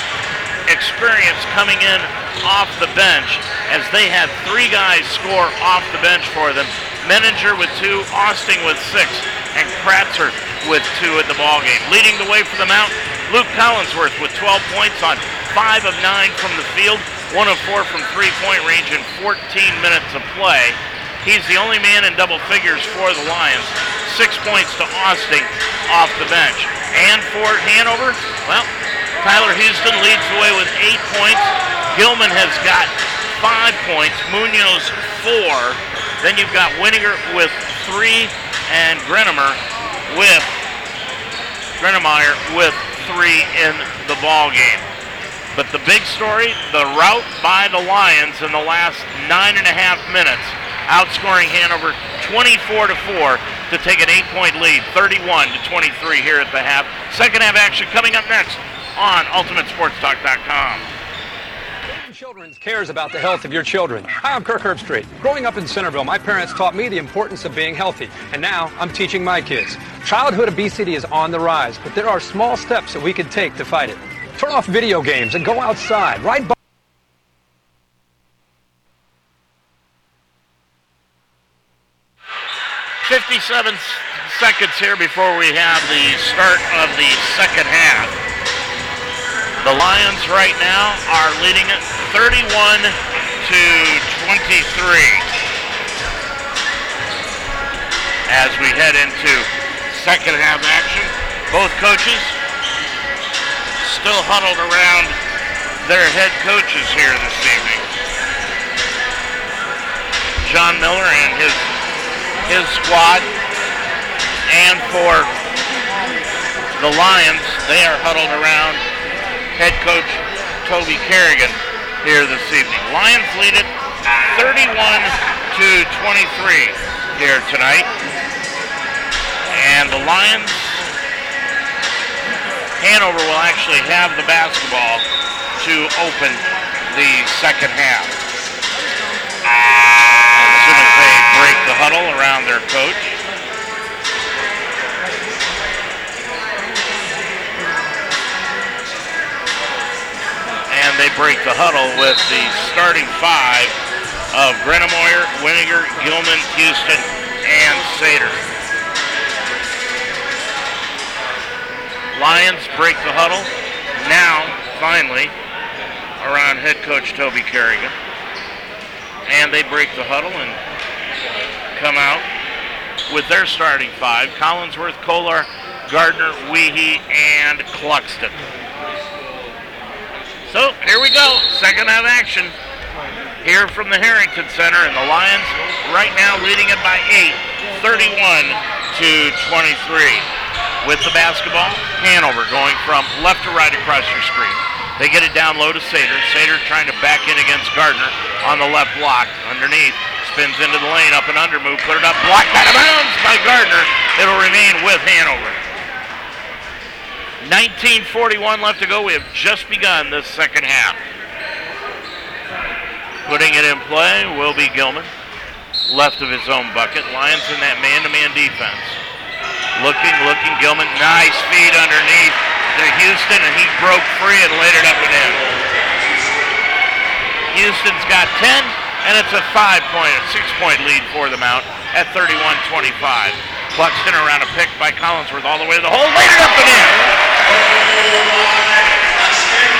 [0.69, 1.99] experience coming in
[2.45, 3.41] off the bench
[3.73, 6.69] as they had three guys score off the bench for them.
[7.09, 9.09] Meninger with two, Austin with six,
[9.57, 10.29] and Kratzer
[10.69, 11.81] with two at the ball game.
[11.89, 12.93] Leading the way for the Mount,
[13.31, 15.15] Luke Collinsworth with 12 points on
[15.55, 16.99] five of nine from the field,
[17.31, 19.39] one of four from three-point range in 14
[19.79, 20.75] minutes of play.
[21.23, 23.63] He's the only man in double figures for the Lions.
[24.19, 25.39] Six points to Austin
[25.95, 26.59] off the bench.
[26.91, 28.11] And for Hanover,
[28.51, 28.67] well,
[29.23, 31.39] Tyler Houston leads the way with eight points.
[31.95, 32.83] Gilman has got
[33.39, 34.19] five points.
[34.27, 34.83] Munoz
[35.23, 35.71] four.
[36.19, 37.51] Then you've got Winninger with
[37.87, 38.27] three,
[38.75, 39.55] and Greenemoyer
[40.19, 40.43] with
[41.79, 42.75] Greenemoyer with
[43.11, 43.75] three in
[44.07, 44.79] the ball game.
[45.55, 49.75] But the big story, the rout by the Lions in the last nine and a
[49.75, 50.43] half minutes,
[50.87, 51.91] outscoring Hanover
[52.31, 53.35] 24 to 4
[53.71, 56.87] to take an eight-point lead, 31 to 23 here at the half.
[57.15, 58.55] Second half action coming up next
[58.95, 61.00] on UltimateSportsTalk.com.
[62.21, 64.03] Children's cares about the health of your children.
[64.03, 65.07] Hi, I'm Kirk Herbstreit.
[65.23, 68.71] Growing up in Centerville, my parents taught me the importance of being healthy, and now
[68.79, 69.75] I'm teaching my kids.
[70.05, 73.55] Childhood obesity is on the rise, but there are small steps that we can take
[73.55, 73.97] to fight it.
[74.37, 76.21] Turn off video games and go outside.
[76.21, 76.61] Ride bikes.
[83.09, 83.73] 57
[84.37, 88.20] seconds here before we have the start of the second half.
[89.61, 91.81] The Lions right now are leading it
[92.17, 93.61] 31 to
[94.25, 95.31] 23.
[98.31, 99.31] as we head into
[100.01, 101.05] second half action.
[101.53, 102.17] Both coaches
[104.01, 105.05] still huddled around
[105.91, 107.81] their head coaches here this evening.
[110.49, 111.53] John Miller and his
[112.49, 113.21] his squad.
[114.51, 115.21] And for
[116.81, 118.90] the Lions, they are huddled around
[119.61, 120.09] head coach
[120.65, 121.53] Toby Kerrigan
[122.01, 122.81] here this evening.
[122.89, 123.69] Lions lead it
[124.41, 126.65] 31 to 23
[127.21, 127.85] here tonight.
[129.77, 130.49] And the Lions,
[132.81, 134.97] Hanover will actually have the basketball
[135.69, 136.33] to open
[136.97, 138.09] the second half.
[139.45, 143.10] As soon as they break the huddle around their coach.
[151.01, 153.65] They break the huddle with the starting five
[154.37, 157.01] of Greenemoyer, Winiger, Gilman, Houston,
[157.41, 158.29] and Sater.
[162.21, 163.41] Lions break the huddle.
[164.13, 164.45] Now,
[164.77, 165.25] finally,
[166.29, 167.89] around head coach Toby Kerrigan.
[169.33, 170.53] And they break the huddle and
[171.81, 172.21] come out
[173.09, 174.29] with their starting five.
[174.37, 175.49] Collinsworth, Kolar,
[175.89, 178.29] Gardner, Weehee, and Cluxton.
[180.51, 181.39] So here we go.
[181.63, 182.43] Second half action
[183.47, 185.47] here from the Harrington Center, and the Lions
[185.95, 188.51] right now leading it by 8, 31
[188.99, 190.91] to 23.
[190.91, 191.71] With the basketball,
[192.03, 194.51] Hanover going from left to right across your screen.
[194.99, 196.19] They get it down low to Sater.
[196.35, 198.11] Sater trying to back in against Gardner
[198.43, 199.31] on the left block.
[199.47, 199.95] Underneath,
[200.35, 203.13] spins into the lane, up and under move, put it up, blocked out of bounds
[203.23, 203.83] by Gardner.
[204.19, 205.60] It'll remain with Hanover.
[207.49, 209.01] 1941 left to go.
[209.01, 210.93] We have just begun this second half.
[213.25, 215.05] Putting it in play will be Gilman.
[215.95, 217.01] Left of his own bucket.
[217.15, 218.83] Lions in that man-to-man defense.
[219.81, 220.85] Looking, looking, Gilman.
[221.01, 222.37] Nice feed underneath
[222.77, 225.31] to Houston, and he broke free and laid it up and in.
[227.59, 228.47] Houston's got 10,
[229.09, 231.65] and it's a five-point, a six-point lead for them out
[231.97, 232.95] at 31-25.
[233.75, 236.51] Cluxton around a pick by Collinsworth all the way to the hole, laid it up
[236.59, 236.90] and in.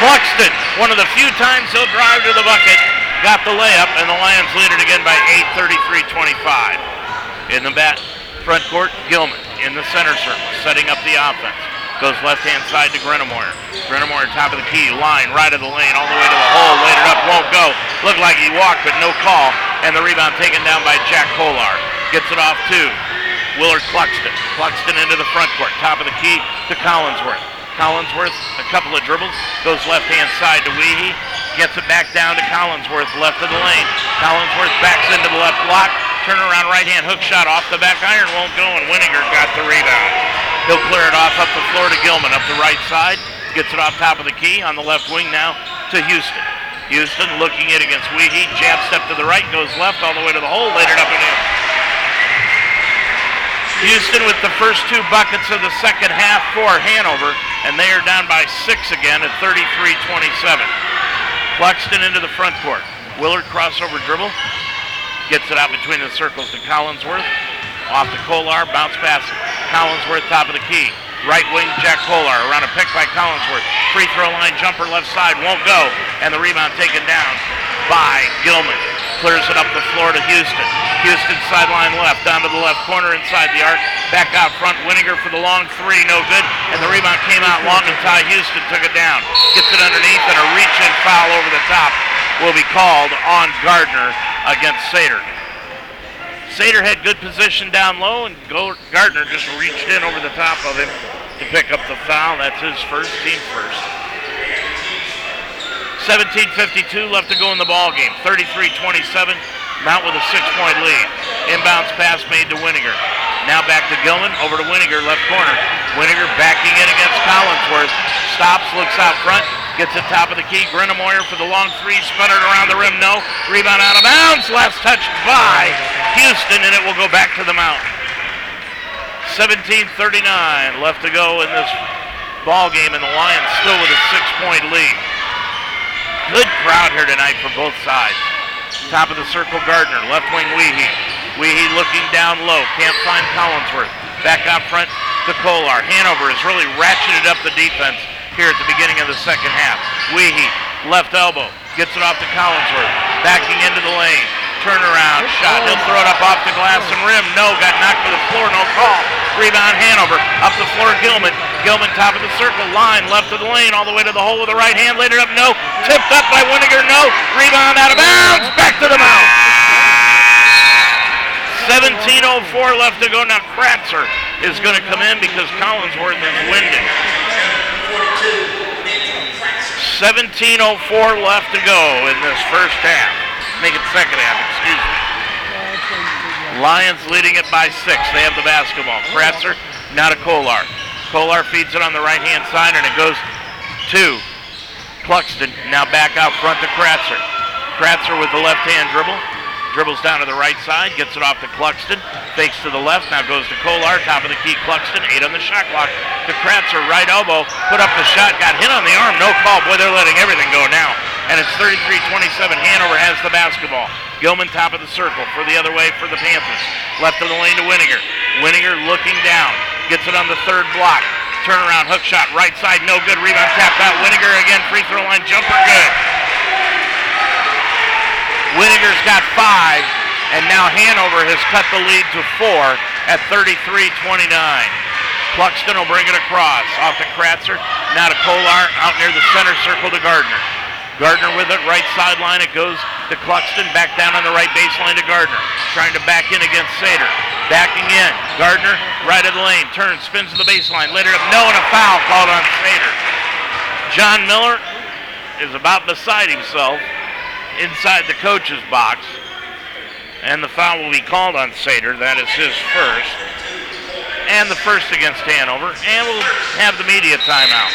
[0.01, 0.49] Cluxton,
[0.81, 2.81] one of the few times he'll drive to the bucket,
[3.21, 5.13] got the layup, and the Lions lead it again by
[5.53, 5.69] 8,
[7.45, 7.53] 33-25.
[7.53, 8.01] In the bat,
[8.41, 11.53] front court, Gilman in the center circle, setting up the offense.
[12.01, 13.53] Goes left-hand side to Greenemoyer.
[13.85, 16.49] Greenemoyer, top of the key, line, right of the lane, all the way to the
[16.57, 17.69] hole, laid it up, won't go.
[18.01, 19.53] Looked like he walked, but no call.
[19.85, 21.77] And the rebound taken down by Jack Kolar.
[22.09, 22.89] Gets it off to
[23.61, 24.33] Willard Cluxton.
[24.57, 26.41] Cluxton into the front court, top of the key
[26.73, 27.60] to Collinsworth.
[27.79, 29.33] Collinsworth, a couple of dribbles,
[29.63, 31.15] goes left-hand side to Weehee,
[31.55, 33.87] gets it back down to Collinsworth, left of the lane.
[34.19, 35.91] Collinsworth backs into the left block,
[36.27, 39.63] turn around right-hand hook shot off the back iron, won't go, and Winiger got the
[39.63, 40.11] rebound.
[40.67, 43.17] He'll clear it off up the floor to Gilman, up the right side,
[43.55, 45.55] gets it off top of the key on the left wing now
[45.91, 46.43] to Houston.
[46.91, 50.35] Houston looking it against Weehee, jab step to the right, goes left all the way
[50.35, 51.60] to the hole, laid it up and in.
[53.81, 57.33] Houston with the first two buckets of the second half for Hanover,
[57.65, 59.97] and they are down by six again at 33-27.
[61.57, 62.85] Cluxton into the front court.
[63.17, 64.29] Willard crossover dribble.
[65.33, 67.25] Gets it out between the circles to Collinsworth.
[67.89, 69.25] Off to Kolar, bounce pass.
[69.73, 70.93] Collinsworth top of the key.
[71.25, 73.65] Right wing, Jack Kolar around a pick by Collinsworth.
[73.97, 75.89] Free throw line jumper left side won't go,
[76.21, 77.33] and the rebound taken down
[77.89, 78.77] by Gilman.
[79.21, 80.67] Clears it up the floor to Houston.
[81.05, 83.77] Houston sideline left, down to the left corner inside the arc.
[84.09, 86.45] Back out front, Winninger for the long three, no good.
[86.73, 89.21] And the rebound came out long and Ty Houston took it down.
[89.53, 91.93] Gets it underneath and a reach-in foul over the top
[92.41, 94.09] will be called on Gardner
[94.49, 95.21] against Sater.
[96.57, 100.75] Sater had good position down low, and Gardner just reached in over the top of
[100.75, 100.89] him
[101.39, 102.41] to pick up the foul.
[102.41, 104.00] That's his first, team first.
[106.09, 108.09] 17.52 left to go in the ball game.
[108.25, 109.37] 33-27.
[109.85, 111.07] Mount with a six-point lead.
[111.49, 112.93] Inbounds pass made to Winiger.
[113.49, 114.33] Now back to Gilman.
[114.41, 115.53] Over to Winiger, left corner.
[115.97, 117.93] Winiger backing in against Collinsworth.
[118.37, 119.45] Stops, looks out front.
[119.77, 120.65] Gets it top of the key.
[120.69, 121.97] Greenemoyer for the long three.
[122.13, 122.97] Sputtered around the rim.
[123.01, 123.21] No.
[123.49, 124.49] Rebound out of bounds.
[124.53, 125.73] Last touch by
[126.21, 127.81] Houston, and it will go back to the Mount.
[129.37, 129.89] 17.39
[130.81, 131.69] left to go in this
[132.45, 135.10] ball game, and the Lions still with a six-point lead.
[136.29, 138.19] Good crowd here tonight for both sides.
[138.93, 139.97] Top of the circle, Gardner.
[140.13, 140.93] Left wing, Weehee.
[141.41, 142.61] Weehee looking down low.
[142.77, 143.89] Can't find Collinsworth.
[144.21, 144.91] Back out front
[145.25, 145.81] to Kolar.
[145.81, 147.97] Hanover has really ratcheted up the defense
[148.37, 149.81] here at the beginning of the second half.
[150.13, 150.51] Weehee,
[150.91, 151.49] left elbow.
[151.73, 152.93] Gets it off to Collinsworth.
[153.25, 154.27] Backing into the lane.
[154.61, 155.65] Turnaround shot.
[155.65, 157.25] He'll throw it up off the glass and rim.
[157.33, 158.45] No, got knocked to the floor.
[158.53, 159.01] No call.
[159.41, 160.21] Rebound Hanover.
[160.45, 161.33] Up the floor, Gilman.
[161.65, 162.61] Gilman top of the circle.
[162.69, 163.73] Line left of the lane.
[163.73, 165.01] All the way to the hole with the right hand.
[165.01, 165.33] Laid it up.
[165.33, 165.57] No.
[165.89, 166.85] Tipped up by Winiger.
[166.85, 167.09] No.
[167.41, 168.45] Rebound out of bounds.
[168.53, 169.29] Back to the Mount.
[171.65, 173.25] 17.04 left to go.
[173.25, 174.05] Now Kratzer
[174.45, 176.85] is going to come in because Collinsworth is winded.
[179.97, 183.30] 17.04 left to go in this first half.
[183.61, 184.91] Make it second half, excuse me.
[186.65, 188.01] Lions leading it by six.
[188.09, 188.99] They have the basketball.
[189.13, 189.55] Kratzer,
[189.93, 190.65] now to Kolar.
[191.13, 193.15] Kolar feeds it on the right hand side and it goes
[193.93, 194.17] to
[195.05, 195.53] Cluxton.
[195.69, 197.21] Now back out front to Kratzer.
[197.77, 199.30] Kratzer with the left hand dribble.
[199.71, 201.95] Dribbles down to the right side, gets it off to Cluxton,
[202.35, 205.31] fakes to the left, now goes to Kolar, top of the key, Cluxton, eight on
[205.31, 205.87] the shot clock.
[206.27, 209.63] To Kratzer, right elbow, put up the shot, got hit on the arm, no call.
[209.63, 210.91] Boy, they're letting everything go now.
[211.31, 212.51] And it's 33-27.
[212.51, 213.87] Hanover has the basketball.
[214.19, 216.63] Gilman top of the circle for the other way for the Panthers.
[216.99, 217.97] Left of the lane to Winiger.
[218.43, 219.55] Winiger looking down,
[219.87, 221.01] gets it on the third block.
[221.47, 223.17] Turnaround hook shot, right side, no good.
[223.23, 223.95] Rebound tapped out.
[224.03, 225.91] Winiger again, free throw line jumper, good.
[228.59, 229.83] Winiger's got five,
[230.35, 232.75] and now Hanover has cut the lead to four
[233.07, 234.27] at 33-29.
[235.39, 237.55] Cluxton will bring it across, off to Kratzer,
[237.95, 240.35] now to Kolar, out near the center circle to Gardner.
[240.99, 242.75] Gardner with it, right sideline, it goes
[243.07, 245.39] to Cluxton, back down on the right baseline to Gardner,
[245.71, 247.07] trying to back in against Sater.
[247.47, 248.75] Backing in, Gardner,
[249.07, 252.03] right of the lane, turns, spins to the baseline, later up, no, and a foul
[252.11, 252.93] called on Sater.
[253.95, 254.59] John Miller
[255.39, 256.79] is about beside himself
[257.59, 259.03] inside the coach's box.
[260.23, 261.97] And the foul will be called on Sater.
[261.97, 263.13] That is his first.
[264.29, 265.73] And the first against Hanover.
[265.73, 266.29] And we'll
[266.61, 267.73] have the media timeout.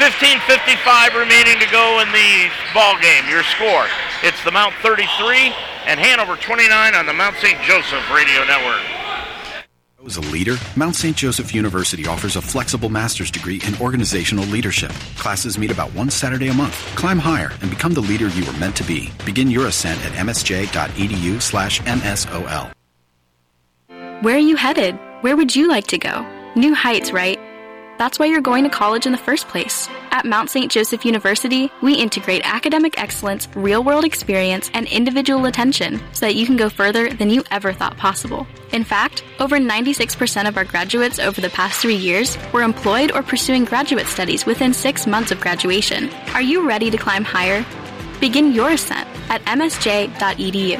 [0.00, 3.28] 15.55 remaining to go in the ball game.
[3.28, 3.86] Your score.
[4.24, 5.52] It's the Mount 33
[5.86, 6.66] and Hanover 29
[6.96, 7.60] on the Mount St.
[7.62, 9.03] Joseph Radio Network.
[10.06, 11.16] As a leader, Mount St.
[11.16, 14.90] Joseph University offers a flexible master's degree in organizational leadership.
[15.16, 16.74] Classes meet about one Saturday a month.
[16.94, 19.10] Climb higher and become the leader you were meant to be.
[19.24, 22.70] Begin your ascent at msj.edu slash msol.
[24.20, 24.98] Where are you headed?
[25.22, 26.26] Where would you like to go?
[26.54, 27.38] New heights, right?
[27.96, 29.88] That's why you're going to college in the first place.
[30.10, 30.70] At Mount St.
[30.70, 36.46] Joseph University, we integrate academic excellence, real world experience, and individual attention so that you
[36.46, 38.46] can go further than you ever thought possible.
[38.72, 43.22] In fact, over 96% of our graduates over the past three years were employed or
[43.22, 46.10] pursuing graduate studies within six months of graduation.
[46.34, 47.64] Are you ready to climb higher?
[48.20, 50.76] Begin your ascent at msj.edu.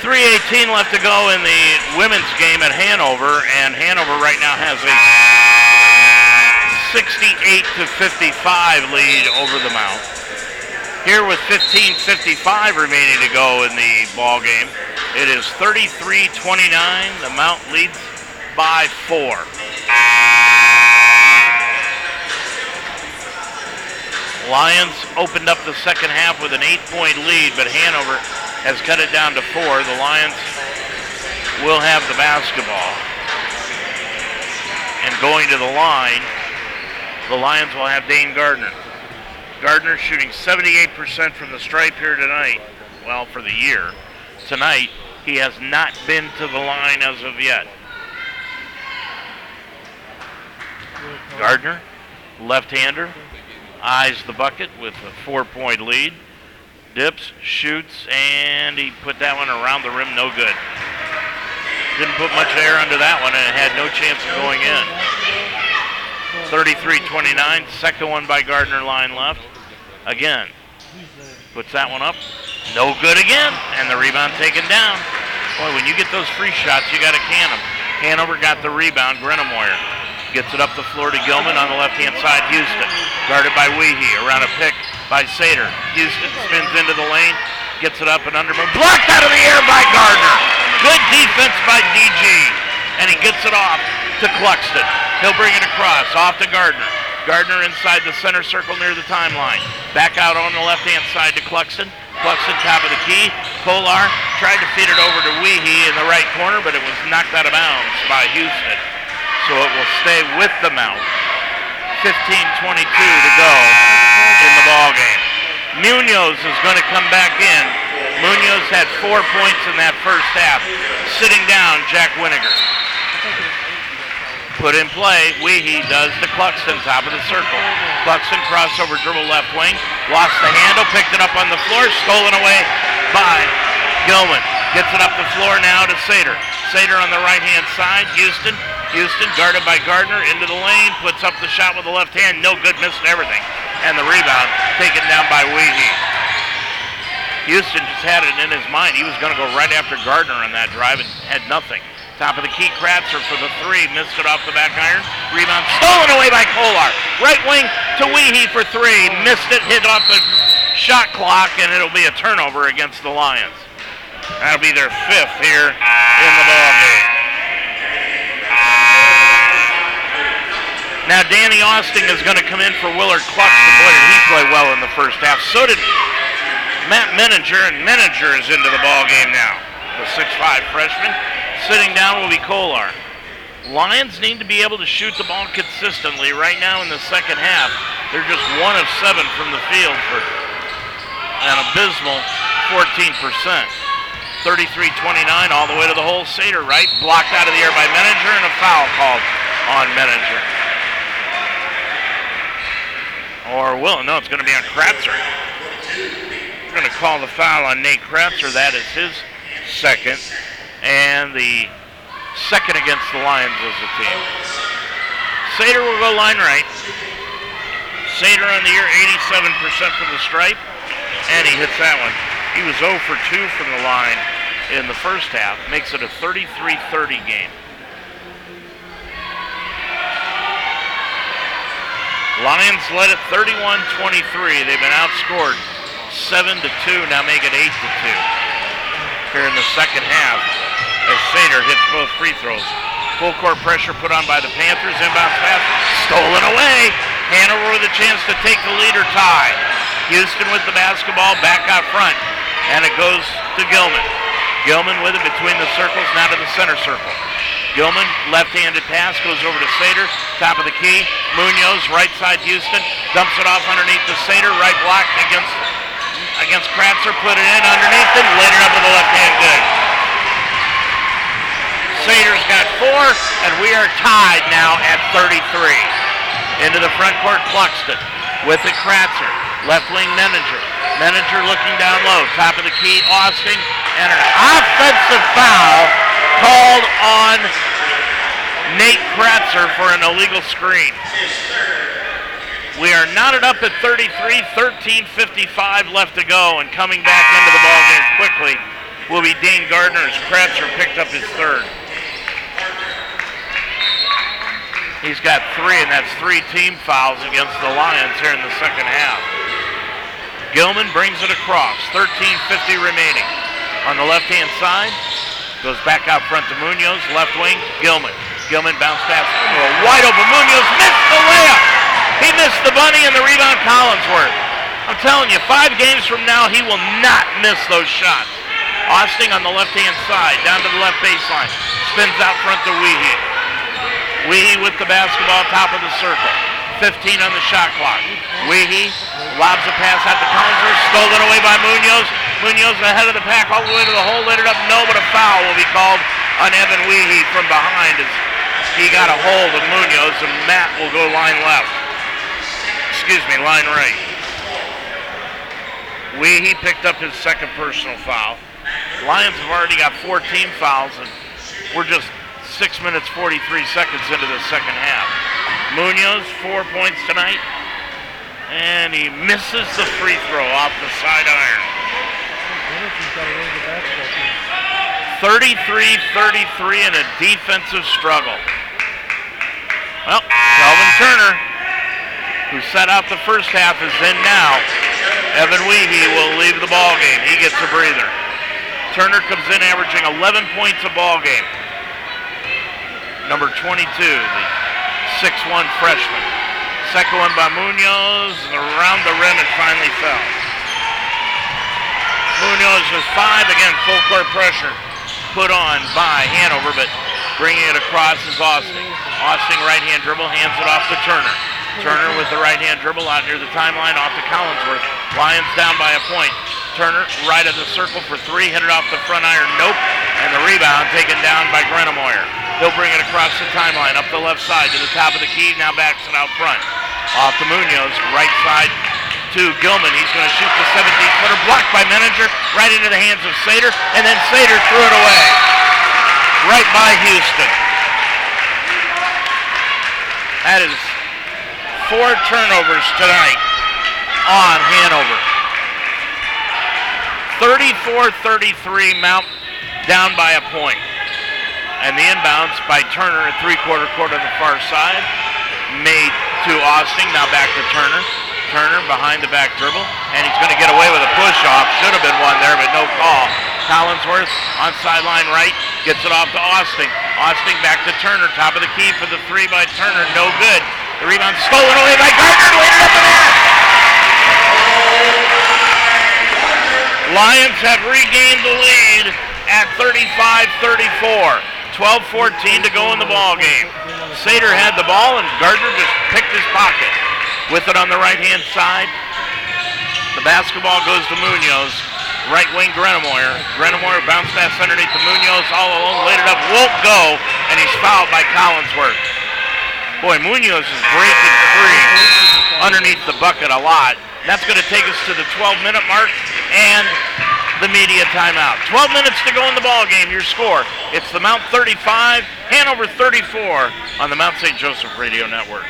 [0.00, 4.78] 3.18 left to go in the women's game at Hanover, and Hanover right now has
[4.78, 5.47] a
[6.92, 10.00] 68 to 55 lead over the Mount.
[11.04, 14.68] Here with 15:55 remaining to go in the ball game,
[15.14, 17.12] it is 33-29.
[17.20, 17.98] The Mount leads
[18.56, 19.36] by four.
[24.48, 28.16] Lions opened up the second half with an eight-point lead, but Hanover
[28.64, 29.84] has cut it down to four.
[29.84, 30.36] The Lions
[31.60, 32.96] will have the basketball.
[35.04, 36.24] And going to the line,
[37.28, 38.72] the Lions will have Dane Gardner.
[39.60, 42.60] Gardner shooting 78% from the stripe here tonight.
[43.04, 43.92] Well, for the year.
[44.46, 44.88] Tonight,
[45.24, 47.66] he has not been to the line as of yet.
[51.38, 51.80] Gardner,
[52.40, 53.12] left-hander,
[53.82, 56.14] eyes the bucket with a four-point lead.
[56.94, 60.54] Dips, shoots, and he put that one around the rim, no good.
[61.98, 65.67] Didn't put much air under that one, and had no chance of going in.
[66.48, 69.40] 33-29, second one by Gardner, line left.
[70.08, 70.48] Again,
[71.52, 72.16] puts that one up,
[72.72, 74.96] no good again, and the rebound taken down.
[75.60, 77.60] Boy, when you get those free shots, you got to can them.
[78.00, 79.76] Hanover got the rebound, Greenemoyer.
[80.32, 82.88] Gets it up the floor to Gilman on the left-hand side, Houston.
[83.28, 84.72] Guarded by Weehee, around a pick
[85.12, 85.68] by Sater.
[85.92, 87.36] Houston spins into the lane,
[87.84, 88.56] gets it up and under.
[88.56, 90.36] Blocked out of the air by Gardner.
[90.80, 92.67] Good defense by DG.
[92.98, 93.80] And he gets it off
[94.20, 94.86] to Cluxton.
[95.22, 96.86] He'll bring it across, off to Gardner.
[97.26, 99.60] Gardner inside the center circle near the timeline.
[99.92, 101.86] Back out on the left-hand side to Cluxton.
[102.24, 103.30] Cluxton top of the key.
[103.62, 104.08] Kolar
[104.42, 107.36] tried to feed it over to Weehee in the right corner, but it was knocked
[107.36, 108.78] out of bounds by Houston.
[109.46, 111.04] So it will stay with the Mount.
[112.02, 113.52] 15-22 to go
[114.40, 115.27] in the ball game.
[115.78, 117.64] Munoz is going to come back in.
[118.24, 120.64] Munoz had four points in that first half.
[121.20, 122.56] Sitting down, Jack Winiger.
[124.58, 127.62] Put in play, Weehee does to Cluxton, top of the circle.
[128.02, 129.78] Cluxton crossover dribble left wing,
[130.10, 132.58] lost the handle, picked it up on the floor, stolen away
[133.14, 133.46] by
[134.10, 134.42] Gilman
[134.76, 136.36] gets it up the floor now to Sater.
[136.68, 138.04] Sater on the right hand side.
[138.16, 138.52] Houston.
[138.92, 140.92] Houston guarded by Gardner into the lane.
[141.04, 142.40] Puts up the shot with the left hand.
[142.40, 142.76] No good.
[142.80, 143.40] Missed everything.
[143.84, 145.94] And the rebound taken down by Weehee.
[147.48, 148.92] Houston just had it in his mind.
[148.92, 151.80] He was going to go right after Gardner on that drive and had nothing.
[152.20, 153.88] Top of the key, Kratzer for the three.
[153.96, 155.00] Missed it off the back iron.
[155.32, 156.90] Rebound stolen away by Kolar.
[157.22, 157.64] Right wing
[158.02, 159.08] to Weehee for three.
[159.24, 160.20] Missed it, hit off the
[160.76, 163.67] shot clock, and it'll be a turnover against the Lions.
[164.36, 167.08] That'll be their fifth here in the ball game.
[171.08, 173.56] Now Danny Austin is going to come in for Willard Clutch.
[173.80, 175.40] Boy, did he play well in the first half.
[175.40, 175.80] So did
[176.92, 179.56] Matt Meninger, and Meninger is into the ball game now.
[179.96, 181.12] The 6'5 freshman.
[181.64, 182.92] Sitting down will be Kolar.
[183.72, 186.36] Lions need to be able to shoot the ball consistently.
[186.36, 187.72] Right now in the second half,
[188.12, 192.20] they're just one of seven from the field for an abysmal
[192.68, 193.87] 14%.
[194.46, 196.22] 33-29 all the way to the hole.
[196.22, 199.24] Sater right, blocked out of the air by Meninger and a foul called
[199.74, 200.40] on Meninger.
[203.56, 205.16] Or will, no, it's going to be on Kratzer.
[206.68, 208.52] We're going to call the foul on Nate Kratzer.
[208.52, 209.10] That is his
[209.66, 210.20] second.
[210.84, 211.66] And the
[212.52, 214.18] second against the Lions as a team.
[215.56, 216.68] Sater will go line right.
[218.20, 218.86] Sater on the year,
[219.26, 220.60] 87% from the stripe.
[221.32, 222.27] And he hits that one.
[222.58, 224.18] He was 0 for 2 from the line
[224.74, 225.54] in the first half.
[225.70, 227.54] Makes it a 33-30 game.
[232.42, 234.66] Lions led it 31-23.
[234.66, 235.54] They've been outscored
[236.10, 237.06] 7 to 2.
[237.06, 237.90] Now make it 8 to
[239.30, 240.42] 2 here in the second half
[241.06, 242.66] as Sater hits both free throws.
[243.22, 244.98] Full court pressure put on by the Panthers.
[244.98, 245.62] Inbound pass
[246.10, 246.90] stolen away.
[247.30, 249.54] Hanover with a chance to take the lead or tie.
[250.10, 252.18] Houston with the basketball back out front.
[252.74, 253.24] And it goes
[253.56, 254.04] to Gilman.
[254.68, 257.14] Gilman with it between the circles, now to the center circle.
[257.76, 258.04] Gilman,
[258.34, 260.08] left-handed pass, goes over to Sater,
[260.42, 261.06] top of the key.
[261.38, 262.82] Munoz, right side Houston,
[263.14, 265.52] dumps it off underneath the Sater, right block against
[266.42, 269.62] against Kratzer, put it in underneath him, laid it up with the left hand good.
[272.06, 273.04] Sater's got four,
[273.46, 275.38] and we are tied now at 33.
[276.66, 277.98] Into the front court, Cluxton
[278.46, 279.47] with the Kratzer.
[279.66, 280.62] Left wing, Meninger.
[281.02, 282.22] Meninger looking down low.
[282.38, 283.58] Top of the key, Austin.
[283.98, 285.82] And an offensive foul
[286.38, 287.38] called on
[288.78, 290.94] Nate Kratzer for an illegal screen.
[292.78, 294.06] We are knotted up at 33,
[294.54, 298.54] 13.55 left to go, and coming back into the ball game quickly
[299.10, 301.66] will be Dane Gardner as Kratzer picked up his third.
[305.02, 308.86] He's got three, and that's three team fouls against the Lions here in the second
[308.86, 309.18] half.
[310.56, 313.28] Gilman brings it across, 13.50 remaining.
[313.84, 314.92] On the left-hand side,
[315.60, 318.16] goes back out front to Munoz, left wing, Gilman.
[318.48, 321.62] Gilman bounce pass, a wide open Munoz, missed the layup.
[322.24, 324.32] He missed the bunny and the rebound Collinsworth.
[324.88, 328.32] I'm telling you, five games from now, he will not miss those shots.
[328.88, 331.52] Austin on the left-hand side, down to the left baseline.
[331.92, 333.20] Spins out front to Weehee.
[334.32, 336.32] Weehee with the basketball, top of the circle.
[336.78, 337.98] 15 on the shot clock.
[338.46, 338.90] Weehee
[339.38, 342.06] lobs a pass out to Collinsworth, stolen away by Munoz.
[342.42, 344.58] Munoz ahead of the pack all the way to the hole, lit it up.
[344.70, 345.98] No, but a foul will be called
[346.38, 348.10] on Evan Weehee from behind as
[348.78, 351.70] he got a hold of Munoz, and Matt will go line left.
[352.94, 353.98] Excuse me, line right.
[356.22, 358.38] Weehee picked up his second personal foul.
[359.06, 361.10] Lions have already got four team fouls, and
[361.74, 362.06] we're just
[362.58, 363.38] 6 minutes 43
[363.70, 365.06] seconds into the second half.
[365.78, 367.38] Munoz, four points tonight,
[368.50, 371.62] and he misses the free throw off the side iron.
[375.22, 378.34] 33-33 in a defensive struggle.
[380.10, 381.34] Well, Calvin Turner,
[382.50, 384.58] who set out the first half, is in now.
[385.38, 387.22] Evan Weehee will leave the ball game.
[387.22, 388.10] He gets a breather.
[388.98, 391.46] Turner comes in averaging 11 points a ball game.
[393.28, 394.44] Number 22, the
[395.20, 396.24] 6'1 freshman.
[396.96, 400.24] Second one by Munoz, around the rim and finally fell.
[402.40, 404.72] Munoz with five, again, full court pressure
[405.36, 406.88] put on by Hanover, but
[407.36, 408.88] bringing it across is Austin.
[409.20, 411.36] Austin right-hand dribble, hands it off to Turner.
[411.78, 414.82] Turner with the right-hand dribble out near the timeline off to Collinsworth.
[415.14, 416.34] Lions down by a point.
[416.74, 419.78] Turner right of the circle for three, headed off the front iron, nope.
[420.22, 422.26] And the rebound taken down by Greenemoyer.
[422.58, 425.30] He'll bring it across the timeline, up the left side to the top of the
[425.30, 426.58] key, now backs it out front.
[427.22, 428.70] Off to Munoz, right side
[429.38, 429.94] to Gilman.
[429.94, 432.26] He's going to shoot the 17-footer, blocked by Meninger,
[432.58, 435.22] right into the hands of Sater, and then Sater threw it away.
[436.50, 437.50] Right by Houston.
[440.42, 440.97] That is
[441.88, 443.40] four turnovers tonight
[444.28, 445.18] on Hanover.
[447.40, 449.24] 34-33 Mount
[449.88, 450.76] down by a point.
[451.80, 455.00] And the inbounds by Turner at three-quarter court on the far side.
[455.80, 456.12] Made
[456.44, 458.04] to Austin, now back to Turner.
[458.52, 461.64] Turner behind the back dribble, and he's going to get away with a push-off.
[461.80, 463.24] Should have been one there, but no call.
[463.64, 465.56] Collinsworth on sideline right,
[465.88, 466.88] gets it off to Austin.
[467.16, 470.60] Austin back to Turner, top of the key for the three by Turner, no good.
[470.98, 473.34] The rebound stolen away by Gardner, leading up the net.
[477.14, 479.14] Lions have regained the lead
[479.46, 481.38] at 35-34.
[481.78, 483.70] 12-14 to go in the ball game.
[484.18, 486.90] Sater had the ball and Gardner just picked his pocket.
[487.54, 488.90] With it on the right-hand side,
[490.18, 491.70] the basketball goes to Munoz.
[492.34, 493.38] Right wing Greenemoyer.
[493.54, 497.16] Greenemoyer bounced pass underneath to Munoz all alone, laid it up, won't go,
[497.48, 499.17] and he's fouled by Collinsworth.
[499.98, 501.82] Boy, Munoz is breaking free
[502.62, 503.98] underneath the bucket a lot.
[504.30, 506.10] That's going to take us to the 12-minute mark
[506.54, 506.86] and
[507.60, 508.62] the media timeout.
[508.70, 510.08] 12 minutes to go in the ball game.
[510.08, 510.62] Your score:
[510.92, 514.56] it's the Mount 35, Hanover 34 on the Mount St.
[514.56, 515.64] Joseph Radio Network.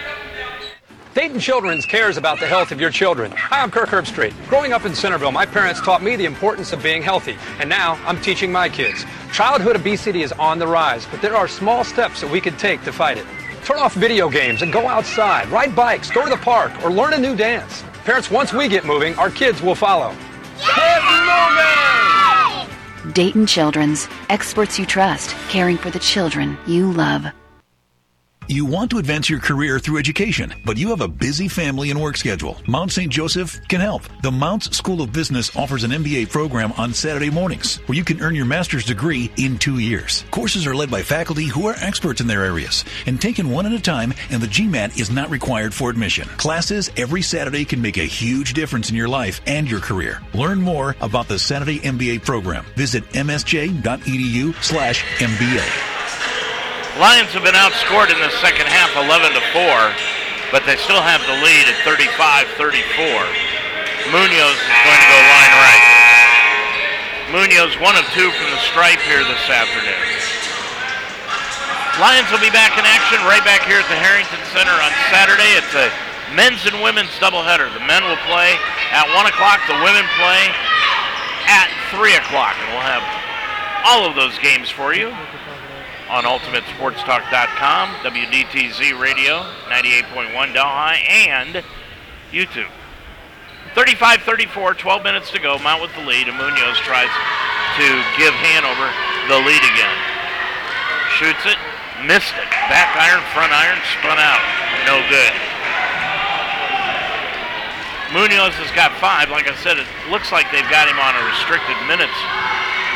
[1.15, 3.33] Dayton Children's cares about the health of your children.
[3.33, 4.35] Hi, I'm Kirk Herbstreit.
[4.49, 7.99] Growing up in Centerville, my parents taught me the importance of being healthy, and now
[8.07, 9.07] I'm teaching my kids.
[9.33, 12.85] Childhood obesity is on the rise, but there are small steps that we can take
[12.85, 13.27] to fight it.
[13.65, 17.15] Turn off video games and go outside, ride bikes, go to the park, or learn
[17.15, 17.85] a new dance.
[18.05, 20.15] Parents, once we get moving, our kids will follow.
[23.13, 27.27] Dayton Children's, experts you trust, caring for the children you love.
[28.51, 32.01] You want to advance your career through education, but you have a busy family and
[32.01, 32.57] work schedule.
[32.67, 33.13] Mount St.
[33.13, 34.05] Joseph can help.
[34.23, 38.23] The Mounts School of Business offers an MBA program on Saturday mornings where you can
[38.23, 40.25] earn your master's degree in two years.
[40.31, 43.73] Courses are led by faculty who are experts in their areas and taken one at
[43.73, 46.27] a time, and the GMAT is not required for admission.
[46.39, 50.23] Classes every Saturday can make a huge difference in your life and your career.
[50.33, 52.65] Learn more about the Saturday MBA program.
[52.77, 56.38] Visit msj.edu slash MBA.
[56.99, 61.23] Lions have been outscored in the second half 11 to 4, but they still have
[61.31, 62.59] the lead at 35-34.
[64.11, 65.87] Munoz is going to go line right.
[67.31, 69.95] Munoz one of two from the stripe here this afternoon.
[72.03, 75.55] Lions will be back in action right back here at the Harrington Center on Saturday.
[75.55, 75.95] It's a
[76.35, 77.71] men's and women's doubleheader.
[77.79, 78.59] The men will play
[78.91, 79.63] at 1 o'clock.
[79.71, 80.51] The women play
[81.47, 82.59] at 3 o'clock.
[82.59, 83.07] And we'll have
[83.87, 85.15] all of those games for you
[86.09, 91.63] on UltimateSportsTalk.com, WDTZ Radio, 98.1 Delhi, and
[92.33, 92.71] YouTube.
[93.75, 95.59] 35-34, 12 minutes to go.
[95.59, 97.13] Mount with the lead, and Munoz tries
[97.77, 97.87] to
[98.17, 98.89] give Hanover
[99.29, 99.99] the lead again.
[101.21, 101.61] Shoots it,
[102.09, 102.49] missed it.
[102.73, 104.41] Back iron, front iron, spun out.
[104.89, 105.58] No good.
[108.13, 109.29] Munoz has got five.
[109.29, 112.17] Like I said, it looks like they've got him on a restricted minutes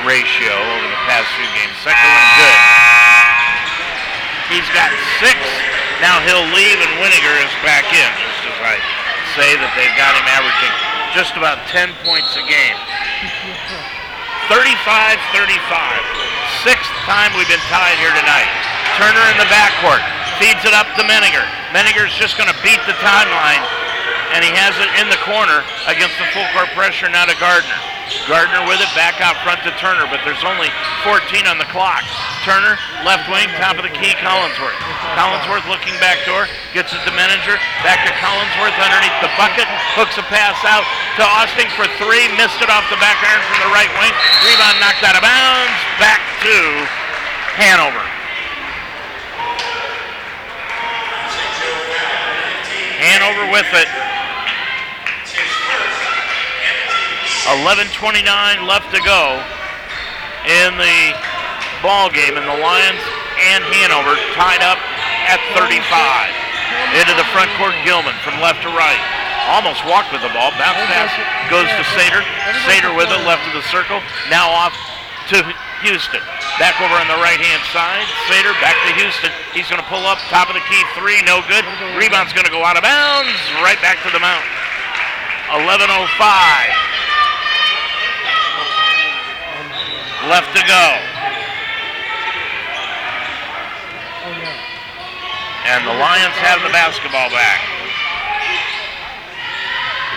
[0.08, 1.76] ratio over the past few games.
[1.84, 2.60] Second one good.
[4.56, 4.90] He's got
[5.20, 5.36] six.
[6.00, 8.76] Now he'll leave and Winiger is back in, just as I
[9.38, 10.74] say that they've got him averaging
[11.14, 12.76] just about 10 points a game.
[14.50, 15.62] 35-35.
[16.66, 18.50] Sixth time we've been tied here tonight.
[18.98, 20.02] Turner in the backcourt.
[20.36, 21.46] Feeds it up to Meninger.
[21.70, 23.62] Meninger's just going to beat the timeline.
[24.32, 27.76] And he has it in the corner against the full court pressure now to Gardner.
[28.28, 30.68] Gardner with it back out front to Turner, but there's only
[31.06, 32.04] 14 on the clock.
[32.44, 32.76] Turner,
[33.06, 34.76] left wing, top of the key, Collinsworth.
[35.16, 36.44] Collinsworth looking back door,
[36.76, 37.56] gets it to Meninger,
[37.86, 39.64] back to Collinsworth underneath the bucket,
[39.96, 40.84] hooks a pass out
[41.16, 44.12] to Austin for three, missed it off the back iron from the right wing.
[44.44, 46.56] Rebound knocked out of bounds, back to
[47.56, 48.04] Hanover.
[53.02, 54.11] Hanover with it.
[57.50, 58.22] 11:29
[58.70, 59.42] left to go
[60.46, 61.00] in the
[61.82, 63.02] ball game, and the Lions
[63.50, 64.78] and Hanover tied up
[65.26, 65.82] at 35.
[66.94, 69.02] Into the front court, Gilman from left to right.
[69.50, 70.54] Almost walked with the ball.
[70.54, 71.10] Bounce pass
[71.50, 72.22] goes to Sater.
[72.62, 73.98] Sater with it, left of the circle.
[74.30, 74.74] Now off
[75.34, 75.42] to
[75.82, 76.22] Houston.
[76.62, 78.06] Back over on the right-hand side.
[78.30, 79.34] Sater back to Houston.
[79.50, 81.66] He's going to pull up, top of the key, three, no good.
[81.98, 83.34] Rebound's going to go out of bounds,
[83.66, 84.46] right back to the mount.
[85.50, 86.81] 11.05
[90.28, 90.86] left to go.
[95.66, 97.62] And the Lions have the basketball back.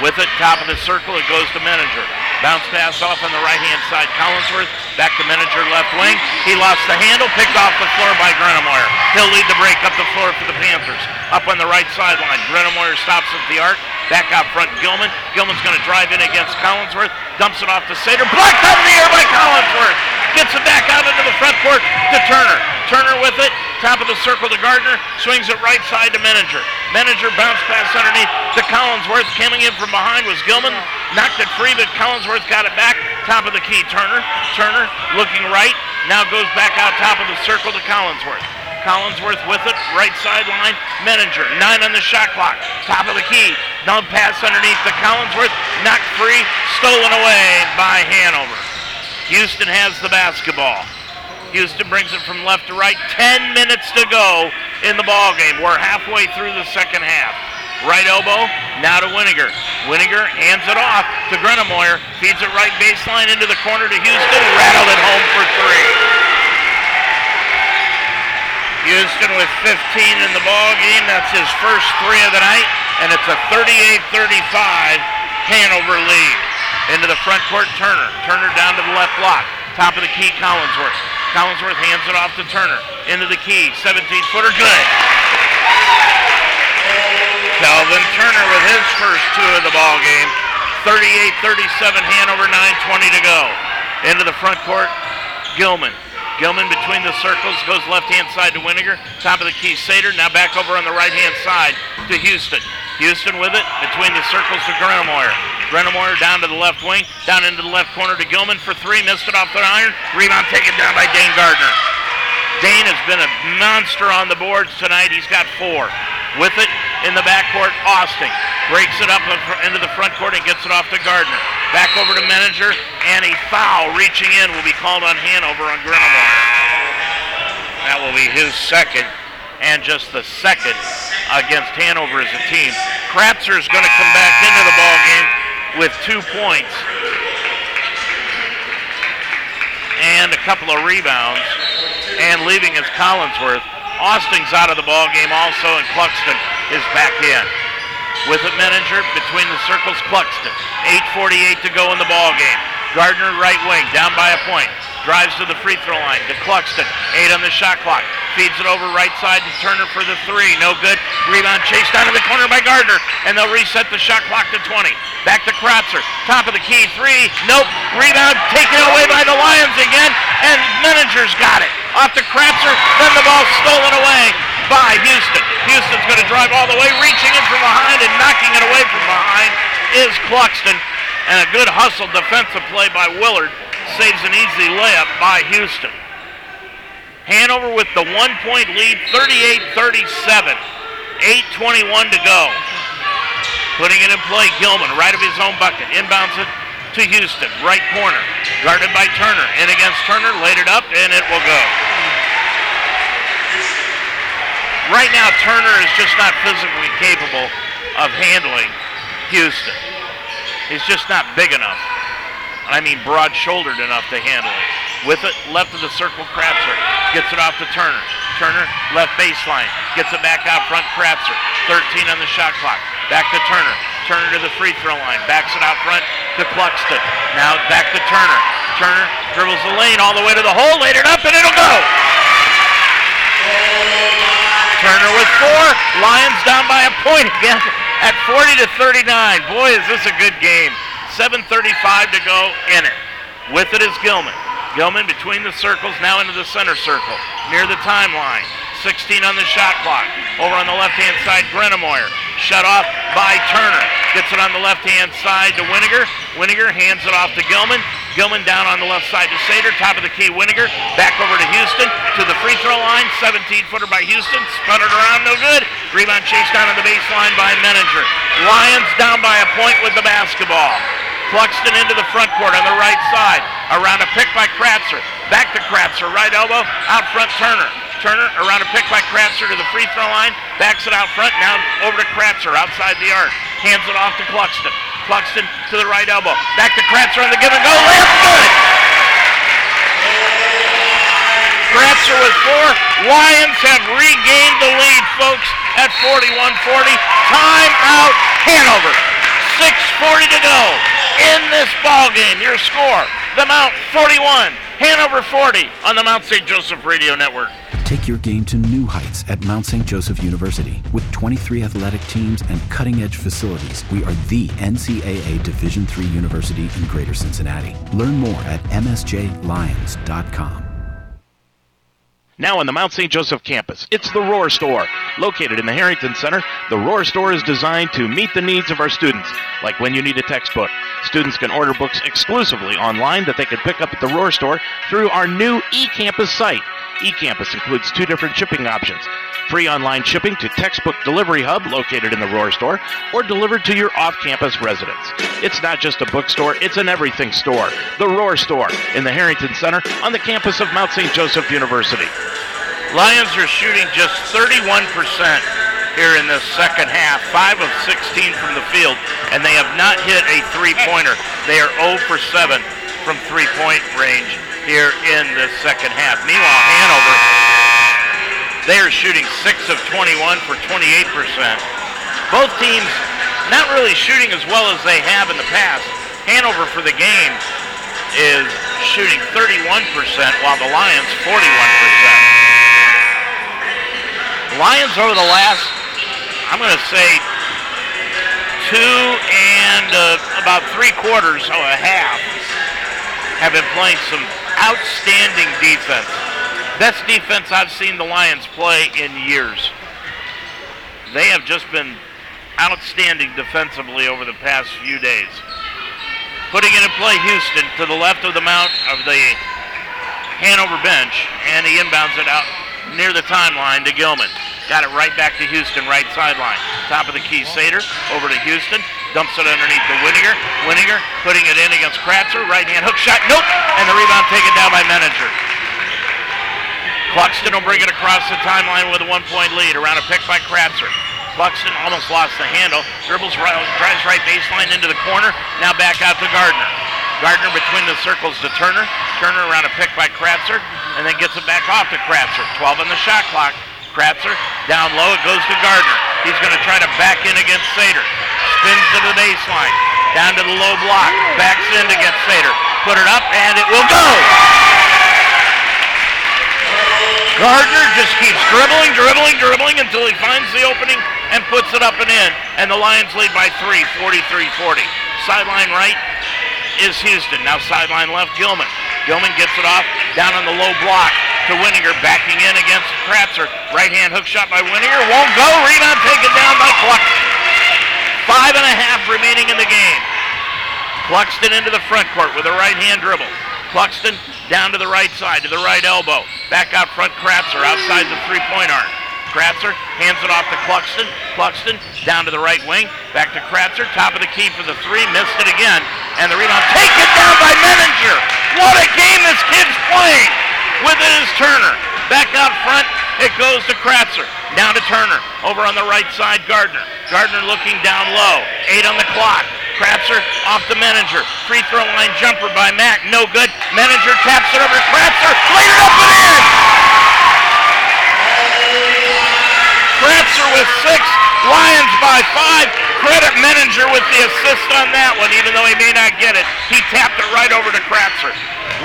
[0.03, 2.05] With it, top of the circle, it goes to Meninger.
[2.43, 4.11] Bounce pass off on the right-hand side.
[4.19, 4.67] Collinsworth
[4.99, 6.19] back to Meninger left wing.
[6.43, 8.89] He lost the handle, picked off the floor by Greenemoyer.
[9.15, 10.99] He'll lead the break up the floor for the Panthers.
[11.31, 13.79] Up on the right sideline, Greenemoyer stops at the arc.
[14.09, 15.09] Back out front, Gilman.
[15.33, 17.09] Gilman's going to drive in against Collinsworth.
[17.41, 18.25] Dumps it off to Sater.
[18.29, 19.97] Blocked out of the air by Collinsworth.
[20.37, 22.59] Gets it back out into the front court to Turner.
[22.85, 23.49] Turner with it.
[23.81, 24.95] Top of the circle to Gardner.
[25.25, 26.61] Swings it right side to Meninger.
[26.93, 29.25] Meninger bounce pass underneath to Collinsworth.
[29.41, 30.75] Coming in from behind was Gilman.
[31.17, 32.95] Knocked it free, but Collinsworth got it back.
[33.25, 34.21] Top of the key, Turner.
[34.53, 34.85] Turner
[35.17, 35.75] looking right.
[36.05, 38.54] Now goes back out top of the circle to Collinsworth.
[38.85, 40.77] Collinsworth with it, right sideline.
[41.01, 42.53] Meninger, nine on the shot clock.
[42.85, 43.57] Top of the key.
[43.81, 45.49] Down pass underneath to Collinsworth.
[45.81, 46.37] Knocked free,
[46.77, 48.53] stolen away by Hanover.
[49.33, 50.85] Houston has the basketball.
[51.49, 52.97] Houston brings it from left to right.
[53.09, 54.53] Ten minutes to go
[54.85, 55.57] in the ball game.
[55.65, 57.33] We're halfway through the second half.
[57.89, 58.45] Right elbow,
[58.85, 59.49] now to Winiger.
[59.89, 61.97] Winiger hands it off to Greenemoyer.
[62.21, 64.41] Feeds it right baseline into the corner to Houston.
[64.61, 66.24] Rattled it home for three.
[68.85, 71.03] Houston with 15 in the ball game.
[71.09, 72.69] That's his first three of the night,
[73.01, 74.13] and it's a 38-35
[75.49, 76.37] Hanover lead.
[76.93, 78.09] Into the front court, Turner.
[78.29, 79.41] Turner down to the left block.
[79.73, 80.93] Top of the key, Collinsworth.
[81.33, 82.77] Collinsworth hands it off to Turner.
[83.09, 84.85] Into the key, 17-footer, good.
[87.57, 90.29] Calvin Turner with his first two of the ball game.
[90.85, 93.41] 38-37 Hanover, 9.20 to go.
[94.05, 94.93] Into the front court,
[95.57, 95.91] Gilman.
[96.39, 98.99] Gilman between the circles goes left hand side to Winiger.
[99.23, 100.11] Top of the key, Sater.
[100.19, 101.75] Now back over on the right hand side
[102.11, 102.59] to Houston.
[102.99, 105.31] Houston with it between the circles to Greenemoyer.
[105.71, 108.99] Greenemoyer down to the left wing, down into the left corner to Gilman for three.
[109.03, 109.95] Missed it off the iron.
[110.15, 111.71] Rebound taken down by Dane Gardner.
[112.63, 113.29] Dane has been a
[113.59, 115.11] monster on the boards tonight.
[115.11, 115.91] He's got four.
[116.39, 116.71] With it
[117.07, 118.31] in the backcourt, Austin
[118.71, 119.23] breaks it up
[119.63, 121.39] into the front court and gets it off to Gardner.
[121.75, 122.71] Back over to Meninger,
[123.11, 126.31] and a foul reaching in will be called on Hanover on Greenemoyer.
[127.87, 129.05] That will be his second,
[129.59, 130.75] and just the second
[131.31, 132.71] against Hanover as a team.
[133.11, 135.27] Kratzer is going to come back into the ball game
[135.79, 136.73] with two points
[140.01, 141.41] and a couple of rebounds,
[142.19, 143.63] and leaving is Collinsworth.
[143.99, 146.37] Austin's out of the ball game also, and Cluxton
[146.71, 147.45] is back in.
[148.27, 150.53] With it, Meninger between the circles, Cluxton.
[151.15, 152.59] 8.48 to go in the ball game.
[152.95, 154.71] Gardner right wing, down by a point.
[155.05, 156.85] Drives to the free throw line to Cluxton.
[157.13, 158.01] Eight on the shot clock.
[158.33, 160.57] Feeds it over right side to Turner for the three.
[160.57, 160.97] No good.
[161.29, 162.97] Rebound chased down to the corner by Gardner.
[163.29, 164.89] And they'll reset the shot clock to 20.
[165.21, 166.01] Back to Kratzer.
[166.25, 166.89] Top of the key.
[166.97, 167.29] Three.
[167.45, 167.69] Nope.
[168.01, 170.09] Rebound taken away by the Lions again.
[170.41, 171.69] And Meninger's got it.
[172.01, 172.73] Off to Kratzer.
[172.97, 174.33] Then the ball stolen away
[174.73, 175.45] by Houston.
[175.69, 178.81] Houston's going to drive all the way, reaching in from behind and knocking it away
[178.89, 179.53] from behind
[180.01, 180.77] is Cluxton.
[181.29, 183.53] And a good hustle defensive play by Willard
[183.97, 185.93] saves an easy layup by Houston.
[187.25, 190.53] Hanover with the one-point lead, 38-37.
[191.57, 192.41] 8.21 to go.
[193.81, 195.89] Putting it in play, Gilman, right of his own bucket.
[195.91, 196.47] Inbounds it
[196.95, 198.21] to Houston, right corner.
[198.63, 199.47] Guarded by Turner.
[199.59, 201.61] In against Turner, laid it up, and it will go.
[204.93, 207.49] Right now, Turner is just not physically capable
[207.97, 208.69] of handling
[209.33, 209.73] Houston.
[210.69, 211.79] He's just not big enough.
[212.67, 214.69] I mean broad-shouldered enough to handle it.
[215.05, 216.75] With it, left of the circle, Kratzer.
[217.13, 218.01] Gets it off to Turner.
[218.41, 218.65] Turner,
[218.97, 219.69] left baseline.
[219.93, 221.37] Gets it back out front, Kratzer.
[221.69, 222.81] 13 on the shot clock.
[223.07, 223.75] Back to Turner.
[224.09, 225.21] Turner to the free throw line.
[225.25, 226.05] Backs it out front
[226.37, 227.01] to Cluxton.
[227.37, 228.39] Now back to Turner.
[228.77, 231.57] Turner dribbles the lane all the way to the hole, laid it up, and it'll
[231.57, 231.71] go.
[234.85, 235.65] Turner with four.
[236.05, 237.57] Lions down by a point again
[238.05, 239.09] at 40 to 39.
[239.49, 240.73] Boy, is this a good game.
[241.15, 241.47] 7.35
[242.11, 242.97] to go in it.
[243.55, 244.35] With it is Gilman.
[244.75, 247.15] Gilman between the circles, now into the center circle,
[247.47, 248.43] near the timeline.
[248.83, 250.03] 16 on the shot clock.
[250.43, 252.11] Over on the left-hand side, Grenemeyer.
[252.35, 252.83] Shut off
[253.15, 253.85] by Turner.
[254.11, 256.03] Gets it on the left-hand side to Winiger.
[256.35, 257.79] Winiger hands it off to Gilman.
[258.19, 259.71] Gilman down on the left side to Sater.
[259.79, 260.67] Top of the key, Winiger.
[260.99, 261.87] Back over to Houston.
[262.19, 263.07] To the free throw line.
[263.23, 264.43] 17-footer by Houston.
[264.67, 265.63] Sputtered around, no good.
[265.95, 268.03] Rebound chased down on the baseline by Meninger.
[268.43, 270.75] Lions down by a point with the basketball.
[271.33, 273.41] Cluxton into the front court on the right side.
[273.73, 275.01] Around a pick by Kratzer.
[275.33, 276.05] Back to Kratzer.
[276.13, 276.61] Right elbow.
[276.85, 277.69] Out front Turner.
[278.03, 280.35] Turner around a pick by Kratzer to the free throw line.
[280.61, 281.33] Backs it out front.
[281.41, 283.33] Now over to Kratzer outside the arc.
[283.65, 284.69] Hands it off to Cluxton.
[285.09, 286.35] Cluxton to the right elbow.
[286.59, 287.73] Back to Kratzer on the give and go.
[287.73, 288.45] Layup good.
[291.73, 292.67] Kratzer with four.
[293.09, 296.95] Lions have regained the lead, folks, at 41-40.
[297.27, 298.15] Time out,
[298.47, 298.93] Hanover.
[299.59, 302.41] 6.40 to go in this ball game.
[302.41, 303.05] Your score,
[303.35, 306.45] the Mount 41, Hanover 40 on the Mount St.
[306.45, 307.49] Joseph Radio Network.
[307.85, 309.85] Take your game to new heights at Mount St.
[309.85, 310.81] Joseph University.
[310.91, 316.67] With 23 athletic teams and cutting edge facilities, we are the NCAA Division III university
[316.79, 317.75] in Greater Cincinnati.
[317.93, 319.45] Learn more at msjlions.com.
[322.37, 323.09] Now on the Mount St.
[323.09, 324.85] Joseph campus, it's the Roar Store.
[325.19, 328.81] Located in the Harrington Center, the Roar Store is designed to meet the needs of
[328.81, 329.29] our students.
[329.63, 330.69] Like when you need a textbook,
[331.03, 334.59] students can order books exclusively online that they can pick up at the Roar Store
[334.89, 336.61] through our new eCampus site.
[336.99, 339.07] eCampus includes two different shipping options.
[339.49, 342.81] Free online shipping to Textbook Delivery Hub located in the Roar store
[343.13, 345.05] or delivered to your off-campus residence.
[345.45, 347.69] It's not just a bookstore, it's an everything store.
[348.01, 351.13] The Roar store in the Harrington Center on the campus of Mount St.
[351.13, 352.09] Joseph University.
[352.97, 354.57] Lions are shooting just 31%
[355.93, 358.97] here in the second half, 5 of 16 from the field,
[359.29, 361.13] and they have not hit a three-pointer.
[361.45, 362.57] They are 0 for 7
[363.05, 366.17] from three-point range here in the second half.
[366.25, 367.74] Meanwhile, Hanover
[368.65, 370.73] they are shooting 6 of 21 for 28%.
[372.33, 372.89] Both teams
[373.53, 375.85] not really shooting as well as they have in the past.
[376.25, 377.33] Hanover for the game
[378.17, 378.49] is
[378.89, 379.61] shooting 31%,
[380.41, 381.29] while the Lions 41%.
[384.57, 385.61] Lions over the last,
[386.49, 387.05] I'm going to say,
[388.73, 388.97] two
[389.29, 392.17] and uh, about three quarters, or a half,
[393.37, 394.25] have been playing some
[394.57, 396.09] outstanding defense.
[396.79, 399.71] Best defense I've seen the Lions play in years.
[401.13, 401.95] They have just been
[402.59, 405.31] outstanding defensively over the past few days.
[406.51, 409.15] Putting it in play Houston to the left of the mount of the
[410.43, 411.15] Hanover bench,
[411.55, 412.43] and he inbounds it out
[412.99, 414.27] near the timeline to Gilman.
[414.67, 416.59] Got it right back to Houston, right sideline.
[416.91, 417.79] Top of the key, Sater
[418.11, 418.83] over to Houston.
[419.15, 420.35] Dumps it underneath to Winninger.
[420.67, 422.43] Winninger putting it in against Kratzer.
[422.51, 423.23] Right hand hook shot.
[423.31, 423.47] Nope.
[423.79, 425.31] And the rebound taken down by Meninger.
[427.15, 430.35] Cluxton will bring it across the timeline with a one-point lead around a pick by
[430.51, 430.91] Kratzer.
[431.39, 432.83] Cluxton almost lost the handle.
[433.07, 435.31] Dribbles right, drives right baseline into the corner.
[435.63, 436.69] Now back out to Gardner.
[437.23, 438.83] Gardner between the circles to Turner.
[439.23, 440.59] Turner around a pick by Kratzer,
[440.99, 442.43] and then gets it back off to Kratzer.
[442.59, 443.55] 12 on the shot clock.
[443.95, 444.35] Kratzer
[444.67, 445.15] down low.
[445.15, 445.97] It goes to Gardner.
[446.27, 448.03] He's going to try to back in against Sater.
[448.59, 449.75] Spins to the baseline.
[450.19, 451.11] Down to the low block.
[451.39, 452.51] Backs in against Sater.
[452.83, 454.64] Put it up, and it will go.
[457.35, 460.95] Gardner just keeps dribbling, dribbling, dribbling until he finds the opening
[461.35, 462.31] and puts it up and in.
[462.55, 464.79] And the Lions lead by three, 43-40.
[465.27, 465.99] Sideline right
[466.79, 467.43] is Houston.
[467.43, 468.67] Now sideline left, Gilman.
[469.03, 469.83] Gilman gets it off
[470.15, 471.11] down on the low block
[471.51, 473.51] to Winninger, backing in against Kratzer.
[473.75, 475.01] Right hand hook shot by Winninger.
[475.11, 475.47] Won't go.
[475.67, 477.03] Rebound taken down by Cluck.
[478.31, 480.01] Five and a half remaining in the game.
[481.11, 483.29] Cluxton into the front court with a right hand dribble.
[483.75, 484.15] Cluxton
[484.47, 486.23] down to the right side, to the right elbow.
[486.47, 488.87] Back out front, Kratzer outside the three-point arc.
[489.35, 491.03] Kratzer hands it off to Cluxton.
[491.35, 491.75] Cluxton
[492.07, 492.87] down to the right wing.
[493.11, 493.83] Back to Kratzer.
[493.91, 495.03] Top of the key for the three.
[495.11, 495.83] Missed it again.
[496.23, 498.17] And the rebound taken down by Meninger.
[498.63, 500.31] What a game this kid's playing.
[500.87, 501.75] With it is Turner.
[502.07, 502.87] Back out front.
[503.19, 504.23] It goes to Kratzer.
[504.55, 505.19] Down to Turner.
[505.43, 506.87] Over on the right side, Gardner.
[507.11, 508.39] Gardner looking down low.
[508.71, 509.43] Eight on the clock.
[509.75, 511.19] Kratzer off the manager.
[511.47, 513.03] Free throw line jumper by Mack.
[513.11, 513.51] No good.
[513.75, 515.33] Meninger taps it over Kratzer.
[515.55, 516.43] Laid it up and in.
[519.99, 521.01] Kratzer with six.
[521.45, 522.67] Lions by five.
[523.03, 526.47] Credit Meninger with the assist on that one, even though he may not get it.
[526.73, 528.33] He tapped it right over to Kratzer.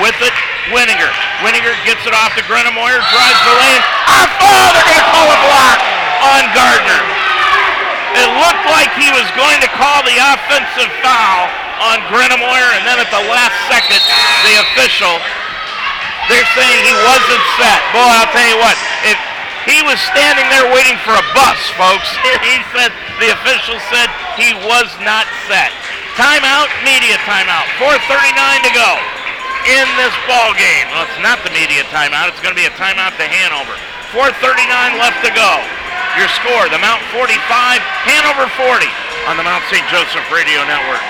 [0.03, 0.37] With it,
[0.75, 1.09] Winninger.
[1.41, 3.83] Winninger gets it off to Greenemoyer, drives the lane.
[4.45, 5.79] Oh, they're going to call a block
[6.21, 7.20] on Gardner.
[8.19, 11.47] It looked like he was going to call the offensive foul
[11.81, 14.03] on Greenemoyer, and then at the last second,
[14.45, 15.15] the official,
[16.27, 17.81] they're saying he wasn't set.
[17.95, 18.77] Boy, I'll tell you what,
[19.07, 19.19] if
[19.65, 22.09] he was standing there waiting for a bus, folks,
[22.45, 22.91] he said,
[23.23, 25.73] the official said he was not set.
[26.19, 27.65] Timeout, media timeout.
[27.79, 28.91] 4.39 to go
[29.69, 30.89] in this ball game.
[30.93, 32.33] Well, it's not the media timeout.
[32.33, 33.77] It's going to be a timeout to Hanover.
[34.13, 35.53] 4.39 left to go.
[36.19, 37.31] Your score, the Mount 45,
[38.09, 38.87] Hanover 40
[39.29, 39.87] on the Mount St.
[39.89, 41.01] Joseph Radio Network.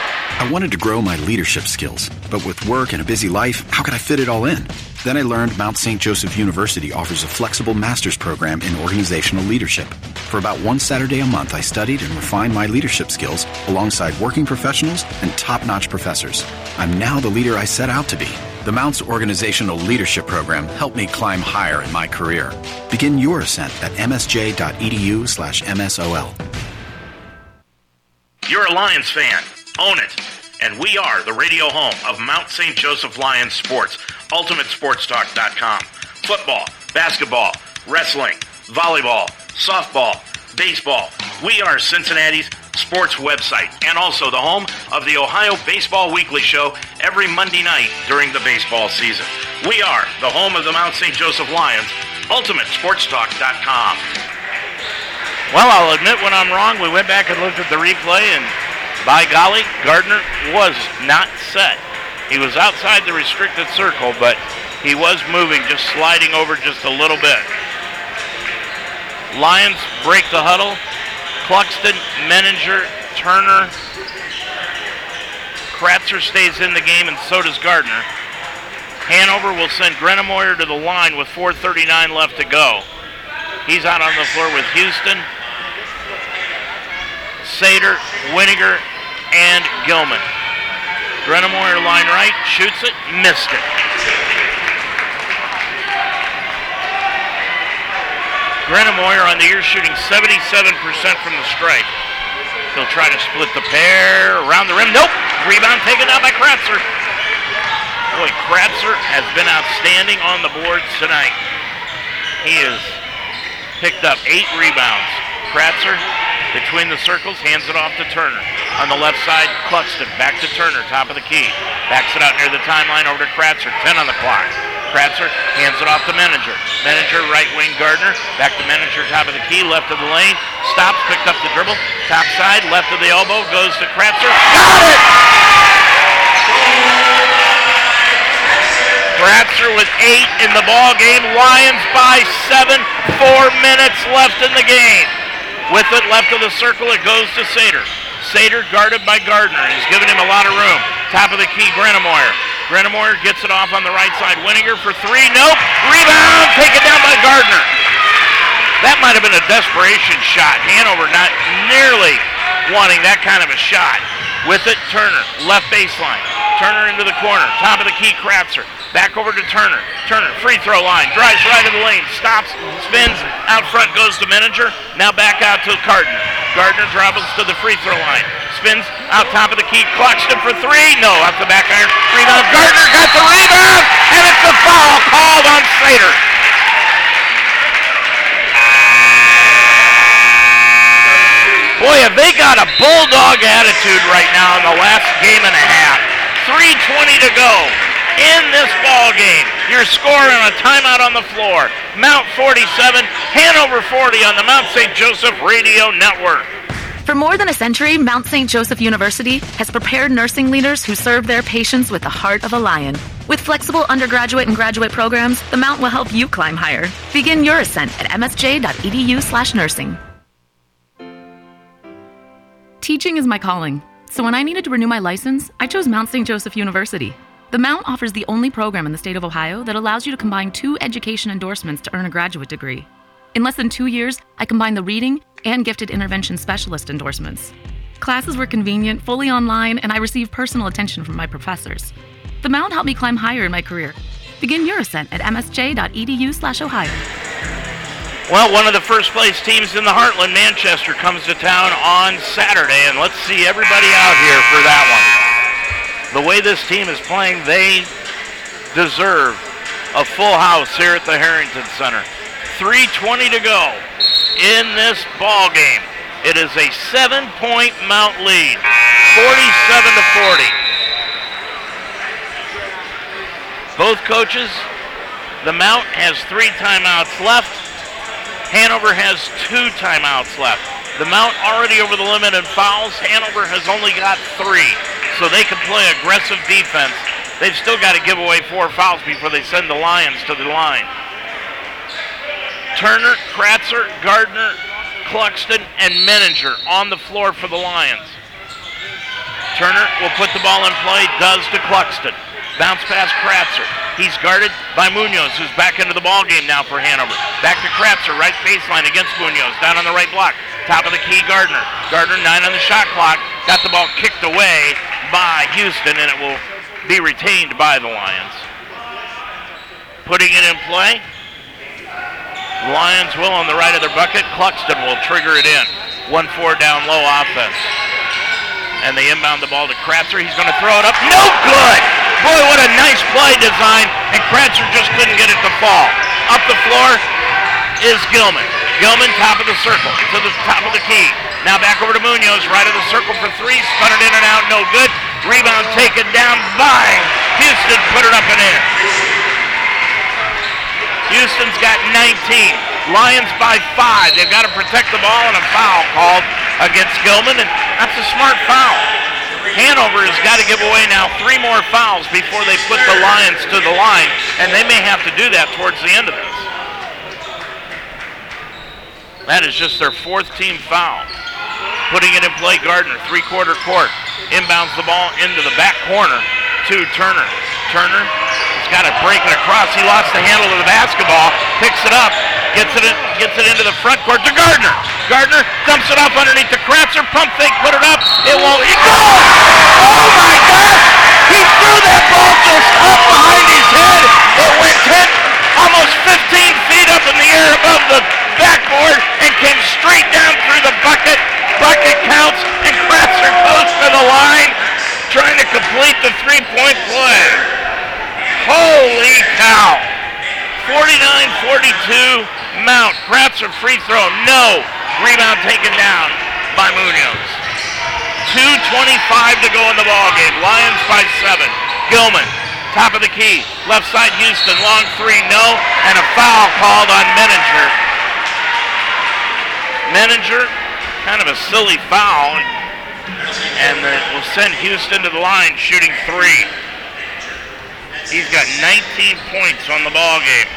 [0.41, 3.83] I wanted to grow my leadership skills, but with work and a busy life, how
[3.83, 4.67] could I fit it all in?
[5.05, 6.01] Then I learned Mount St.
[6.01, 9.87] Joseph University offers a flexible master's program in organizational leadership.
[10.31, 14.47] For about one Saturday a month, I studied and refined my leadership skills alongside working
[14.47, 16.45] professionals and top notch professors.
[16.79, 18.29] I'm now the leader I set out to be.
[18.65, 22.53] The Mounts Organizational Leadership Program helped me climb higher in my career.
[22.91, 26.39] Begin your ascent at msj.edu slash msol.
[28.51, 29.43] You're a Lions fan.
[29.79, 30.15] Own it.
[30.61, 32.77] And we are the radio home of Mount St.
[32.77, 33.97] Joseph Lions Sports,
[34.31, 35.81] UltimateSportsTalk.com.
[36.27, 37.53] Football, basketball,
[37.89, 38.35] wrestling,
[38.67, 39.27] volleyball,
[39.57, 40.21] softball,
[40.57, 41.11] baseball.
[41.45, 46.77] We are Cincinnati's sports website and also the home of the Ohio Baseball Weekly Show
[47.01, 49.27] every Monday night during the baseball season.
[49.69, 51.15] We are the home of the Mount St.
[51.15, 51.89] Joseph Lions,
[52.33, 53.95] UltimateSportsTalk.com.
[55.53, 56.79] Well, I'll admit when I'm wrong.
[56.79, 58.47] We went back and looked at the replay, and
[59.05, 60.23] by golly, Gardner
[60.55, 61.75] was not set.
[62.31, 64.39] He was outside the restricted circle, but
[64.87, 67.43] he was moving, just sliding over just a little bit.
[69.39, 70.75] Lions break the huddle.
[71.47, 71.95] Cluxton,
[72.27, 72.83] Meninger,
[73.15, 73.71] Turner.
[75.79, 78.03] Kratzer stays in the game, and so does Gardner.
[79.07, 82.83] Hanover will send Greenemoyer to the line with 4.39 left to go.
[83.67, 85.19] He's out on the floor with Houston,
[87.43, 87.97] Sater,
[88.35, 88.79] Winiger,
[89.35, 90.23] and Gilman.
[91.25, 94.20] Greenemoyer line right, shoots it, missed it.
[98.71, 100.31] Greenemoyer on the year shooting 77%
[101.27, 101.91] from the stripe.
[102.79, 104.95] He'll try to split the pair around the rim.
[104.95, 105.11] Nope.
[105.51, 106.79] Rebound taken out by Kratzer.
[108.15, 111.35] Boy, Kratzer has been outstanding on the boards tonight.
[112.47, 112.79] He has
[113.81, 115.11] picked up eight rebounds.
[115.57, 115.97] Kratzer
[116.53, 118.43] between the circles, hands it off to Turner.
[118.83, 121.49] On the left side, Cluxton back to Turner, top of the key.
[121.89, 124.47] Backs it out near the timeline over to Kratzer, 10 on the clock.
[124.91, 126.55] Kratzer hands it off to Meninger.
[126.83, 128.11] Meninger, right wing Gardner.
[128.39, 130.35] Back to Meninger, top of the key, left of the lane.
[130.75, 131.79] Stops, picked up the dribble.
[132.11, 134.31] Top side, left of the elbow, goes to Kratzer.
[134.31, 135.70] Got it!
[139.21, 141.21] Kratzer with eight in the ball game.
[141.37, 142.81] Lions by seven.
[143.21, 145.09] Four minutes left in the game.
[145.77, 147.85] With it left of the circle, it goes to Sater.
[148.33, 149.61] Sater guarded by Gardner.
[149.69, 150.81] He's giving him a lot of room.
[151.13, 152.33] Top of the key, Greenemoyer.
[152.73, 154.41] Greenemoyer gets it off on the right side.
[154.41, 155.27] Winiger for three.
[155.37, 155.59] Nope.
[155.93, 156.49] Rebound.
[156.57, 157.63] Taken down by Gardner.
[158.81, 160.57] That might have been a desperation shot.
[160.65, 161.29] Hanover not
[161.69, 162.17] nearly
[162.73, 164.01] wanting that kind of a shot.
[164.49, 165.21] With it, Turner.
[165.45, 166.25] Left baseline.
[166.57, 167.45] Turner into the corner.
[167.61, 168.65] Top of the key, Kratzer.
[168.91, 169.79] Back over to Turner.
[170.11, 171.07] Turner, free throw line.
[171.15, 172.03] Drives right of the lane.
[172.19, 172.51] Stops.
[172.91, 173.15] Spins.
[173.47, 174.67] Out front goes to Meninger.
[174.99, 176.19] Now back out to Gardner.
[176.59, 178.27] Gardner travels to the free throw line.
[178.59, 178.83] Spins
[179.15, 179.87] out top of the key.
[179.95, 180.91] Cluxton for three.
[180.99, 181.87] No, off the back iron.
[182.19, 182.43] Rebound.
[182.51, 183.85] Gardner got the rebound.
[184.11, 186.15] And it's a foul called on Sater.
[191.79, 195.67] Boy, have they got a bulldog attitude right now in the last game and a
[195.79, 196.03] half.
[196.51, 197.90] 3.20 to go
[198.21, 199.47] in this ball game.
[199.73, 201.73] Your score on a timeout on the floor.
[201.97, 204.93] Mount 47, Hanover 40 on the Mount St.
[204.95, 206.45] Joseph Radio Network.
[207.07, 208.49] For more than a century, Mount St.
[208.49, 212.59] Joseph University has prepared nursing leaders who serve their patients with the heart of a
[212.59, 212.97] lion.
[213.27, 216.89] With flexible undergraduate and graduate programs, the Mount will help you climb higher.
[217.13, 219.99] Begin your ascent at msj.edu/nursing.
[222.81, 223.83] Teaching is my calling.
[224.11, 226.27] So when I needed to renew my license, I chose Mount St.
[226.27, 227.15] Joseph University.
[227.51, 230.17] The Mount offers the only program in the state of Ohio that allows you to
[230.17, 232.87] combine two education endorsements to earn a graduate degree.
[233.35, 237.53] In less than two years, I combined the reading and gifted intervention specialist endorsements.
[237.99, 241.93] Classes were convenient, fully online, and I received personal attention from my professors.
[242.43, 243.95] The Mount helped me climb higher in my career.
[244.41, 246.91] Begin your ascent at msj.edu/ohio.
[248.31, 252.17] Well, one of the first place teams in the Heartland, Manchester, comes to town on
[252.21, 255.30] Saturday, and let's see everybody out here for that one.
[256.13, 257.87] The way this team is playing, they
[258.75, 259.39] deserve
[259.95, 262.03] a full house here at the Harrington Center.
[262.59, 263.63] 3.20 to go
[264.39, 265.83] in this ball game.
[266.27, 270.45] It is a seven-point Mount lead, 47 to 40.
[273.79, 274.51] Both coaches,
[275.47, 277.70] the Mount has three timeouts left.
[278.51, 280.63] Hanover has two timeouts left.
[280.99, 282.93] The Mount already over the limit in fouls.
[282.99, 284.69] Hanover has only got three,
[285.23, 286.93] so they can play aggressive defense.
[287.39, 290.45] They've still got to give away four fouls before they send the Lions to the
[290.45, 290.85] line.
[292.77, 294.53] Turner, Kratzer, Gardner,
[295.09, 298.05] Cluxton, and Meninger on the floor for the Lions.
[299.57, 302.15] Turner will put the ball in play, does to Cluxton.
[302.61, 303.65] Bounce pass Kratzer.
[303.97, 307.17] He's guarded by Munoz, who's back into the ball game now for Hanover.
[307.41, 310.37] Back to Kratzer, right baseline against Munoz, down on the right block.
[310.69, 311.65] Top of the key, Gardner.
[311.89, 313.17] Gardner nine on the shot clock.
[313.49, 314.77] Got the ball kicked away
[315.09, 316.37] by Houston, and it will
[316.85, 318.37] be retained by the Lions.
[320.05, 321.01] Putting it in play.
[322.77, 324.21] Lions will on the right of their bucket.
[324.37, 325.65] Cluxton will trigger it in.
[326.13, 327.57] 1-4 down low offense.
[328.87, 330.21] And they inbound the ball to Kratzer.
[330.21, 330.97] He's going to throw it up.
[331.05, 331.81] No good!
[332.25, 333.87] Boy, what a nice play design.
[334.13, 335.89] And Kratzer just couldn't get it to fall.
[336.33, 336.91] Up the floor
[337.85, 338.45] is Gilman.
[338.81, 341.09] Gilman, top of the circle, to the top of the key.
[341.45, 343.57] Now back over to Munoz, right of the circle for three.
[343.61, 344.89] It in and out, no good.
[345.29, 346.85] Rebound taken down by
[347.41, 348.61] Houston, put it up and in.
[351.13, 352.70] Houston's got 19.
[352.89, 354.17] Lions by five.
[354.17, 356.25] They've got to protect the ball and a foul called
[356.65, 358.81] against Gilman, and that's a smart foul.
[359.53, 363.41] Hanover has got to give away now three more fouls before they put the Lions
[363.53, 364.09] to the line,
[364.41, 366.37] and they may have to do that towards the end of this.
[369.29, 371.05] That is just their fourth team foul.
[371.91, 373.91] Putting it in play, Gardner, three-quarter court.
[374.31, 376.23] Inbounds the ball into the back corner
[376.71, 377.27] to Turner.
[377.75, 378.07] Turner
[378.71, 379.67] He's got to break it across.
[379.75, 382.15] He lost the handle of the basketball, picks it up,
[382.55, 384.71] gets it in, gets it into the front court to Gardner.
[385.11, 387.03] Gardner dumps it off underneath the Kratzer.
[387.11, 387.99] Pump fake, put it up.
[388.31, 388.63] It won't.
[388.63, 388.95] He goes!
[388.95, 390.87] Oh my gosh!
[391.35, 394.03] He threw that ball just up behind his head.
[394.39, 399.61] It went 10, almost 15 feet up in the air above the backboard and came
[399.79, 401.21] straight down through the bucket.
[401.61, 404.51] Bucket counts, and Kratzer goes to the line,
[405.13, 407.25] trying to complete the three-point play.
[408.49, 409.77] Holy cow!
[410.73, 412.97] 49-42, Mount.
[413.05, 414.65] Kratzer free throw, no.
[415.05, 416.09] Rebound taken down
[416.57, 417.29] by Munoz.
[418.33, 420.37] 2.25 to go in the ball game.
[420.41, 421.49] Lions by seven.
[421.91, 422.25] Gilman,
[422.73, 423.43] top of the key.
[423.67, 425.45] Left side Houston, long three, no.
[425.91, 427.90] And a foul called on Meninger.
[429.91, 430.47] Meninger,
[431.05, 432.39] kind of a silly foul.
[433.61, 436.47] And it will send Houston to the line shooting three.
[438.09, 440.51] He's got 19 points on the ball game.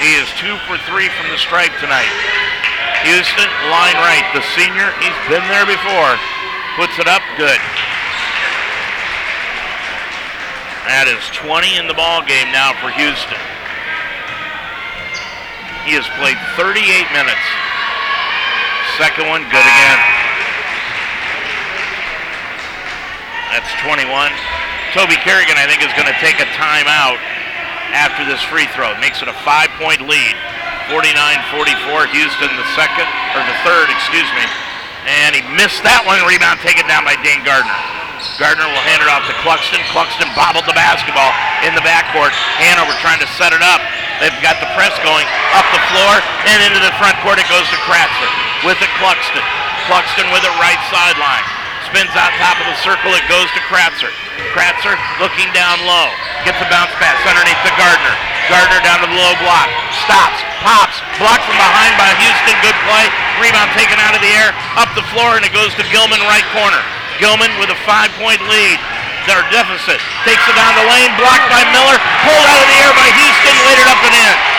[0.00, 2.10] He is two for three from the stripe tonight.
[3.04, 4.24] Houston, line right.
[4.32, 6.16] The senior, he's been there before.
[6.76, 7.60] Puts it up, good.
[10.88, 13.38] That is 20 in the ball game now for Houston.
[15.84, 16.82] He has played 38
[17.14, 17.46] minutes.
[19.00, 20.00] Second one, good again.
[23.48, 24.04] That's 21.
[24.92, 27.16] Toby Kerrigan, I think, is going to take a timeout
[27.96, 28.92] after this free throw.
[29.00, 30.36] Makes it a five-point lead.
[30.92, 32.12] 49-44.
[32.12, 34.44] Houston the second, or the third, excuse me.
[35.08, 36.20] And he missed that one.
[36.28, 37.72] Rebound taken down by Dane Gardner.
[38.36, 39.80] Gardner will hand it off to Cluxton.
[39.96, 41.32] Cluxton bobbled the basketball
[41.64, 42.36] in the backcourt.
[42.60, 43.80] Hanover trying to set it up.
[44.20, 45.24] They've got the press going
[45.56, 46.20] up the floor
[46.52, 47.40] and into the front court.
[47.40, 49.44] It goes to Kratzer with it Cluxton.
[49.88, 51.46] Cluxton with it right sideline.
[51.88, 53.10] Spins out top of the circle.
[53.16, 54.12] It goes to Kratzer.
[54.52, 56.12] Kratzer looking down low.
[56.44, 58.14] Gets a bounce pass underneath to Gardner.
[58.52, 59.68] Gardner down to the low block.
[60.04, 60.40] Stops.
[60.60, 60.96] Pops.
[61.16, 62.56] Blocked from behind by Houston.
[62.60, 63.06] Good play.
[63.40, 64.52] Rebound taken out of the air.
[64.76, 66.80] Up the floor and it goes to Gilman right corner.
[67.16, 68.78] Gilman with a five-point lead.
[69.28, 70.00] Their deficit.
[70.24, 71.12] Takes it down the lane.
[71.16, 71.96] Blocked by Miller.
[72.24, 73.54] Pulled out of the air by Houston.
[73.68, 74.49] Laid it up and in.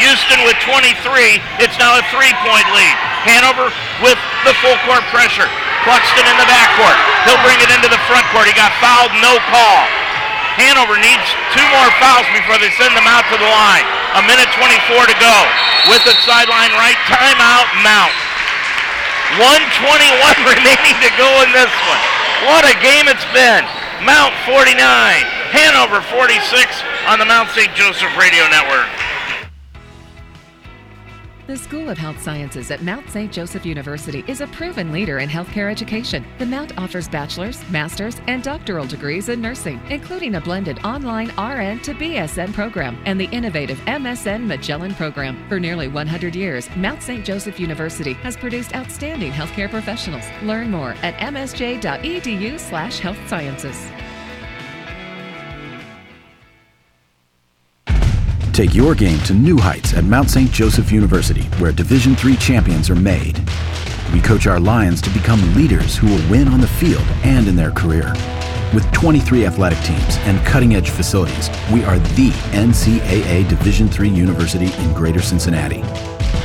[0.00, 0.96] Houston with 23.
[1.60, 2.96] It's now a three-point lead.
[3.28, 3.68] Hanover
[4.00, 4.16] with
[4.48, 5.46] the full court pressure.
[5.84, 6.96] Cluxton in the backcourt.
[7.28, 8.48] He'll bring it into the front court.
[8.48, 9.80] He got fouled, no call.
[10.60, 11.24] Hanover needs
[11.56, 13.86] two more fouls before they send them out to the line.
[14.18, 15.36] A minute 24 to go.
[15.88, 18.12] With the sideline right, timeout, Mount.
[19.40, 19.40] 121
[20.52, 22.02] remaining to go in this one.
[22.50, 23.64] What a game it's been.
[24.04, 24.80] Mount 49,
[25.52, 26.40] Hanover 46
[27.04, 27.68] on the Mount St.
[27.76, 28.88] Joseph Radio Network.
[31.50, 33.32] The School of Health Sciences at Mount St.
[33.32, 36.24] Joseph University is a proven leader in healthcare education.
[36.38, 41.80] The Mount offers bachelor's, master's, and doctoral degrees in nursing, including a blended online RN
[41.80, 45.44] to BSN program and the innovative MSN Magellan program.
[45.48, 47.24] For nearly 100 years, Mount St.
[47.24, 50.26] Joseph University has produced outstanding healthcare professionals.
[50.44, 53.90] Learn more at msj.edu/slash health sciences.
[58.52, 60.50] Take your game to new heights at Mount St.
[60.50, 63.38] Joseph University, where Division III champions are made.
[64.12, 67.54] We coach our Lions to become leaders who will win on the field and in
[67.54, 68.12] their career.
[68.74, 74.72] With 23 athletic teams and cutting edge facilities, we are the NCAA Division III university
[74.82, 75.82] in Greater Cincinnati.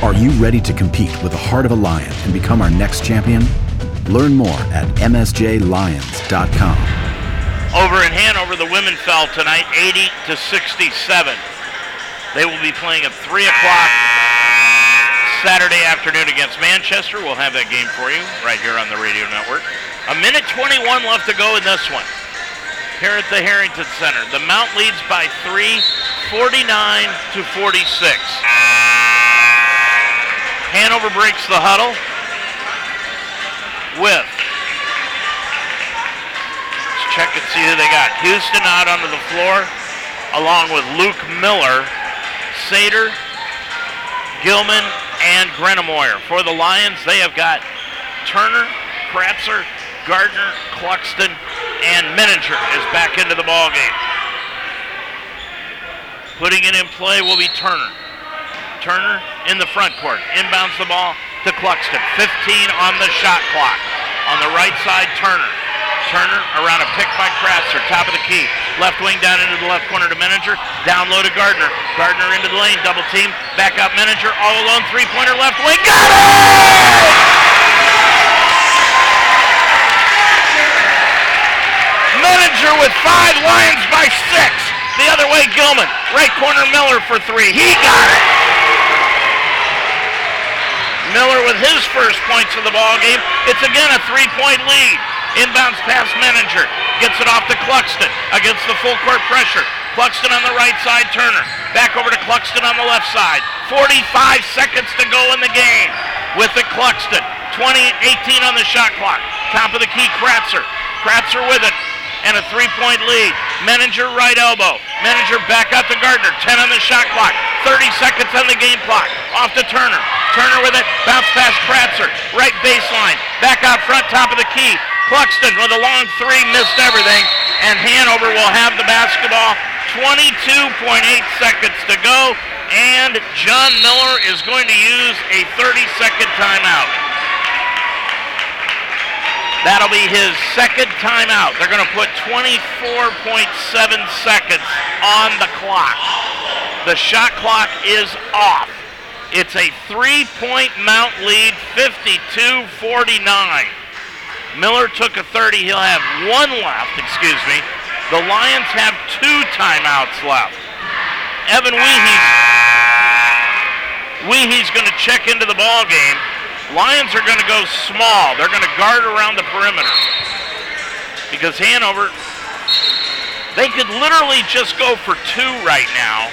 [0.02, 3.04] Are you ready to compete with the heart of a Lion and become our next
[3.04, 3.44] champion?
[4.06, 6.76] Learn more at msjlions.com.
[7.74, 11.36] Over in Hanover, the women fell tonight 80 to 67.
[12.34, 13.90] They will be playing at 3 o'clock
[15.44, 17.20] Saturday afternoon against Manchester.
[17.20, 19.62] We'll have that game for you right here on the radio network.
[20.10, 22.06] A minute 21 left to go in this one.
[22.98, 24.24] Here at the Harrington Center.
[24.32, 25.78] The Mount leads by 3,
[26.32, 26.64] 49
[27.36, 27.76] to 46.
[30.72, 31.92] Hanover breaks the huddle.
[34.00, 34.26] with.
[37.16, 38.12] Check and see who they got.
[38.20, 39.64] Houston out onto the floor,
[40.36, 41.88] along with Luke Miller,
[42.66, 43.14] Sater,
[44.42, 44.82] Gilman,
[45.22, 46.18] and Greenemoyer.
[46.26, 47.62] For the Lions, they have got
[48.26, 48.66] Turner,
[49.14, 49.62] Kratzer,
[50.06, 53.96] Gardner, Cluxton, and Meninger is back into the ball game.
[56.38, 57.90] Putting it in play will be Turner.
[58.82, 60.18] Turner in the front court.
[60.34, 61.14] Inbounds the ball
[61.44, 62.02] to Cluxton.
[62.18, 62.26] 15
[62.82, 63.78] on the shot clock.
[64.30, 65.65] On the right side, Turner.
[66.06, 67.82] Turner around a pick by Kratzer.
[67.90, 68.46] Top of the key.
[68.78, 70.54] Left wing down into the left corner to Meninger.
[70.86, 71.66] Down low to Gardner.
[71.98, 72.78] Gardner into the lane.
[72.86, 73.34] Double team.
[73.58, 74.86] Back up Meninger, All alone.
[74.94, 75.74] Three pointer left wing.
[75.82, 76.22] Got it!
[82.22, 83.34] Meninger with five.
[83.42, 84.54] Lions by six.
[85.02, 85.90] The other way, Gilman.
[86.14, 87.50] Right corner, Miller for three.
[87.50, 88.24] He got it.
[91.10, 93.18] Miller with his first points of the ball game.
[93.50, 94.98] It's again a three-point lead.
[95.36, 96.64] Inbounds pass Meninger.
[97.04, 99.64] Gets it off to Cluxton against the full court pressure.
[99.92, 101.44] Cluxton on the right side, Turner.
[101.76, 103.44] Back over to Cluxton on the left side.
[103.68, 105.92] 45 seconds to go in the game.
[106.40, 107.24] With the Cluxton.
[107.56, 109.20] 20-18 on the shot clock.
[109.52, 110.64] Top of the key, Kratzer.
[111.04, 111.76] Kratzer with it
[112.24, 113.32] and a three-point lead.
[113.62, 114.80] Meninger right elbow.
[115.04, 116.32] Meninger back out to Gardner.
[116.42, 117.32] 10 on the shot clock.
[117.68, 119.06] 30 seconds on the game clock.
[119.36, 120.00] Off to Turner.
[120.34, 120.84] Turner with it.
[121.04, 122.08] Bounce past Kratzer.
[122.34, 123.16] Right baseline.
[123.40, 124.74] Back out front, top of the key.
[125.06, 127.22] Cluxton with a long three, missed everything.
[127.62, 129.54] And Hanover will have the basketball.
[129.94, 130.74] 22.8
[131.38, 132.34] seconds to go.
[132.74, 136.90] And John Miller is going to use a 30-second timeout.
[139.62, 141.54] That'll be his second timeout.
[141.58, 143.06] They're going to put 24.7
[144.26, 144.66] seconds
[145.02, 145.98] on the clock.
[146.86, 148.70] The shot clock is off.
[149.30, 153.85] It's a three-point Mount lead, 52-49.
[154.58, 155.68] Miller took a 30.
[155.68, 156.02] He'll have
[156.32, 157.60] one left, excuse me.
[158.08, 160.56] The Lions have two timeouts left.
[161.52, 162.26] Evan Weehe's,
[164.26, 166.18] Weehe's going to check into the ball game.
[166.74, 168.34] Lions are going to go small.
[168.34, 169.92] They're going to guard around the perimeter.
[171.30, 172.10] Because Hanover,
[173.54, 176.30] they could literally just go for two right now.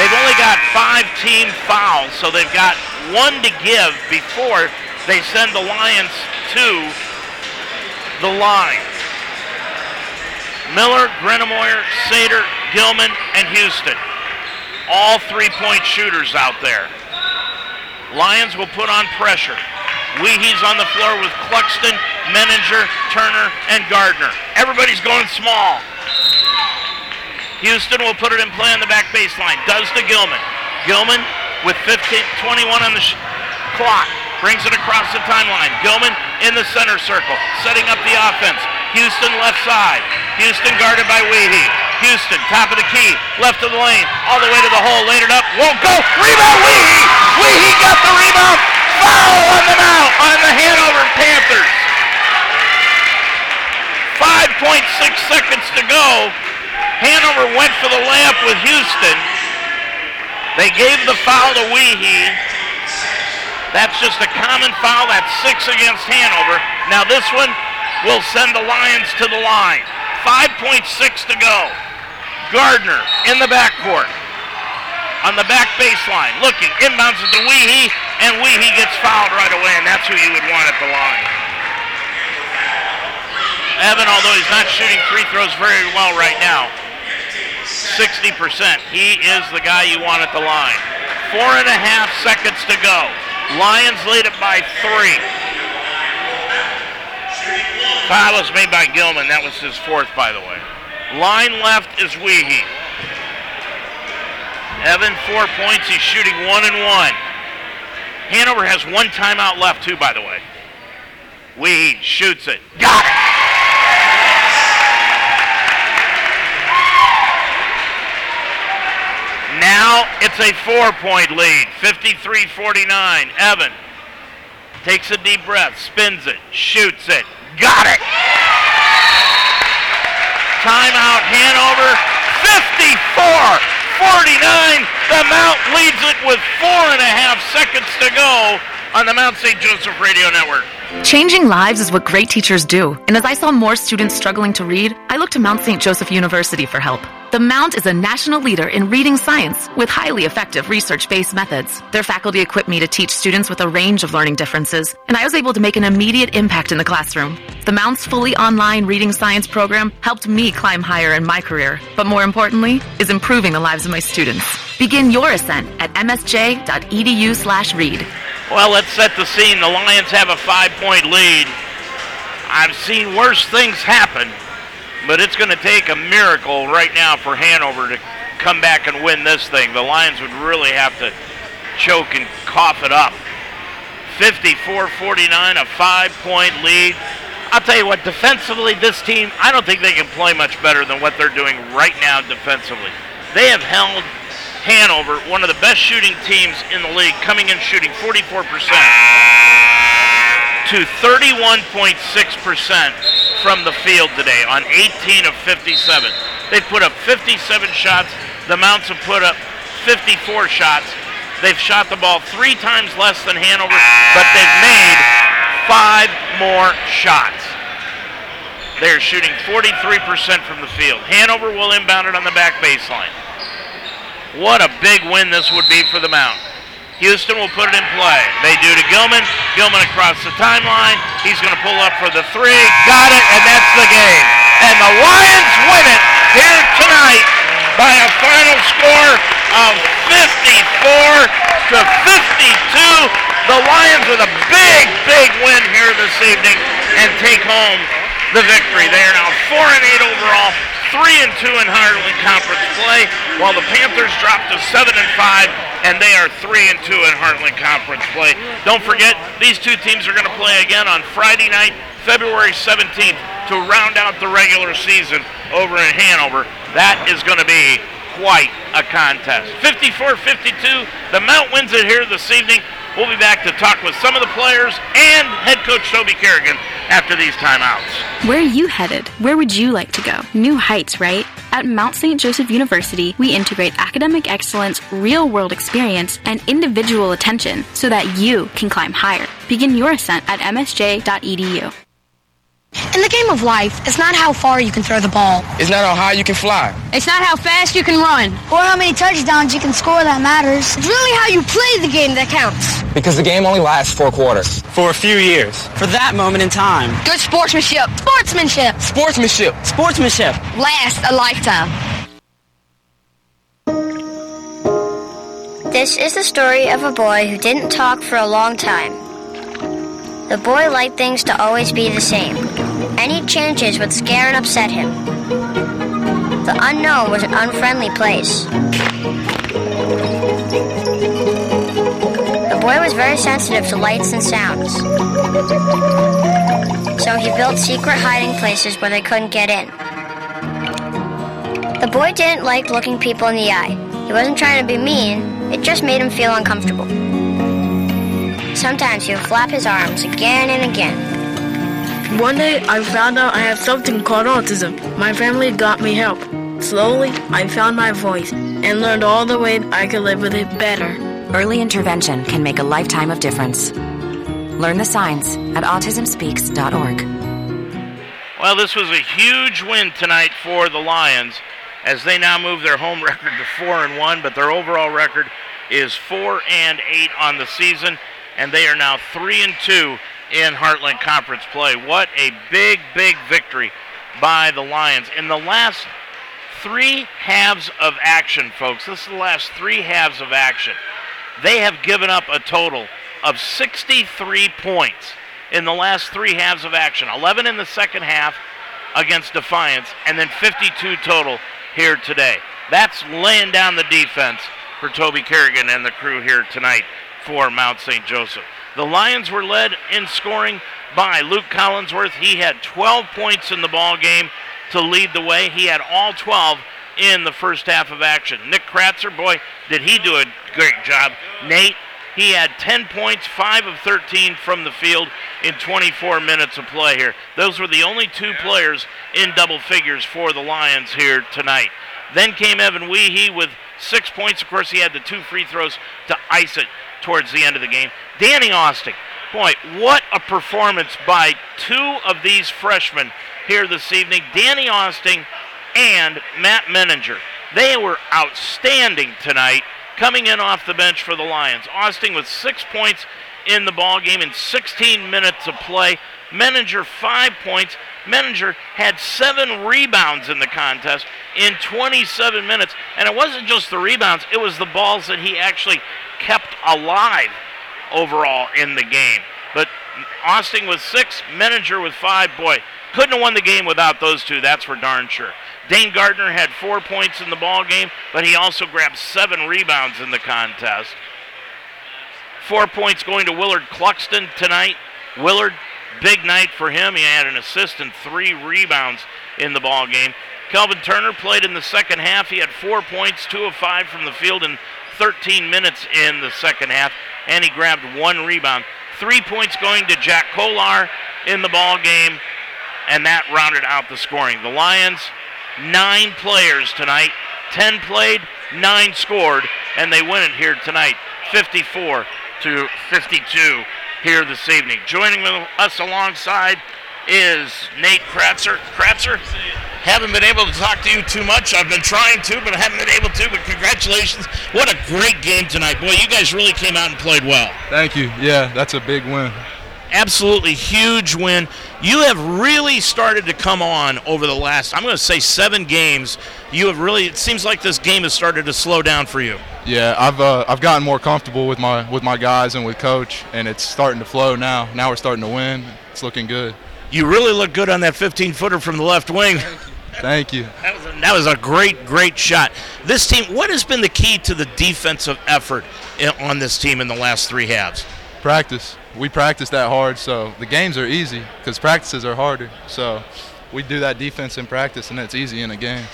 [0.00, 2.74] They've only got five team fouls, so they've got
[3.12, 4.72] one to give before
[5.06, 6.14] they send the Lions
[6.54, 6.66] to
[8.22, 8.82] the line.
[10.74, 13.98] Miller, Greenemoyer, Sater, Gilman, and Houston.
[14.88, 16.88] All three-point shooters out there.
[18.14, 19.56] Lions will put on pressure.
[20.20, 21.96] Weehe's on the floor with Cluxton,
[22.30, 24.30] Meninger, Turner, and Gardner.
[24.54, 25.80] Everybody's going small.
[27.60, 29.56] Houston will put it in play on the back baseline.
[29.66, 30.40] Does to Gilman.
[30.86, 31.20] Gilman
[31.64, 33.16] with 15, 21 on the sh-
[33.76, 34.08] clock.
[34.42, 35.70] Brings it across the timeline.
[35.86, 36.10] Gilman
[36.42, 38.58] in the center circle, setting up the offense.
[38.92, 40.02] Houston left side.
[40.42, 41.70] Houston guarded by Weehee.
[42.02, 45.06] Houston, top of the key, left of the lane, all the way to the hole,
[45.06, 45.94] laid it up, won't go.
[46.18, 47.06] Rebound, Weehee!
[47.38, 48.58] Weehee got the rebound.
[48.98, 51.72] Foul on the now on the Hanover Panthers.
[54.18, 56.06] 5.6 seconds to go.
[56.98, 59.18] Hanover went for the layup with Houston.
[60.58, 62.34] They gave the foul to Weehee.
[63.72, 65.08] That's just a common foul.
[65.08, 66.60] That's six against Hanover.
[66.92, 67.48] Now this one
[68.04, 69.84] will send the Lions to the line.
[70.22, 70.84] 5.6
[71.32, 71.58] to go.
[72.52, 74.12] Gardner in the backcourt.
[75.24, 77.88] On the back baseline, looking, inbounds it to Weehee,
[78.26, 81.26] and Weehee gets fouled right away, and that's who you would want at the line.
[83.86, 86.66] Evan, although he's not shooting free throws very well right now,
[87.64, 88.34] 60%.
[88.90, 90.78] He is the guy you want at the line.
[91.30, 93.08] Four and a half seconds to go.
[93.58, 95.18] Lions lead it by three.
[98.08, 99.28] Foul was made by Gilman.
[99.28, 100.58] That was his fourth, by the way.
[101.20, 102.64] Line left is Weehee.
[104.84, 105.86] Evan, four points.
[105.88, 107.14] He's shooting one and one.
[108.32, 110.40] Hanover has one timeout left, too, by the way.
[111.56, 112.60] Weehee shoots it.
[112.80, 113.12] Got it!
[119.72, 122.92] Now it's a four-point lead, 53-49.
[123.38, 123.72] Evan
[124.84, 127.24] takes a deep breath, spins it, shoots it,
[127.56, 127.96] got it!
[130.60, 131.88] Timeout Hanover,
[132.44, 134.84] 54-49.
[135.08, 138.60] The Mount leads it with four and a half seconds to go
[138.94, 139.58] on the Mount St.
[139.58, 140.66] Joseph Radio Network.
[141.02, 142.98] Changing lives is what great teachers do.
[143.08, 145.80] And as I saw more students struggling to read, I looked to Mount St.
[145.80, 147.00] Joseph University for help.
[147.32, 151.80] The Mount is a national leader in reading science with highly effective research based methods.
[151.90, 155.24] Their faculty equipped me to teach students with a range of learning differences, and I
[155.24, 157.38] was able to make an immediate impact in the classroom.
[157.64, 162.06] The Mount's fully online reading science program helped me climb higher in my career, but
[162.06, 164.44] more importantly, is improving the lives of my students.
[164.78, 168.06] Begin your ascent at msj.edu/read.
[168.50, 169.58] Well, let's set the scene.
[169.58, 171.46] The Lions have a five-point lead.
[172.50, 174.28] I've seen worse things happen,
[175.06, 177.98] but it's going to take a miracle right now for Hanover to
[178.38, 179.72] come back and win this thing.
[179.72, 181.12] The Lions would really have to
[181.78, 183.12] choke and cough it up.
[184.18, 186.94] 54-49, a five-point lead.
[187.50, 190.84] I'll tell you what, defensively, this team, I don't think they can play much better
[190.84, 192.90] than what they're doing right now defensively.
[193.34, 194.04] They have held
[194.62, 198.46] Hanover, one of the best shooting teams in the league, coming in shooting 44%
[200.70, 205.74] to 31.6% from the field today on 18 of 57.
[206.54, 207.42] They put up 57
[207.74, 208.08] shots.
[208.46, 209.34] The Mounts have put up
[209.82, 210.86] 54 shots.
[211.42, 213.74] They've shot the ball three times less than Hanover,
[214.14, 214.98] but they've made
[215.66, 216.06] five
[216.38, 217.42] more shots.
[218.78, 221.02] They're shooting 43% from the field.
[221.02, 223.10] Hanover will inbound it on the back baseline.
[224.38, 226.38] What a big win this would be for the Mount.
[227.02, 228.22] Houston will put it in play.
[228.46, 229.26] They do to Gilman.
[229.58, 230.94] Gilman across the timeline.
[231.26, 232.62] He's going to pull up for the three.
[232.86, 234.26] Got it, and that's the game.
[234.62, 236.02] And the Lions win it
[236.38, 237.26] here tonight
[237.74, 239.12] by a final score
[239.66, 239.72] of
[240.14, 241.26] 54
[241.74, 243.50] to 52.
[243.50, 246.54] The Lions with a big, big win here this evening
[247.02, 247.82] and take home
[248.30, 248.86] the victory.
[248.86, 250.54] They are now 4 and 8 overall,
[250.92, 253.08] 3 and 2 in Heartland Conference play,
[253.40, 257.14] while the Panthers dropped to 7 and 5 and they are 3 and 2 in
[257.18, 258.36] Heartland Conference play.
[258.68, 261.72] Don't forget, these two teams are going to play again on Friday night,
[262.04, 266.46] February 17th to round out the regular season over in Hanover.
[266.76, 267.82] That is going to be
[268.18, 269.52] quite a contest.
[269.62, 272.60] 54-52, the Mount wins it here this evening.
[272.96, 276.56] We'll be back to talk with some of the players and head coach Toby Kerrigan
[276.90, 278.28] after these timeouts.
[278.28, 279.08] Where are you headed?
[279.18, 280.20] Where would you like to go?
[280.34, 281.26] New heights, right?
[281.52, 282.20] At Mount St.
[282.20, 288.46] Joseph University, we integrate academic excellence, real world experience, and individual attention so that you
[288.54, 289.26] can climb higher.
[289.48, 291.81] Begin your ascent at msj.edu.
[292.94, 295.42] In the game of life, it's not how far you can throw the ball.
[295.58, 296.74] It's not how high you can fly.
[296.92, 298.32] It's not how fast you can run.
[298.52, 300.76] Or how many touchdowns you can score that matters.
[300.76, 302.82] It's really how you play the game that counts.
[302.94, 304.60] Because the game only lasts four quarters.
[304.76, 305.68] For a few years.
[305.76, 306.90] For that moment in time.
[307.04, 307.88] Good sportsmanship.
[307.96, 308.80] Sportsmanship.
[308.80, 309.54] Sportsmanship.
[309.64, 310.36] Sportsmanship.
[310.56, 311.68] Last a lifetime.
[315.72, 318.92] This is the story of a boy who didn't talk for a long time.
[320.28, 322.36] The boy liked things to always be the same.
[322.98, 324.90] Any changes would scare and upset him.
[326.44, 328.44] The unknown was an unfriendly place.
[332.50, 334.72] The boy was very sensitive to lights and sounds.
[337.02, 339.68] So he built secret hiding places where they couldn't get in.
[341.80, 343.76] The boy didn't like looking people in the eye.
[344.06, 345.22] He wasn't trying to be mean,
[345.52, 346.86] it just made him feel uncomfortable.
[348.56, 351.21] Sometimes he would flap his arms again and again.
[352.18, 354.98] One day I found out I have something called autism.
[354.98, 356.20] My family got me help.
[356.62, 360.46] Slowly, I found my voice and learned all the ways I could live with it
[360.58, 360.96] better.
[361.34, 363.72] Early intervention can make a lifetime of difference.
[363.72, 367.02] Learn the signs at autismspeaks.org.
[368.40, 371.34] Well, this was a huge win tonight for the Lions
[371.84, 375.30] as they now move their home record to 4 and 1, but their overall record
[375.70, 377.98] is 4 and 8 on the season
[378.36, 379.98] and they are now 3 and 2
[380.32, 381.76] in Heartland Conference play.
[381.76, 383.70] What a big big victory
[384.20, 385.08] by the Lions.
[385.16, 385.86] In the last
[386.62, 388.86] 3 halves of action, folks.
[388.86, 390.74] This is the last 3 halves of action.
[391.42, 392.86] They have given up a total
[393.24, 395.12] of 63 points
[395.50, 397.08] in the last 3 halves of action.
[397.12, 398.34] 11 in the second half
[398.94, 401.38] against Defiance and then 52 total
[401.74, 402.36] here today.
[402.70, 404.40] That's laying down the defense
[404.80, 406.84] for Toby Kerrigan and the crew here tonight
[407.24, 408.04] for Mount St.
[408.06, 408.44] Joseph.
[408.76, 410.60] The Lions were led in scoring
[410.96, 412.12] by Luke Collinsworth.
[412.12, 414.30] He had 12 points in the ball game
[414.70, 415.50] to lead the way.
[415.50, 416.58] He had all 12
[416.98, 418.50] in the first half of action.
[418.50, 419.36] Nick Kratzer, boy,
[419.68, 420.24] did he do a
[420.54, 421.12] great job.
[421.46, 421.74] Nate,
[422.16, 425.08] he had 10 points, 5 of 13 from the field
[425.42, 427.14] in 24 minutes of play here.
[427.36, 431.70] Those were the only two players in double figures for the Lions here tonight.
[432.14, 434.42] Then came Evan Weehee with six points.
[434.42, 435.78] Of course, he had the two free throws
[436.08, 436.66] to ice it
[437.02, 437.90] towards the end of the game.
[438.18, 438.94] Danny Austin,
[439.32, 443.12] boy, what a performance by two of these freshmen
[443.46, 444.22] here this evening.
[444.34, 445.26] Danny Austin
[445.74, 447.18] and Matt Meninger.
[447.54, 449.62] They were outstanding tonight
[449.96, 451.66] coming in off the bench for the Lions.
[451.72, 453.04] Austin with six points
[453.46, 455.98] in the ball game in 16 minutes of play.
[456.30, 457.76] Meninger five points.
[458.04, 461.06] Meninger had seven rebounds in the contest
[461.36, 462.74] in 27 minutes.
[462.96, 465.80] And it wasn't just the rebounds, it was the balls that he actually
[466.18, 467.30] kept alive
[467.92, 469.20] overall in the game.
[469.54, 469.68] But
[470.24, 472.30] Austin with six, Meninger with five.
[472.36, 472.58] Boy,
[472.94, 475.32] couldn't have won the game without those two, that's for darn sure.
[475.68, 480.00] Dane Gardner had four points in the ball game, but he also grabbed seven rebounds
[480.00, 480.94] in the contest.
[482.48, 484.74] Four points going to Willard Cluxton tonight.
[485.16, 485.54] Willard,
[486.00, 486.96] big night for him.
[486.96, 489.02] He had an assist and three rebounds
[489.38, 490.12] in the ball game.
[490.50, 492.28] Kelvin Turner played in the second half.
[492.28, 494.58] He had four points, two of five from the field in
[494.98, 496.92] 13 minutes in the second half,
[497.26, 498.64] and he grabbed one rebound.
[498.98, 500.88] Three points going to Jack Kolar
[501.26, 502.18] in the ball game,
[502.88, 504.42] and that rounded out the scoring.
[504.42, 505.00] The Lions,
[505.60, 507.10] nine players tonight,
[507.52, 508.20] 10 played,
[508.54, 509.44] nine scored,
[509.76, 510.96] and they win it here tonight,
[511.30, 512.06] 54
[512.42, 513.62] to 52
[514.02, 514.78] here this evening.
[514.86, 515.24] Joining
[515.58, 516.58] us alongside
[517.08, 518.56] is Nate Kratzer.
[518.76, 519.18] Kratzer,
[519.82, 521.54] haven't been able to talk to you too much.
[521.54, 523.30] I've been trying to, but I haven't been able to.
[523.30, 524.26] But congratulations.
[524.52, 525.80] What a great game tonight.
[525.80, 527.52] Boy, you guys really came out and played well.
[527.68, 528.04] Thank you.
[528.20, 529.32] Yeah, that's a big win.
[529.90, 531.48] Absolutely huge win.
[531.82, 535.64] You have really started to come on over the last, I'm going to say, seven
[535.64, 536.16] games.
[536.50, 539.36] You have really, it seems like this game has started to slow down for you.
[539.66, 543.24] Yeah, I've uh, I've gotten more comfortable with my with my guys and with coach,
[543.32, 544.72] and it's starting to flow now.
[544.74, 545.64] Now we're starting to win.
[545.92, 546.54] It's looking good.
[546.92, 549.38] You really look good on that 15 footer from the left wing.
[550.00, 550.46] Thank you.
[550.62, 552.52] That was, a, that was a great, great shot.
[552.84, 555.64] This team, what has been the key to the defensive effort
[556.20, 557.84] on this team in the last three halves?
[558.20, 558.76] Practice.
[558.96, 562.50] We practice that hard, so the games are easy because practices are harder.
[562.68, 563.02] So
[563.52, 565.84] we do that defense in practice, and it's easy in a game.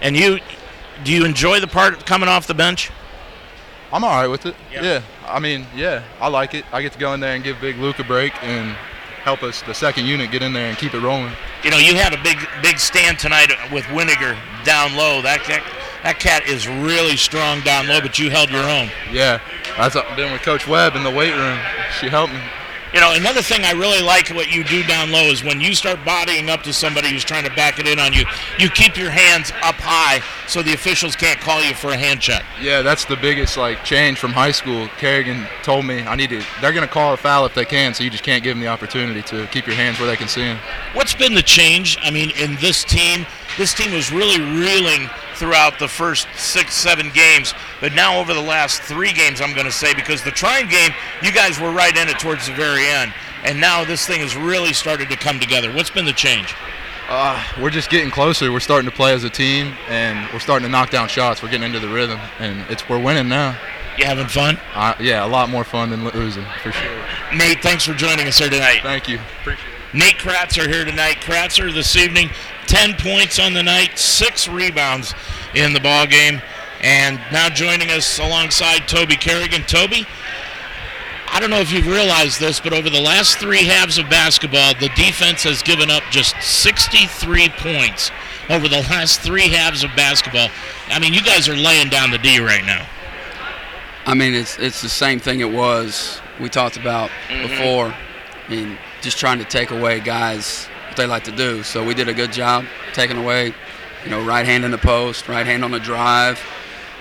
[0.00, 0.38] And you,
[1.04, 2.90] do you enjoy the part coming off the bench?
[3.92, 4.54] I'm all right with it.
[4.72, 4.82] Yeah.
[4.82, 5.02] yeah.
[5.26, 6.64] I mean, yeah, I like it.
[6.72, 8.76] I get to go in there and give Big Luke a break and
[9.22, 11.32] help us, the second unit, get in there and keep it rolling.
[11.64, 15.22] You know, you had a big, big stand tonight with Winiger down low.
[15.22, 15.62] That, that
[16.02, 18.90] that cat is really strong down low, but you held your own.
[19.12, 19.40] Yeah,
[19.78, 21.58] I've been with Coach Webb in the weight room.
[22.00, 22.40] She helped me.
[22.92, 25.74] You know, another thing I really like what you do down low is when you
[25.74, 28.24] start bodying up to somebody who's trying to back it in on you,
[28.58, 32.20] you keep your hands up high so the officials can't call you for a hand
[32.20, 32.44] check.
[32.60, 34.88] Yeah, that's the biggest like change from high school.
[34.98, 36.42] Kerrigan told me I need to.
[36.60, 38.60] They're going to call a foul if they can, so you just can't give them
[38.60, 40.58] the opportunity to keep your hands where they can see them.
[40.92, 41.96] What's been the change?
[42.02, 43.24] I mean, in this team,
[43.56, 47.54] this team was really reeling throughout the first six, seven games.
[47.80, 50.90] But now over the last three games, I'm going to say, because the Trine game,
[51.22, 53.12] you guys were right in it towards the very end.
[53.44, 55.72] And now this thing has really started to come together.
[55.72, 56.54] What's been the change?
[57.08, 58.52] Uh, we're just getting closer.
[58.52, 61.42] We're starting to play as a team, and we're starting to knock down shots.
[61.42, 63.58] We're getting into the rhythm, and it's we're winning now.
[63.98, 64.58] You having fun?
[64.74, 67.04] Uh, yeah, a lot more fun than losing, for sure.
[67.34, 68.80] Nate, thanks for joining us here tonight.
[68.82, 69.18] Thank you.
[69.40, 69.72] Appreciate it.
[69.94, 71.16] Nate Kratzer here tonight.
[71.16, 72.30] Kratzer this evening
[72.72, 75.12] 10 points on the night, six rebounds
[75.54, 76.40] in the ball game.
[76.80, 79.60] And now joining us alongside Toby Kerrigan.
[79.64, 80.06] Toby,
[81.30, 84.72] I don't know if you've realized this, but over the last three halves of basketball,
[84.80, 88.10] the defense has given up just 63 points
[88.48, 90.48] over the last three halves of basketball.
[90.88, 92.86] I mean, you guys are laying down the D right now.
[94.06, 97.48] I mean, it's it's the same thing it was we talked about mm-hmm.
[97.48, 97.94] before.
[97.94, 101.62] I mean, just trying to take away guys what they like to do.
[101.62, 103.54] So we did a good job taking away,
[104.04, 106.38] you know, right hand in the post, right hand on the drive.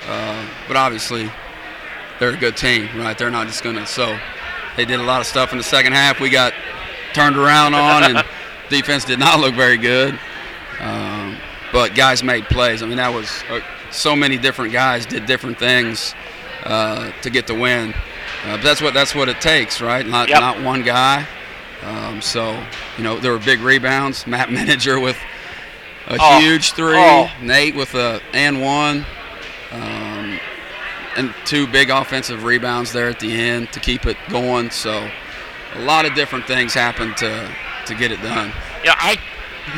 [0.08, 1.30] Uh, but obviously,
[2.18, 3.18] they're a good team, right?
[3.18, 3.86] They're not just gonna.
[3.86, 4.18] So
[4.78, 6.22] they did a lot of stuff in the second half.
[6.22, 6.54] We got
[7.14, 8.26] turned around on, and
[8.70, 10.18] defense did not look very good.
[10.80, 11.38] Um,
[11.74, 12.82] but guys made plays.
[12.82, 13.60] I mean, that was uh,
[13.92, 16.16] so many different guys did different things
[16.64, 17.94] uh, to get the win.
[18.46, 20.08] Uh, but that's what that's what it takes, right?
[20.08, 20.40] Not yep.
[20.40, 21.28] not one guy.
[21.84, 22.64] Um, so,
[22.98, 24.28] you know, there were big rebounds.
[24.28, 25.18] Matt Meninger with
[26.08, 26.40] a oh.
[26.40, 26.98] huge three.
[26.98, 27.30] Oh.
[27.42, 29.06] Nate with a and one.
[29.72, 30.40] Um,
[31.18, 34.70] and two big offensive rebounds there at the end to keep it going.
[34.70, 35.10] So,
[35.76, 37.54] a lot of different things happened to
[37.88, 38.52] to get it done.
[38.84, 39.18] Yeah, I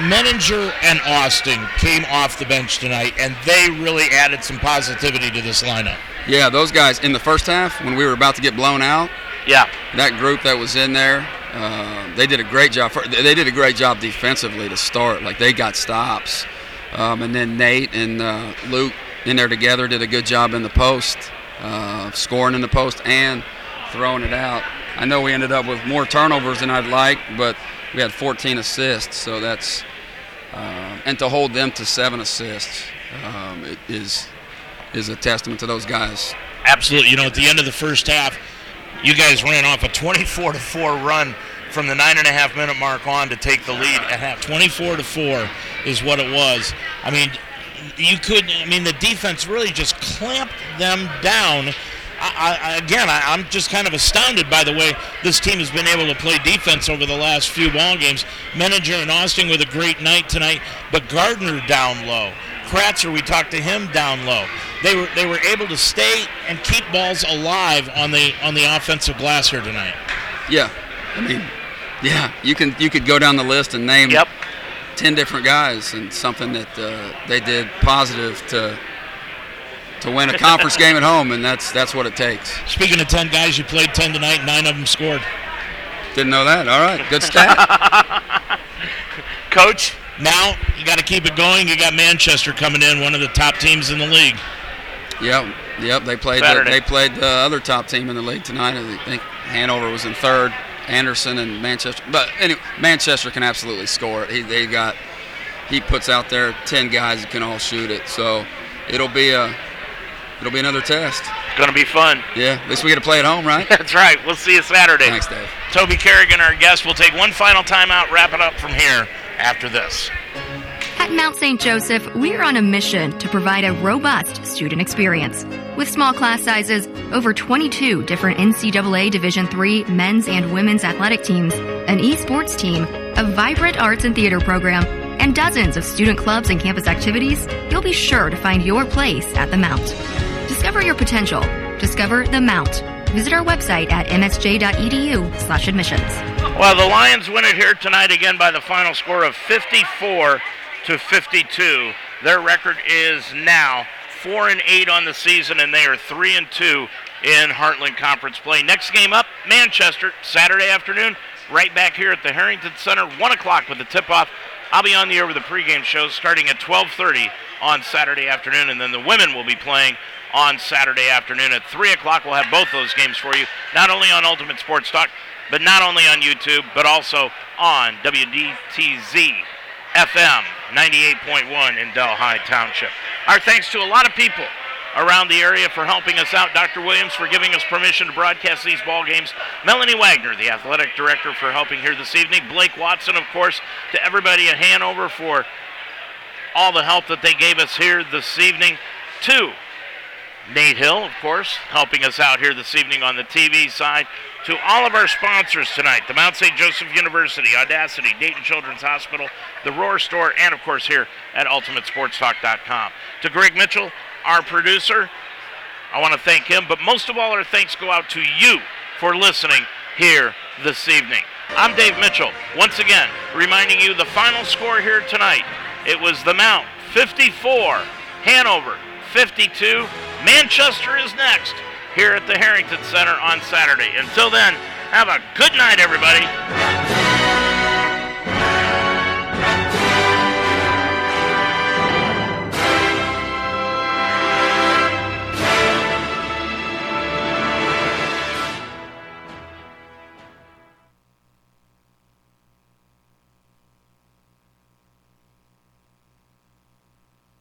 [0.10, 5.42] Meninger and Austin came off the bench tonight, and they really added some positivity to
[5.42, 5.98] this lineup.
[6.28, 9.10] Yeah, those guys in the first half when we were about to get blown out.
[9.46, 12.92] Yeah, that group that was in there, uh, they did a great job.
[12.92, 15.22] For, they did a great job defensively to start.
[15.22, 16.46] Like they got stops,
[16.94, 18.94] um, and then Nate and uh, Luke
[19.26, 21.18] in there together did a good job in the post,
[21.60, 23.44] uh, scoring in the post and
[23.92, 24.64] throwing it out.
[24.96, 27.56] I know we ended up with more turnovers than I'd like, but
[27.94, 29.84] we had 14 assists, so that's
[30.54, 32.84] um, and to hold them to seven assists
[33.24, 34.28] um, is
[34.94, 36.34] is a testament to those guys.
[36.66, 37.10] Absolutely.
[37.10, 38.38] You know, at the end of the first half,
[39.04, 41.36] you guys ran off a 24 to four run
[41.72, 44.42] from the nine and a half minute mark on to take the lead at half.
[44.42, 45.50] 24 to four
[45.86, 46.72] is what it was.
[47.04, 47.30] I mean,
[47.98, 48.46] you could.
[48.46, 51.74] I mean, the defense really just clamped them down.
[52.20, 54.94] I, I, again, I, am just kind of astounded by the way
[55.24, 58.24] this team has been able to play defense over the last few ball games.
[58.54, 60.62] Meninger and Austin with a great night tonight,
[60.92, 62.32] but Gardner down low.
[62.66, 64.46] Kratzer, we talked to him down low.
[64.84, 68.64] They were they were able to stay and keep balls alive on the on the
[68.76, 69.96] offensive glass here tonight.
[70.50, 70.70] Yeah,
[71.16, 71.42] I mean,
[72.04, 74.28] yeah, you can you could go down the list and name yep.
[74.96, 78.78] ten different guys and something that uh, they did positive to
[80.02, 82.52] to win a conference game at home, and that's that's what it takes.
[82.70, 84.44] Speaking of ten guys, you played ten tonight.
[84.46, 85.22] Nine of them scored.
[86.14, 86.68] Didn't know that.
[86.68, 88.60] All right, good stat.
[89.50, 91.68] Coach, now you got to keep it going.
[91.68, 94.38] You got Manchester coming in, one of the top teams in the league.
[95.22, 96.04] Yep, yep.
[96.04, 96.44] They played.
[96.44, 98.76] The, they played the other top team in the league tonight.
[98.76, 100.54] I think Hanover was in third.
[100.88, 102.04] Anderson and Manchester.
[102.12, 104.32] But anyway, Manchester can absolutely score it.
[104.32, 104.96] He they got.
[105.70, 108.08] He puts out there ten guys that can all shoot it.
[108.08, 108.46] So
[108.90, 109.56] it'll be a.
[110.40, 111.24] It'll be another test.
[111.24, 112.22] It's Going to be fun.
[112.36, 113.70] Yeah, at least we get to play at home, right?
[113.70, 114.18] That's right.
[114.26, 115.08] We'll see you Saturday.
[115.08, 115.48] Thanks, Dave.
[115.72, 116.84] Toby Kerrigan, our guest.
[116.84, 119.08] We'll take one final timeout, wrap it up from here
[119.44, 120.10] after this.
[120.98, 121.60] At Mount St.
[121.60, 125.44] Joseph, we're on a mission to provide a robust student experience.
[125.76, 131.54] With small class sizes, over 22 different NCAA Division III men's and women's athletic teams,
[131.54, 132.88] an esports team,
[133.18, 134.86] a vibrant arts and theater program,
[135.20, 139.26] and dozens of student clubs and campus activities, you'll be sure to find your place
[139.36, 139.86] at the Mount.
[140.48, 141.42] Discover your potential.
[141.80, 142.82] Discover the Mount.
[143.14, 146.02] Visit our website at msj.edu slash admissions.
[146.58, 150.42] Well, the Lions win it here tonight again by the final score of 54
[150.86, 151.92] to 52.
[152.24, 153.86] Their record is now
[154.24, 156.88] 4 and 8 on the season, and they are 3 and 2
[157.24, 158.64] in Heartland Conference play.
[158.64, 161.16] Next game up, Manchester, Saturday afternoon,
[161.52, 164.28] right back here at the Harrington Center, 1 o'clock with the tip-off.
[164.74, 167.30] I'll be on the air with the pregame shows starting at 12:30
[167.62, 169.98] on Saturday afternoon, and then the women will be playing
[170.34, 172.26] on Saturday afternoon at 3 o'clock.
[172.26, 173.46] We'll have both those games for you,
[173.76, 175.12] not only on Ultimate Sports Talk,
[175.52, 179.46] but not only on YouTube, but also on WDTZ
[179.94, 180.44] FM
[180.74, 182.90] 98.1 in Delhi Township.
[183.28, 184.46] Our thanks to a lot of people
[184.96, 186.54] around the area for helping us out.
[186.54, 186.82] Dr.
[186.82, 189.34] Williams for giving us permission to broadcast these ball games.
[189.66, 192.42] Melanie Wagner, the athletic director, for helping here this evening.
[192.50, 193.60] Blake Watson, of course,
[193.92, 195.46] to everybody at Hanover for
[196.56, 198.78] all the help that they gave us here this evening.
[199.24, 199.54] To
[200.54, 204.08] Nate Hill, of course, helping us out here this evening on the TV side.
[204.46, 206.56] To all of our sponsors tonight the Mount St.
[206.58, 209.30] Joseph University, Audacy, Dayton Children's Hospital,
[209.64, 212.92] the Roar Store, and of course here at UltimateSportsTalk.com.
[213.22, 213.90] To Greg Mitchell,
[214.26, 215.10] our producer,
[215.94, 218.60] I want to thank him, but most of all, our thanks go out to you
[219.00, 219.64] for listening
[219.98, 221.24] here this evening.
[221.50, 225.44] I'm Dave Mitchell, once again reminding you the final score here tonight.
[225.86, 227.78] It was the Mount 54,
[228.24, 228.78] Hanover
[229.12, 229.86] 52.
[230.26, 231.54] Manchester is next
[231.96, 233.92] here at the Harrington Center on Saturday.
[233.98, 234.54] Until then,
[234.90, 236.26] have a good night, everybody.